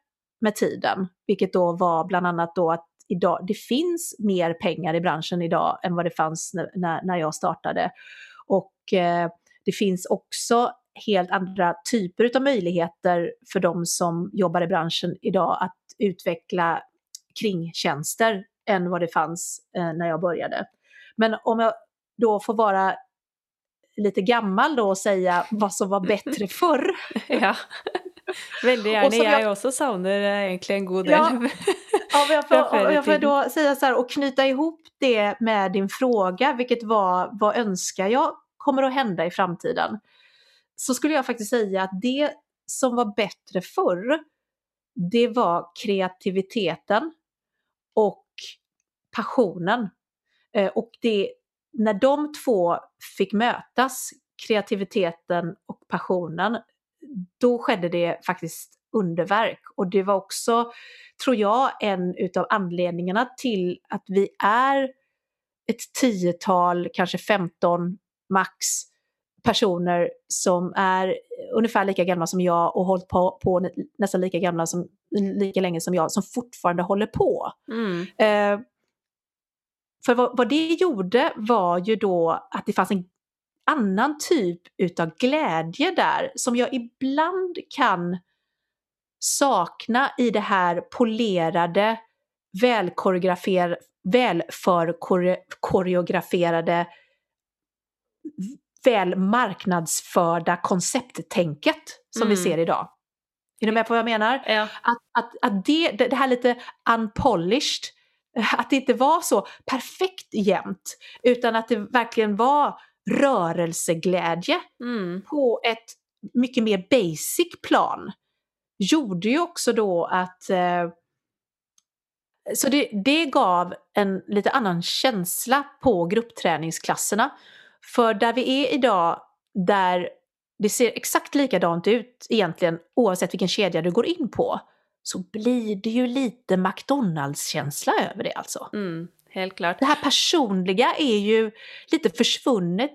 med 0.42 0.56
tiden, 0.56 1.08
vilket 1.28 1.54
då 1.54 1.76
var 1.76 2.06
bland 2.06 2.28
annat 2.28 2.56
då 2.56 2.72
att 2.72 2.86
idag, 3.08 3.46
det 3.48 3.54
finns 3.54 4.16
mer 4.20 4.54
pengar 4.54 4.94
i 4.94 5.02
branschen 5.02 5.42
idag 5.42 5.80
än 5.84 5.96
vad 5.96 6.06
det 6.06 6.16
fanns 6.16 6.52
när, 6.54 7.06
när 7.06 7.18
jag 7.18 7.36
startade. 7.36 7.92
Och 8.48 8.94
eh, 8.94 9.30
det 9.66 9.72
finns 9.72 10.06
också 10.06 10.72
helt 11.06 11.32
andra 11.32 11.76
typer 11.92 12.32
av 12.36 12.42
möjligheter 12.42 13.34
för 13.54 13.60
de 13.60 13.86
som 13.86 14.30
jobbar 14.34 14.62
i 14.62 14.68
branschen 14.68 15.16
idag 15.22 15.58
att 15.62 15.78
utveckla 16.00 16.82
kringtjänster 17.40 18.44
än 18.70 18.90
vad 18.90 19.02
det 19.02 19.08
fanns 19.08 19.60
eh, 19.78 19.94
när 19.94 20.08
jag 20.08 20.22
började. 20.22 20.66
Men 21.16 21.36
om 21.44 21.60
jag 21.60 21.74
då 22.18 22.40
får 22.40 22.54
vara 22.54 22.96
lite 23.98 24.22
gammal 24.22 24.76
då 24.76 24.90
och 24.90 24.98
säga 24.98 25.46
vad 25.52 25.74
som 25.74 25.90
var 25.90 26.00
bättre 26.00 26.48
förr. 26.50 26.92
ja, 27.28 27.56
väldigt 28.64 28.94
gärna. 28.94 29.16
Jag, 29.16 29.42
jag 29.42 29.52
också 29.52 29.72
savnar 29.72 30.10
egentligen 30.10 30.82
en 30.82 30.86
god 30.86 31.06
del. 31.06 31.12
Ja, 31.12 31.32
ja 32.12 32.34
jag, 32.34 32.48
får, 32.48 32.92
jag 32.92 33.06
får 33.06 33.18
då 33.18 33.50
säga 33.50 33.76
så 33.76 33.86
här 33.86 34.00
och 34.00 34.10
knyta 34.10 34.46
ihop 34.46 34.82
det 35.00 35.40
med 35.40 35.72
din 35.72 35.90
fråga, 35.90 36.54
vilket 36.54 36.84
var 36.84 37.30
vad 37.32 37.58
önskar 37.58 38.08
jag 38.08 38.36
kommer 38.58 38.84
att 38.84 38.94
hända 38.94 39.26
i 39.26 39.32
framtiden? 39.32 40.00
Så 40.76 40.94
skulle 40.94 41.14
jag 41.14 41.26
faktiskt 41.26 41.50
säga 41.50 41.84
att 41.84 42.02
det 42.02 42.34
som 42.66 42.96
var 42.96 43.16
bättre 43.16 43.62
förr, 43.62 44.20
det 45.12 45.28
var 45.28 45.72
kreativiteten 45.84 47.14
och 47.94 48.26
passionen. 49.16 49.90
Eh, 50.54 50.68
och 50.68 50.90
det, 51.02 51.34
när 51.74 51.94
de 51.94 52.34
två 52.46 52.78
fick 53.18 53.34
mötas, 53.34 54.10
kreativiteten 54.48 55.56
och 55.66 55.88
passionen, 55.88 56.58
då 57.38 57.60
skedde 57.60 57.90
det 57.90 58.26
faktiskt 58.26 58.80
underverk. 58.92 59.60
Och 59.76 59.90
det 59.90 60.04
var 60.04 60.16
också, 60.16 60.72
tror 61.24 61.36
jag, 61.36 61.72
en 61.82 62.16
utav 62.18 62.46
anledningarna 62.50 63.30
till 63.38 63.80
att 63.90 64.04
vi 64.08 64.30
är 64.44 64.84
ett 65.68 65.94
tiotal, 66.02 66.88
kanske 66.94 67.18
15 67.18 67.98
max, 68.30 68.66
personer 69.46 70.10
som 70.28 70.74
är 70.76 71.16
ungefär 71.54 71.86
lika 71.86 72.04
gamla 72.04 72.28
som 72.28 72.42
jag 72.42 72.76
och 72.76 72.86
hållit 72.86 73.08
på, 73.08 73.40
på 73.44 73.70
nästan 73.98 74.22
lika 74.22 74.40
gamla 74.40 74.66
som, 74.66 74.88
lika 75.20 75.62
länge 75.62 75.82
som 75.82 75.96
jag, 75.96 76.12
som 76.12 76.24
fortfarande 76.24 76.84
håller 76.84 77.08
på. 77.08 77.52
Mm. 77.72 78.02
Eh, 78.02 78.60
för 80.06 80.16
vad, 80.16 80.38
vad, 80.38 80.50
det 80.50 80.68
gjorde 80.68 81.34
var 81.36 81.80
ju 81.80 81.96
då 81.96 82.48
att 82.52 82.66
det 82.66 82.74
fanns 82.74 82.92
en 82.92 83.06
annan 83.72 84.18
typ 84.30 84.62
utav 84.78 85.12
glädje 85.20 85.92
där 85.92 86.32
som 86.36 86.56
jag 86.56 86.74
ibland 86.74 87.58
kan 87.70 88.18
sakna 89.20 90.12
i 90.18 90.30
det 90.30 90.40
här 90.40 90.82
polerade, 90.82 92.00
välkoreografer, 92.62 93.78
välförkoreograferade 94.04 96.88
väl 98.86 99.16
marknadsförda 99.16 100.58
koncepttänket 100.58 101.84
som 102.10 102.22
mm. 102.22 102.30
vi 102.30 102.44
ser 102.44 102.58
idag. 102.58 102.90
Är 103.60 103.66
du 103.66 103.72
med 103.72 103.88
på 103.88 103.94
vad 103.94 103.98
jag 104.00 104.06
menar? 104.06 104.44
Ja. 104.48 104.62
Att, 104.62 104.98
att, 105.18 105.32
att 105.42 105.66
det, 105.66 105.92
det 105.92 106.16
här 106.16 106.28
lite 106.28 106.56
unpolished, 106.90 107.84
att 108.58 108.70
det 108.70 108.76
inte 108.76 108.94
var 108.94 109.22
så 109.22 109.48
perfekt 109.66 110.34
jämt, 110.34 110.98
utan 111.24 111.56
att 111.56 111.68
det 111.68 111.78
verkligen 111.78 112.36
var 112.36 112.80
rörelseglädje 113.12 114.60
mm. 114.84 115.22
på 115.22 115.62
ett 115.64 115.86
mycket 116.34 116.64
mer 116.64 116.88
basic 116.90 117.62
plan. 117.68 118.12
Gjorde 118.78 119.30
ju 119.30 119.40
också 119.40 119.74
då 119.74 120.06
att 120.06 120.50
eh, 120.50 120.90
så 122.54 122.70
det, 122.70 122.90
det 123.06 123.26
gav 123.26 123.74
en 123.94 124.22
lite 124.28 124.52
annan 124.52 124.82
känsla 124.82 125.64
på 125.82 126.06
gruppträningsklasserna. 126.06 127.32
För 127.86 128.14
där 128.14 128.34
vi 128.34 128.66
är 128.66 128.74
idag, 128.74 129.22
där 129.54 130.10
det 130.60 130.70
ser 130.70 130.92
exakt 130.96 131.36
likadant 131.36 131.88
ut 131.88 132.28
egentligen 132.30 132.80
oavsett 132.96 133.34
vilken 133.34 133.48
kedja 133.48 133.82
du 133.82 133.92
går 133.92 134.06
in 134.06 134.32
på, 134.32 134.60
så 135.04 135.20
blir 135.20 135.76
det 135.76 135.90
ju 135.90 136.08
lite 136.08 136.58
McDonalds-känsla 136.58 137.94
över 138.12 138.24
det 138.24 138.34
alltså. 138.34 138.70
Mm, 138.74 139.08
helt 139.30 139.56
klart. 139.56 139.80
Det 139.80 139.86
här 139.86 140.04
personliga 140.04 140.96
är 140.96 141.18
ju 141.18 141.52
lite 141.92 142.10
försvunnet, 142.10 142.92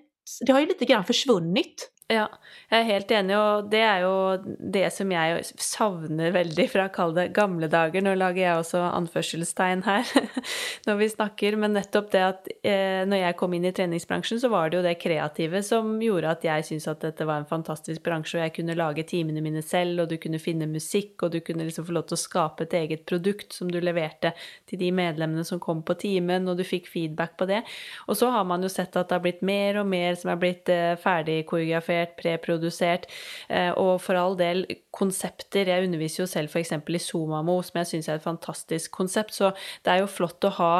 det 0.46 0.52
har 0.52 0.60
ju 0.60 0.66
lite 0.66 0.84
grann 0.84 1.04
försvunnit. 1.04 1.90
Ja, 2.12 2.28
jag 2.68 2.80
är 2.80 2.84
helt 2.84 3.10
enig, 3.10 3.38
och 3.38 3.70
det 3.70 3.80
är 3.80 4.00
ju 4.00 4.38
det 4.58 4.94
som 4.94 5.12
jag 5.12 5.44
savner 5.44 6.30
väldigt 6.30 6.72
fra 6.72 6.88
kall 6.88 7.14
det 7.14 7.28
gamle 7.28 7.68
dager. 7.68 8.02
Nå 8.02 8.16
lager 8.18 8.42
jeg 8.42 8.58
også 8.58 8.80
anførselstegn 8.82 9.84
her 9.86 10.08
når 10.88 10.96
vi 10.98 11.06
snakker, 11.12 11.54
men 11.62 11.76
nettopp 11.78 12.08
det 12.10 12.22
at 12.26 12.48
eh, 12.66 13.06
når 13.06 13.20
jeg 13.20 13.36
kom 13.38 13.54
in 13.54 13.68
i 13.68 13.72
träningsbranschen 13.72 14.40
så 14.42 14.50
var 14.50 14.70
det 14.70 14.80
ju 14.80 14.82
det 14.82 14.94
kreative 15.04 15.62
som 15.62 15.92
gjorde 16.02 16.30
att 16.30 16.44
jag 16.44 16.64
syntes 16.64 16.88
att 16.88 17.00
dette 17.00 17.24
var 17.24 17.36
en 17.36 17.46
fantastisk 17.46 18.02
bransch 18.02 18.34
och 18.34 18.40
jag 18.40 18.54
kunde 18.54 18.74
lage 18.74 19.02
timene 19.02 19.40
mine 19.40 19.62
selv, 19.62 20.00
och 20.00 20.08
du 20.08 20.16
kunde 20.16 20.38
finne 20.38 20.66
musik 20.66 21.22
och 21.22 21.30
du 21.30 21.40
kunde 21.40 21.64
liksom 21.64 21.86
få 21.86 21.92
lov 21.92 22.08
til 22.10 22.18
å 22.18 22.24
skape 22.24 22.66
et 22.66 22.74
eget 22.74 23.06
produkt 23.06 23.52
som 23.52 23.70
du 23.70 23.80
leverte 23.80 24.32
till 24.66 24.78
de 24.78 24.90
medlemmene 24.92 25.44
som 25.44 25.60
kom 25.60 25.82
på 25.82 25.94
timen, 25.94 26.48
och 26.48 26.56
du 26.56 26.64
fick 26.64 26.88
feedback 26.88 27.36
på 27.36 27.46
det. 27.46 27.62
Och 28.06 28.16
så 28.16 28.30
har 28.30 28.44
man 28.44 28.62
ju 28.62 28.68
sett 28.68 28.96
att 28.96 29.08
det 29.08 29.14
har 29.14 29.20
blivit 29.20 29.42
mer 29.42 29.76
och 29.76 29.86
mer 29.86 30.14
som 30.14 30.30
har 30.30 30.36
blivit 30.36 30.68
eh, 30.68 30.96
ferdig 30.96 31.46
koreografert 31.46 31.99
produsert, 32.06 32.40
preprodusert. 32.40 33.06
Eh, 33.48 33.70
og 33.76 34.00
for 34.00 34.18
all 34.18 34.36
del, 34.38 34.66
konsepter 34.90 35.66
Jeg 35.66 35.86
underviser 35.86 36.24
jo 36.24 36.30
selv 36.30 36.48
f.eks. 36.50 36.72
i 36.72 36.98
Somamo, 36.98 37.60
som 37.62 37.78
jeg 37.80 37.86
syns 37.86 38.08
er 38.08 38.18
et 38.18 38.26
fantastisk 38.26 38.90
konsept. 38.90 39.34
Så 39.34 39.52
det 39.84 39.92
er 39.92 40.02
jo 40.02 40.10
flott 40.10 40.44
å 40.44 40.54
ha 40.58 40.74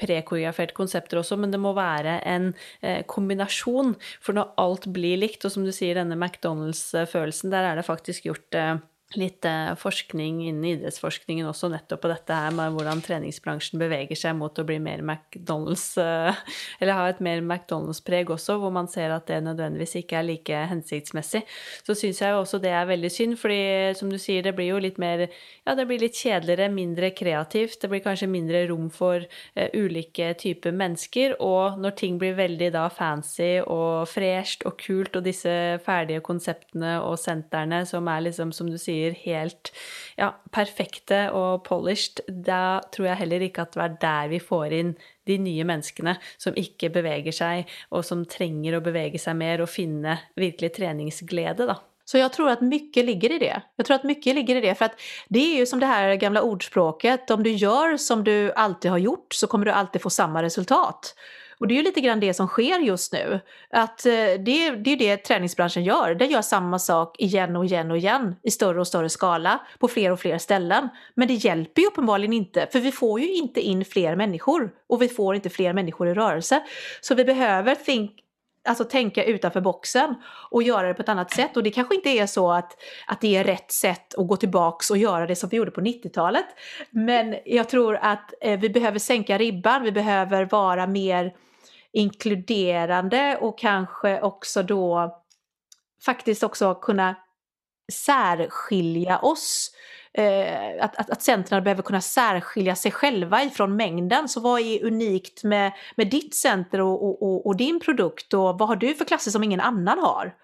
prekoreograferte 0.00 0.72
konsepter 0.72 1.18
også, 1.20 1.36
men 1.36 1.52
det 1.52 1.60
må 1.60 1.74
være 1.76 2.20
en 2.24 2.54
eh, 2.80 3.02
kombinasjon. 3.04 3.94
For 4.20 4.36
når 4.36 4.54
alt 4.56 4.86
blir 4.94 5.20
likt, 5.20 5.44
och 5.44 5.52
som 5.52 5.64
du 5.64 5.72
säger, 5.72 5.94
denne 5.94 6.16
McDonald's-følelsen, 6.16 7.50
där 7.50 7.64
er 7.64 7.76
det 7.76 7.82
faktiskt 7.82 8.24
gjort 8.24 8.54
eh, 8.54 8.76
lite 9.16 9.76
forskning 9.78 10.48
innen 10.48 10.64
idrettsforskningen 10.64 11.46
också 11.46 11.68
nettopp 11.68 12.00
på 12.00 12.08
dette 12.08 12.34
her 12.34 12.52
med 12.54 12.76
hvordan 12.76 13.00
treningsbransjen 13.02 13.80
beveger 13.80 14.18
seg 14.18 14.36
mot 14.38 14.54
å 14.54 14.64
bli 14.66 14.76
mer 14.82 15.02
McDonald's, 15.02 15.96
eh, 15.98 16.36
eller 16.78 16.94
ha 16.94 17.08
et 17.10 17.22
mer 17.24 17.42
McDonald's-preg 17.42 18.30
også, 18.30 18.60
hvor 18.62 18.70
man 18.70 18.86
ser 18.90 19.10
at 19.10 19.26
det 19.26 19.40
nødvendigvis 19.42 19.96
ikke 20.02 20.20
er 20.20 20.28
like 20.28 20.60
hensiktsmessig. 20.70 21.42
Så 21.82 21.96
syns 21.98 22.20
jeg 22.22 22.30
jo 22.30 22.42
også 22.44 22.60
det 22.62 22.70
er 22.70 22.86
veldig 22.86 23.10
synd, 23.10 23.38
fordi 23.40 23.96
som 23.98 24.12
du 24.12 24.18
sier, 24.18 24.44
det 24.46 24.54
blir 24.54 24.70
jo 24.70 24.82
litt 24.82 25.00
mer 25.00 25.26
Ja, 25.66 25.74
det 25.74 25.86
blir 25.86 26.00
litt 26.00 26.16
kjedeligere, 26.18 26.70
mindre 26.72 27.10
kreativt, 27.14 27.80
det 27.82 27.90
blir 27.90 28.02
kanskje 28.02 28.30
mindre 28.30 28.62
rom 28.70 28.88
for 28.90 29.22
uh, 29.22 29.68
ulike 29.74 30.32
typer 30.38 30.72
mennesker, 30.74 31.36
og 31.42 31.78
når 31.78 31.94
ting 31.98 32.16
blir 32.18 32.34
veldig 32.38 32.70
da 32.74 32.86
fancy 32.90 33.60
og 33.60 34.08
fresht 34.10 34.64
og 34.66 34.78
kult, 34.80 35.18
og 35.18 35.26
disse 35.26 35.52
ferdige 35.84 36.22
konseptene 36.26 36.96
og 37.04 37.18
sentrene 37.20 37.84
som 37.86 38.08
er 38.10 38.24
liksom, 38.26 38.54
som 38.56 38.70
du 38.70 38.78
sier, 38.80 38.99
blir 39.00 39.16
helt 39.24 39.72
ja, 40.20 40.34
perfekte 40.52 41.28
og 41.36 41.64
polished, 41.66 42.22
da 42.28 42.80
tror 42.92 43.10
jeg 43.10 43.22
heller 43.24 43.46
ikke 43.46 43.64
at 43.64 43.76
det 43.76 43.84
er 43.84 43.98
der 44.04 44.32
vi 44.34 44.40
får 44.42 44.76
inn 44.76 44.94
de 45.28 45.38
nye 45.40 45.66
menneskene 45.68 46.16
som 46.40 46.56
ikke 46.58 46.92
beveger 46.92 47.34
seg, 47.34 47.70
og 47.90 48.04
som 48.06 48.26
trenger 48.28 48.76
å 48.76 48.84
bevege 48.84 49.20
seg 49.20 49.38
mer 49.40 49.62
og 49.64 49.70
finne 49.72 50.18
virkelig 50.38 50.74
treningsglede, 50.80 51.70
da. 51.70 51.80
Så 52.10 52.18
jag 52.18 52.32
tror 52.32 52.50
att 52.50 52.60
mycket 52.60 53.04
ligger 53.04 53.32
i 53.32 53.38
det. 53.38 53.62
Jag 53.76 53.86
tror 53.86 53.94
att 53.94 54.04
mycket 54.04 54.34
ligger 54.34 54.56
i 54.56 54.60
det 54.60 54.74
för 54.74 54.84
att 54.84 55.00
det 55.28 55.54
är 55.54 55.58
ju 55.58 55.66
som 55.66 55.80
det 55.80 55.86
här 55.86 56.14
gamla 56.14 56.42
ordspråket, 56.42 57.30
om 57.30 57.42
du 57.42 57.50
gör 57.50 57.96
som 57.96 58.24
du 58.24 58.52
alltid 58.52 58.90
har 58.90 58.98
gjort 58.98 59.34
så 59.34 59.46
kommer 59.46 59.66
du 59.66 59.72
alltid 59.72 60.02
få 60.02 60.10
samma 60.10 60.42
resultat. 60.42 61.14
Och 61.60 61.68
det 61.68 61.74
är 61.74 61.76
ju 61.76 61.82
lite 61.82 62.00
grann 62.00 62.20
det 62.20 62.34
som 62.34 62.46
sker 62.46 62.78
just 62.78 63.12
nu. 63.12 63.40
Att 63.70 64.06
eh, 64.06 64.12
det, 64.12 64.70
det 64.70 64.90
är 64.90 64.96
det 64.96 65.16
träningsbranschen 65.16 65.84
gör. 65.84 66.14
Den 66.14 66.30
gör 66.30 66.42
samma 66.42 66.78
sak 66.78 67.20
igen 67.20 67.56
och 67.56 67.64
igen 67.64 67.90
och 67.90 67.96
igen 67.96 68.36
i 68.42 68.50
större 68.50 68.80
och 68.80 68.86
större 68.86 69.08
skala 69.08 69.60
på 69.78 69.88
fler 69.88 70.12
och 70.12 70.20
fler 70.20 70.38
ställen. 70.38 70.88
Men 71.14 71.28
det 71.28 71.34
hjälper 71.34 71.82
ju 71.82 71.88
uppenbarligen 71.88 72.32
inte 72.32 72.68
för 72.72 72.80
vi 72.80 72.92
får 72.92 73.20
ju 73.20 73.34
inte 73.34 73.60
in 73.60 73.84
fler 73.84 74.16
människor 74.16 74.70
och 74.88 75.02
vi 75.02 75.08
får 75.08 75.34
inte 75.34 75.50
fler 75.50 75.72
människor 75.72 76.08
i 76.08 76.14
rörelse. 76.14 76.62
Så 77.00 77.14
vi 77.14 77.24
behöver 77.24 77.74
think 77.74 78.10
alltså 78.68 78.84
tänka 78.84 79.24
utanför 79.24 79.60
boxen 79.60 80.14
och 80.50 80.62
göra 80.62 80.88
det 80.88 80.94
på 80.94 81.02
ett 81.02 81.08
annat 81.08 81.30
sätt. 81.30 81.56
Och 81.56 81.62
det 81.62 81.70
kanske 81.70 81.94
inte 81.94 82.08
är 82.08 82.26
så 82.26 82.52
att, 82.52 82.76
att 83.06 83.20
det 83.20 83.36
är 83.36 83.44
rätt 83.44 83.72
sätt 83.72 84.14
att 84.14 84.28
gå 84.28 84.36
tillbaks 84.36 84.90
och 84.90 84.98
göra 84.98 85.26
det 85.26 85.36
som 85.36 85.48
vi 85.48 85.56
gjorde 85.56 85.70
på 85.70 85.80
90-talet. 85.80 86.46
Men 86.90 87.36
jag 87.44 87.68
tror 87.68 87.98
att 88.02 88.34
eh, 88.40 88.60
vi 88.60 88.70
behöver 88.70 88.98
sänka 88.98 89.38
ribban, 89.38 89.82
vi 89.82 89.92
behöver 89.92 90.44
vara 90.44 90.86
mer 90.86 91.32
inkluderande 91.92 93.38
och 93.40 93.58
kanske 93.58 94.20
också 94.20 94.62
då 94.62 95.16
faktiskt 96.04 96.42
också 96.42 96.74
kunna 96.74 97.16
särskilja 97.92 99.18
oss. 99.18 99.70
Eh, 100.12 100.84
att, 100.84 100.96
att, 100.96 101.10
att 101.10 101.22
centren 101.22 101.64
behöver 101.64 101.82
kunna 101.82 102.00
särskilja 102.00 102.76
sig 102.76 102.92
själva 102.92 103.42
ifrån 103.42 103.76
mängden. 103.76 104.28
Så 104.28 104.40
vad 104.40 104.60
är 104.60 104.84
unikt 104.84 105.44
med, 105.44 105.72
med 105.96 106.10
ditt 106.10 106.34
center 106.34 106.80
och, 106.80 107.04
och, 107.04 107.22
och, 107.22 107.46
och 107.46 107.56
din 107.56 107.80
produkt 107.80 108.34
och 108.34 108.58
vad 108.58 108.68
har 108.68 108.76
du 108.76 108.94
för 108.94 109.04
klasser 109.04 109.30
som 109.30 109.44
ingen 109.44 109.60
annan 109.60 109.98
har? 109.98 110.34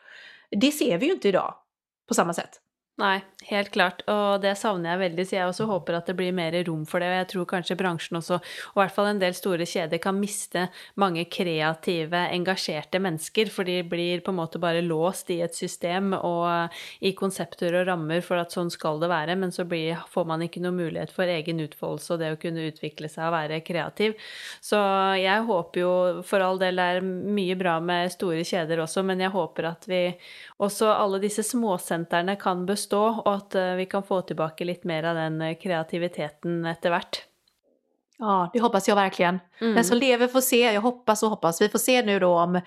Det 0.50 0.72
ser 0.72 0.98
vi 0.98 1.06
ju 1.06 1.12
inte 1.12 1.28
idag 1.28 1.54
på 2.08 2.14
samma 2.14 2.34
sätt. 2.34 2.60
Nei, 2.96 3.18
helt 3.50 3.68
klart. 3.74 3.98
Og 4.08 4.40
det 4.40 4.54
savner 4.56 4.94
jeg 4.94 5.00
veldig, 5.02 5.24
så 5.28 5.34
jeg 5.36 5.48
også 5.50 5.66
håper 5.68 5.98
at 5.98 6.06
det 6.08 6.14
blir 6.16 6.32
mer 6.32 6.54
rom 6.64 6.86
for 6.88 7.04
det. 7.04 7.10
Og 7.10 7.18
jeg 7.18 7.26
tror 7.28 7.48
kanskje 7.50 7.74
bransjen 7.76 8.16
også, 8.16 8.38
og 8.40 8.78
i 8.78 8.80
hvert 8.80 8.94
fall 8.94 9.10
en 9.10 9.18
del 9.20 9.34
store 9.36 9.66
kjeder, 9.68 10.00
kan 10.00 10.16
miste 10.16 10.62
mange 10.96 11.26
kreative, 11.28 12.22
engasjerte 12.32 12.96
mennesker. 13.04 13.50
For 13.52 13.68
de 13.68 13.82
blir 13.84 14.22
på 14.24 14.32
en 14.32 14.38
måte 14.38 14.60
bare 14.62 14.80
låst 14.80 15.28
i 15.34 15.42
et 15.44 15.52
system 15.52 16.14
og 16.16 16.72
i 17.04 17.12
konsepter 17.18 17.76
og 17.76 17.84
rammer 17.90 18.24
for 18.24 18.40
at 18.40 18.56
sånn 18.56 18.72
skal 18.72 19.02
det 19.02 19.12
være. 19.12 19.36
Men 19.42 19.52
så 19.52 19.68
blir, 19.68 20.00
får 20.14 20.30
man 20.32 20.46
ikke 20.48 20.64
noe 20.64 20.72
mulighet 20.78 21.12
for 21.12 21.28
egen 21.28 21.60
utfoldelse 21.66 22.16
og 22.16 22.24
det 22.24 22.32
å 22.32 22.40
kunne 22.40 22.64
utvikle 22.70 23.12
seg 23.12 23.28
og 23.28 23.36
være 23.36 23.60
kreativ. 23.68 24.16
Så 24.64 24.80
jeg 25.20 25.44
håper 25.52 25.82
jo 25.82 25.92
for 26.24 26.40
all 26.40 26.56
del 26.64 26.80
det 26.80 26.88
er 26.96 27.04
mye 27.04 27.60
bra 27.60 27.76
med 27.84 28.08
store 28.16 28.40
kjeder 28.48 28.80
også, 28.86 29.04
men 29.04 29.20
jeg 29.20 29.36
håper 29.36 29.68
at 29.74 29.84
vi 29.88 30.02
også 30.64 30.88
alle 30.96 31.20
disse 31.20 31.44
småsentrene 31.44 32.40
kan 32.40 32.64
bestå 32.64 32.85
och 32.92 33.34
att 33.34 33.54
eh, 33.54 33.74
vi 33.74 33.86
kan 33.86 34.02
få 34.02 34.20
tillbaka 34.20 34.64
lite 34.64 34.86
mer 34.86 35.02
av 35.02 35.14
den 35.14 35.42
eh, 35.42 35.56
kreativiteten 35.56 36.64
efterhvert. 36.64 37.22
Ja, 38.18 38.50
det 38.52 38.60
hoppas 38.60 38.88
jag 38.88 38.96
verkligen. 38.96 39.40
Mm. 39.60 39.74
Den 39.74 39.84
som 39.84 39.98
lever 39.98 40.28
får 40.28 40.40
se, 40.40 40.72
jag 40.72 40.80
hoppas 40.80 41.22
och 41.22 41.30
hoppas. 41.30 41.60
Vi 41.60 41.68
får 41.68 41.78
se 41.78 42.02
nu 42.02 42.18
då 42.18 42.38
om 42.38 42.60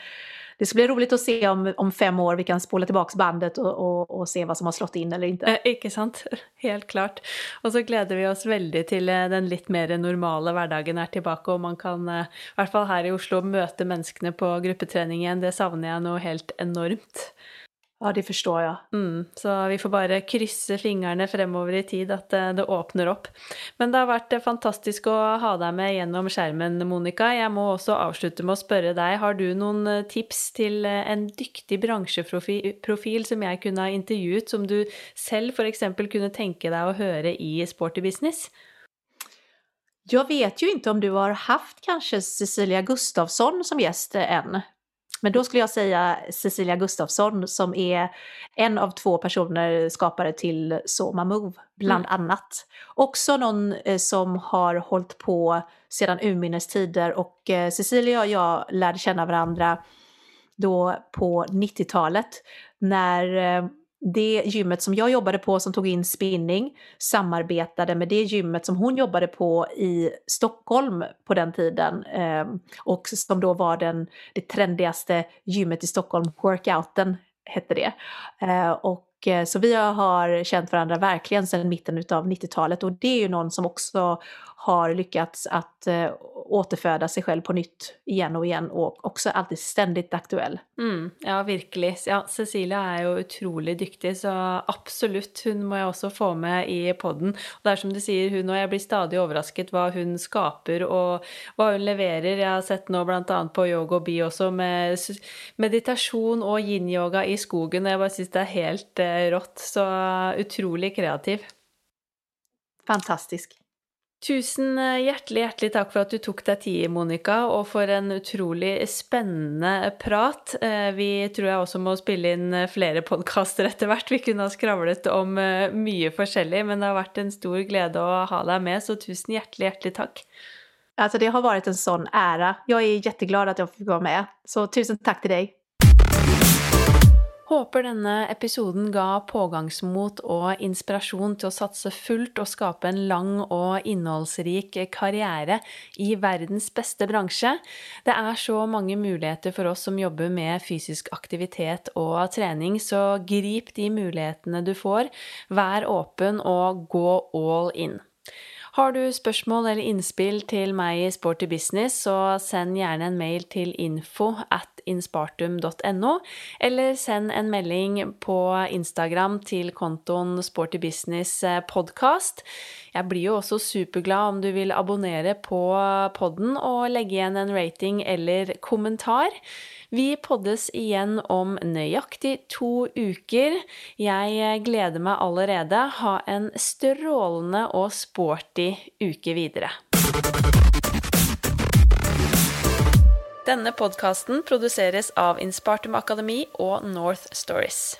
det 0.59 0.65
ska 0.65 0.75
bli 0.75 0.87
roligt 0.87 1.13
att 1.13 1.19
se 1.19 1.47
om, 1.47 1.73
om 1.77 1.91
fem 1.91 2.19
år 2.19 2.35
vi 2.35 2.43
kan 2.43 2.59
spola 2.59 2.85
tillbaka 2.85 3.17
bandet 3.17 3.57
och, 3.57 3.73
och, 3.73 4.19
och 4.19 4.29
se 4.29 4.45
vad 4.45 4.57
som 4.57 4.67
har 4.67 4.71
slått 4.71 4.95
in 4.95 5.13
eller 5.13 5.27
inte. 5.27 5.45
Eh, 5.45 5.71
inte 5.71 5.89
sant? 5.89 6.23
Helt 6.55 6.87
klart. 6.87 7.19
Och 7.61 7.71
så 7.71 7.81
gläder 7.81 8.15
vi 8.15 8.27
oss 8.27 8.45
väldigt 8.45 8.87
till 8.87 9.09
eh, 9.09 9.13
den 9.29 9.47
lite 9.47 9.71
mer 9.71 9.97
normala 9.97 10.53
vardagen 10.53 10.97
är 10.97 11.05
tillbaka 11.05 11.51
och 11.51 11.59
man 11.59 11.75
kan, 11.75 12.09
i 12.09 12.23
alla 12.55 12.67
fall 12.67 12.87
här 12.87 13.03
i 13.03 13.11
Oslo, 13.11 13.41
möta 13.41 13.85
människorna 13.85 14.31
på 14.31 14.59
gruppeträning 14.59 15.21
igen. 15.21 15.41
Det 15.41 15.51
savnar 15.51 15.87
jag 15.87 16.03
nog 16.03 16.19
helt 16.19 16.51
enormt. 16.57 17.33
Ja, 18.01 18.13
det 18.13 18.23
förstår 18.23 18.61
jag. 18.61 18.75
Mm, 18.93 19.25
så 19.35 19.67
vi 19.67 19.77
får 19.77 19.89
bara 19.89 20.21
kryssa 20.21 20.77
fingrarna 20.77 21.27
fremover 21.27 21.73
i 21.73 21.83
tid 21.83 22.11
att 22.11 22.29
det, 22.29 22.53
det 22.53 22.63
öppnar 22.63 23.07
upp. 23.07 23.27
Men 23.77 23.91
det 23.91 23.97
har 23.97 24.05
varit 24.05 24.43
fantastiskt 24.43 25.07
att 25.07 25.41
ha 25.41 25.57
dig 25.57 25.71
med 25.71 25.93
genom 25.93 26.29
skärmen, 26.29 26.87
Monica. 26.87 27.35
Jag 27.35 27.51
måste 27.51 27.91
också 27.91 28.01
avsluta 28.01 28.43
med 28.43 28.53
att 28.53 28.67
fråga 28.67 28.93
dig, 28.93 29.15
har 29.15 29.33
du 29.33 29.55
någon 29.55 30.07
tips 30.09 30.51
till 30.51 30.85
en 30.85 31.27
duktig 31.27 31.81
branschprofil 31.81 33.25
som 33.25 33.43
jag 33.43 33.61
kunde 33.61 33.81
ha 33.81 33.89
intervjuat, 33.89 34.49
som 34.49 34.67
du 34.67 34.89
själv 35.29 35.51
för 35.51 35.65
exempel 35.65 36.07
kunde 36.07 36.29
tänka 36.29 36.69
dig 36.69 36.79
att 36.79 36.97
höra 36.97 37.29
i 37.29 37.67
Sporty 37.67 38.01
Business? 38.01 38.51
Jag 40.03 40.27
vet 40.27 40.61
ju 40.61 40.71
inte 40.71 40.89
om 40.89 40.99
du 40.99 41.09
har 41.09 41.31
haft 41.31 41.81
kanske 41.81 42.21
Cecilia 42.21 42.81
Gustafsson 42.81 43.63
som 43.63 43.79
gäst 43.79 44.15
än. 44.15 44.61
Men 45.21 45.31
då 45.31 45.43
skulle 45.43 45.59
jag 45.59 45.69
säga 45.69 46.19
Cecilia 46.31 46.75
Gustafsson 46.75 47.47
som 47.47 47.75
är 47.75 48.09
en 48.55 48.77
av 48.77 48.91
två 48.91 49.17
personer 49.17 49.89
skapare 49.89 50.33
till 50.33 50.81
Soma 50.85 51.23
Move, 51.23 51.51
bland 51.75 52.05
mm. 52.05 52.21
annat. 52.21 52.67
Också 52.95 53.37
någon 53.37 53.73
eh, 53.73 53.97
som 53.97 54.37
har 54.37 54.75
hållit 54.75 55.17
på 55.17 55.61
sedan 55.89 56.19
urminnes 56.21 56.67
tider 56.67 57.19
och 57.19 57.49
eh, 57.49 57.69
Cecilia 57.69 58.19
och 58.19 58.27
jag 58.27 58.65
lärde 58.69 58.99
känna 58.99 59.25
varandra 59.25 59.77
då 60.55 60.95
på 61.11 61.45
90-talet 61.45 62.43
när 62.79 63.57
eh, 63.57 63.67
det 64.01 64.43
gymmet 64.45 64.81
som 64.81 64.95
jag 64.95 65.11
jobbade 65.11 65.37
på 65.37 65.59
som 65.59 65.73
tog 65.73 65.87
in 65.87 66.05
spinning 66.05 66.77
samarbetade 66.97 67.95
med 67.95 68.09
det 68.09 68.23
gymmet 68.23 68.65
som 68.65 68.75
hon 68.75 68.97
jobbade 68.97 69.27
på 69.27 69.67
i 69.67 70.09
Stockholm 70.27 71.03
på 71.27 71.33
den 71.33 71.53
tiden 71.53 72.03
eh, 72.03 72.47
och 72.83 73.07
som 73.07 73.39
då 73.39 73.53
var 73.53 73.77
den, 73.77 74.07
det 74.33 74.47
trendigaste 74.47 75.25
gymmet 75.43 75.83
i 75.83 75.87
Stockholm, 75.87 76.31
Workouten 76.43 77.17
hette 77.45 77.73
det. 77.73 77.93
Eh, 78.41 78.71
och 78.71 79.27
eh, 79.27 79.45
så 79.45 79.59
vi 79.59 79.73
har 79.73 80.43
känt 80.43 80.71
varandra 80.71 80.95
verkligen 80.95 81.47
sedan 81.47 81.69
mitten 81.69 81.97
av 81.97 82.27
90-talet 82.27 82.83
och 82.83 82.91
det 82.91 83.07
är 83.07 83.19
ju 83.19 83.29
någon 83.29 83.51
som 83.51 83.65
också 83.65 84.21
har 84.61 84.93
lyckats 84.93 85.47
att 85.47 85.87
eh, 85.87 86.11
återföda 86.45 87.07
sig 87.07 87.23
själv 87.23 87.41
på 87.41 87.53
nytt 87.53 87.93
igen 88.05 88.35
och 88.35 88.45
igen 88.45 88.71
och 88.71 89.05
också 89.05 89.29
alltid 89.29 89.59
ständigt 89.59 90.13
aktuell. 90.13 90.59
Mm, 90.77 91.11
ja, 91.19 91.43
verkligen. 91.43 91.95
Ja, 92.05 92.25
Cecilia 92.27 92.79
är 92.79 93.01
ju 93.01 93.19
otroligt 93.19 93.79
duktig 93.79 94.17
så 94.17 94.27
absolut, 94.67 95.41
hon 95.43 95.65
må 95.65 95.77
jag 95.77 95.89
också 95.89 96.09
få 96.09 96.33
med 96.33 96.69
i 96.69 96.93
podden. 96.93 97.29
Och 97.29 97.59
det 97.63 97.69
är 97.69 97.75
som 97.75 97.93
du 97.93 98.01
säger, 98.01 98.29
hon 98.29 98.49
och 98.49 98.57
jag 98.57 98.69
blir 98.69 98.79
stadigt 98.79 99.17
överraskad 99.17 99.67
vad 99.71 99.93
hon 99.93 100.19
skapar 100.19 100.83
och 100.83 101.25
vad 101.55 101.71
hon 101.71 101.85
levererar. 101.85 102.37
Jag 102.37 102.49
har 102.49 102.61
sett 102.61 102.89
nu 102.89 103.05
bland 103.05 103.31
annat 103.31 103.53
på 103.53 103.67
Yoga 103.67 103.95
och 103.95 104.03
Bi 104.03 104.23
också 104.23 104.51
med 104.51 104.99
meditation 105.55 106.43
och 106.43 106.59
yin-yoga 106.59 107.25
i 107.25 107.37
skogen 107.37 107.85
och 107.85 107.91
jag 107.91 107.99
bara 107.99 108.09
syns 108.09 108.29
det 108.29 108.39
är 108.39 108.43
helt 108.43 108.99
eh, 108.99 109.05
rått. 109.05 109.59
Så 109.59 109.83
otroligt 110.37 110.95
kreativ. 110.95 111.45
Fantastisk. 112.87 113.58
Tusen 114.19 114.77
eh, 114.77 114.97
hjertelig, 115.05 115.45
hjertelig 115.45 115.69
takk 115.71 115.93
for 115.93 116.03
at 116.03 116.11
du 116.11 116.19
tok 116.19 116.41
deg 116.43 116.59
tid, 116.65 116.89
Monica, 116.91 117.37
og 117.47 117.69
for 117.71 117.87
en 117.87 118.11
utrolig 118.11 118.73
spennende 118.91 119.93
prat. 120.01 120.57
Eh, 120.59 120.89
vi 120.97 121.07
tror 121.35 121.47
jeg 121.47 121.61
også 121.63 121.79
må 121.79 121.93
spille 121.95 122.33
inn 122.35 122.51
eh, 122.51 122.67
flere 122.67 122.99
podkaster 123.07 123.69
etter 123.69 123.87
hvert. 123.87 124.11
Vi 124.11 124.19
kunne 124.25 124.43
ha 124.43 124.51
skravlet 124.51 125.07
om 125.13 125.39
mye 125.39 126.11
forskjellig, 126.11 126.65
men 126.67 126.83
det 126.83 126.89
har 126.89 126.99
vært 126.99 127.21
en 127.23 127.31
stor 127.31 127.63
glede 127.69 128.03
å 128.03 128.25
ha 128.27 128.41
deg 128.51 128.65
med, 128.67 128.83
så 128.83 128.97
tusen 128.99 129.37
hjertelig, 129.37 129.69
hjertelig 129.69 129.95
takk. 130.01 130.25
Alltså 130.99 131.17
det 131.17 131.31
har 131.31 131.41
varit 131.41 131.67
en 131.71 131.79
sån 131.79 132.07
ära. 132.11 132.55
Jag 132.67 132.83
är 132.83 133.05
jätteglad 133.05 133.49
att 133.49 133.59
jag 133.59 133.73
fick 133.73 133.87
vara 133.87 134.01
med. 134.01 134.25
Så 134.45 134.67
tusen 134.67 134.97
tack 134.97 135.21
till 135.21 135.31
dig. 135.31 135.58
Håper 137.49 137.81
denne 137.81 138.27
episoden 138.29 138.91
ga 138.93 139.23
pågangsmot 139.25 140.19
og 140.21 140.59
inspirasjon 140.61 141.33
til 141.41 141.49
å 141.49 141.55
satse 141.55 141.89
fullt 141.89 142.37
og 142.37 142.45
skape 142.51 142.91
en 142.91 142.99
lang 143.09 143.31
og 143.41 143.87
innholdsrik 143.89 144.77
karriere 144.93 145.57
i 145.97 146.11
verdens 146.21 146.67
beste 146.69 147.07
bransje. 147.09 147.55
Det 148.05 148.13
er 148.13 148.37
så 148.37 148.59
mange 148.69 148.99
muligheter 149.01 149.55
for 149.55 149.71
oss 149.71 149.87
som 149.87 149.97
jobber 149.97 150.29
med 150.29 150.61
fysisk 150.61 151.09
aktivitet 151.15 151.89
og 151.97 152.19
trening, 152.37 152.77
så 152.77 153.17
grip 153.25 153.73
de 153.73 153.89
mulighetene 153.97 154.61
du 154.61 154.75
får. 154.77 155.09
Vær 155.49 155.89
åpen 155.89 156.43
og 156.45 156.85
gå 156.93 157.15
all 157.33 157.73
in. 157.73 157.97
Har 158.77 158.91
du 158.93 159.01
spørsmål 159.11 159.71
eller 159.71 159.83
innspill 159.83 160.43
til 160.49 160.75
meg 160.77 160.99
i 161.01 161.11
Sporty 161.11 161.47
Business, 161.49 162.03
så 162.05 162.37
send 162.41 162.77
gjerne 162.77 163.07
en 163.09 163.17
mail 163.17 163.47
til 163.49 163.71
info 163.81 164.35
at 164.53 164.83
inspartum.no, 164.89 166.11
eller 166.61 166.93
send 166.97 167.33
en 167.33 167.49
melding 167.49 167.97
på 168.21 168.37
Instagram 168.69 169.39
til 169.45 169.71
kontoen 169.73 170.37
Sporty 170.45 170.77
Business 170.81 171.43
eh, 171.43 171.61
Podcast. 171.65 172.45
Jeg 172.93 173.09
blir 173.09 173.29
jo 173.29 173.39
også 173.39 173.59
superglad 173.61 174.35
om 174.35 174.41
du 174.41 174.51
vil 174.53 174.73
abonnere 174.73 175.33
på 175.33 175.63
podden 176.15 176.57
og 176.57 176.89
legge 176.93 177.17
igjen 177.17 177.37
en 177.41 177.53
rating 177.55 178.03
eller 178.05 178.53
kommentar. 178.61 179.33
Vi 179.89 180.15
poddes 180.21 180.67
igjen 180.77 181.15
om 181.33 181.55
nøyaktig 181.65 182.35
to 182.53 182.85
uker. 182.93 183.55
Jeg 183.97 184.35
eh, 184.37 184.59
gleder 184.61 185.01
meg 185.01 185.17
allerede. 185.17 185.79
Ha 185.97 186.11
en 186.29 186.51
strålende 186.53 187.63
og 187.73 187.89
sporty 187.97 188.67
uke 189.01 189.33
videre. 189.33 189.71
Denne 193.49 193.73
podkasten 193.73 194.45
produseres 194.45 195.09
av 195.17 195.41
Inspartum 195.41 195.97
Akademi 195.97 196.43
og 196.61 196.85
North 196.85 197.25
Stories. 197.33 197.97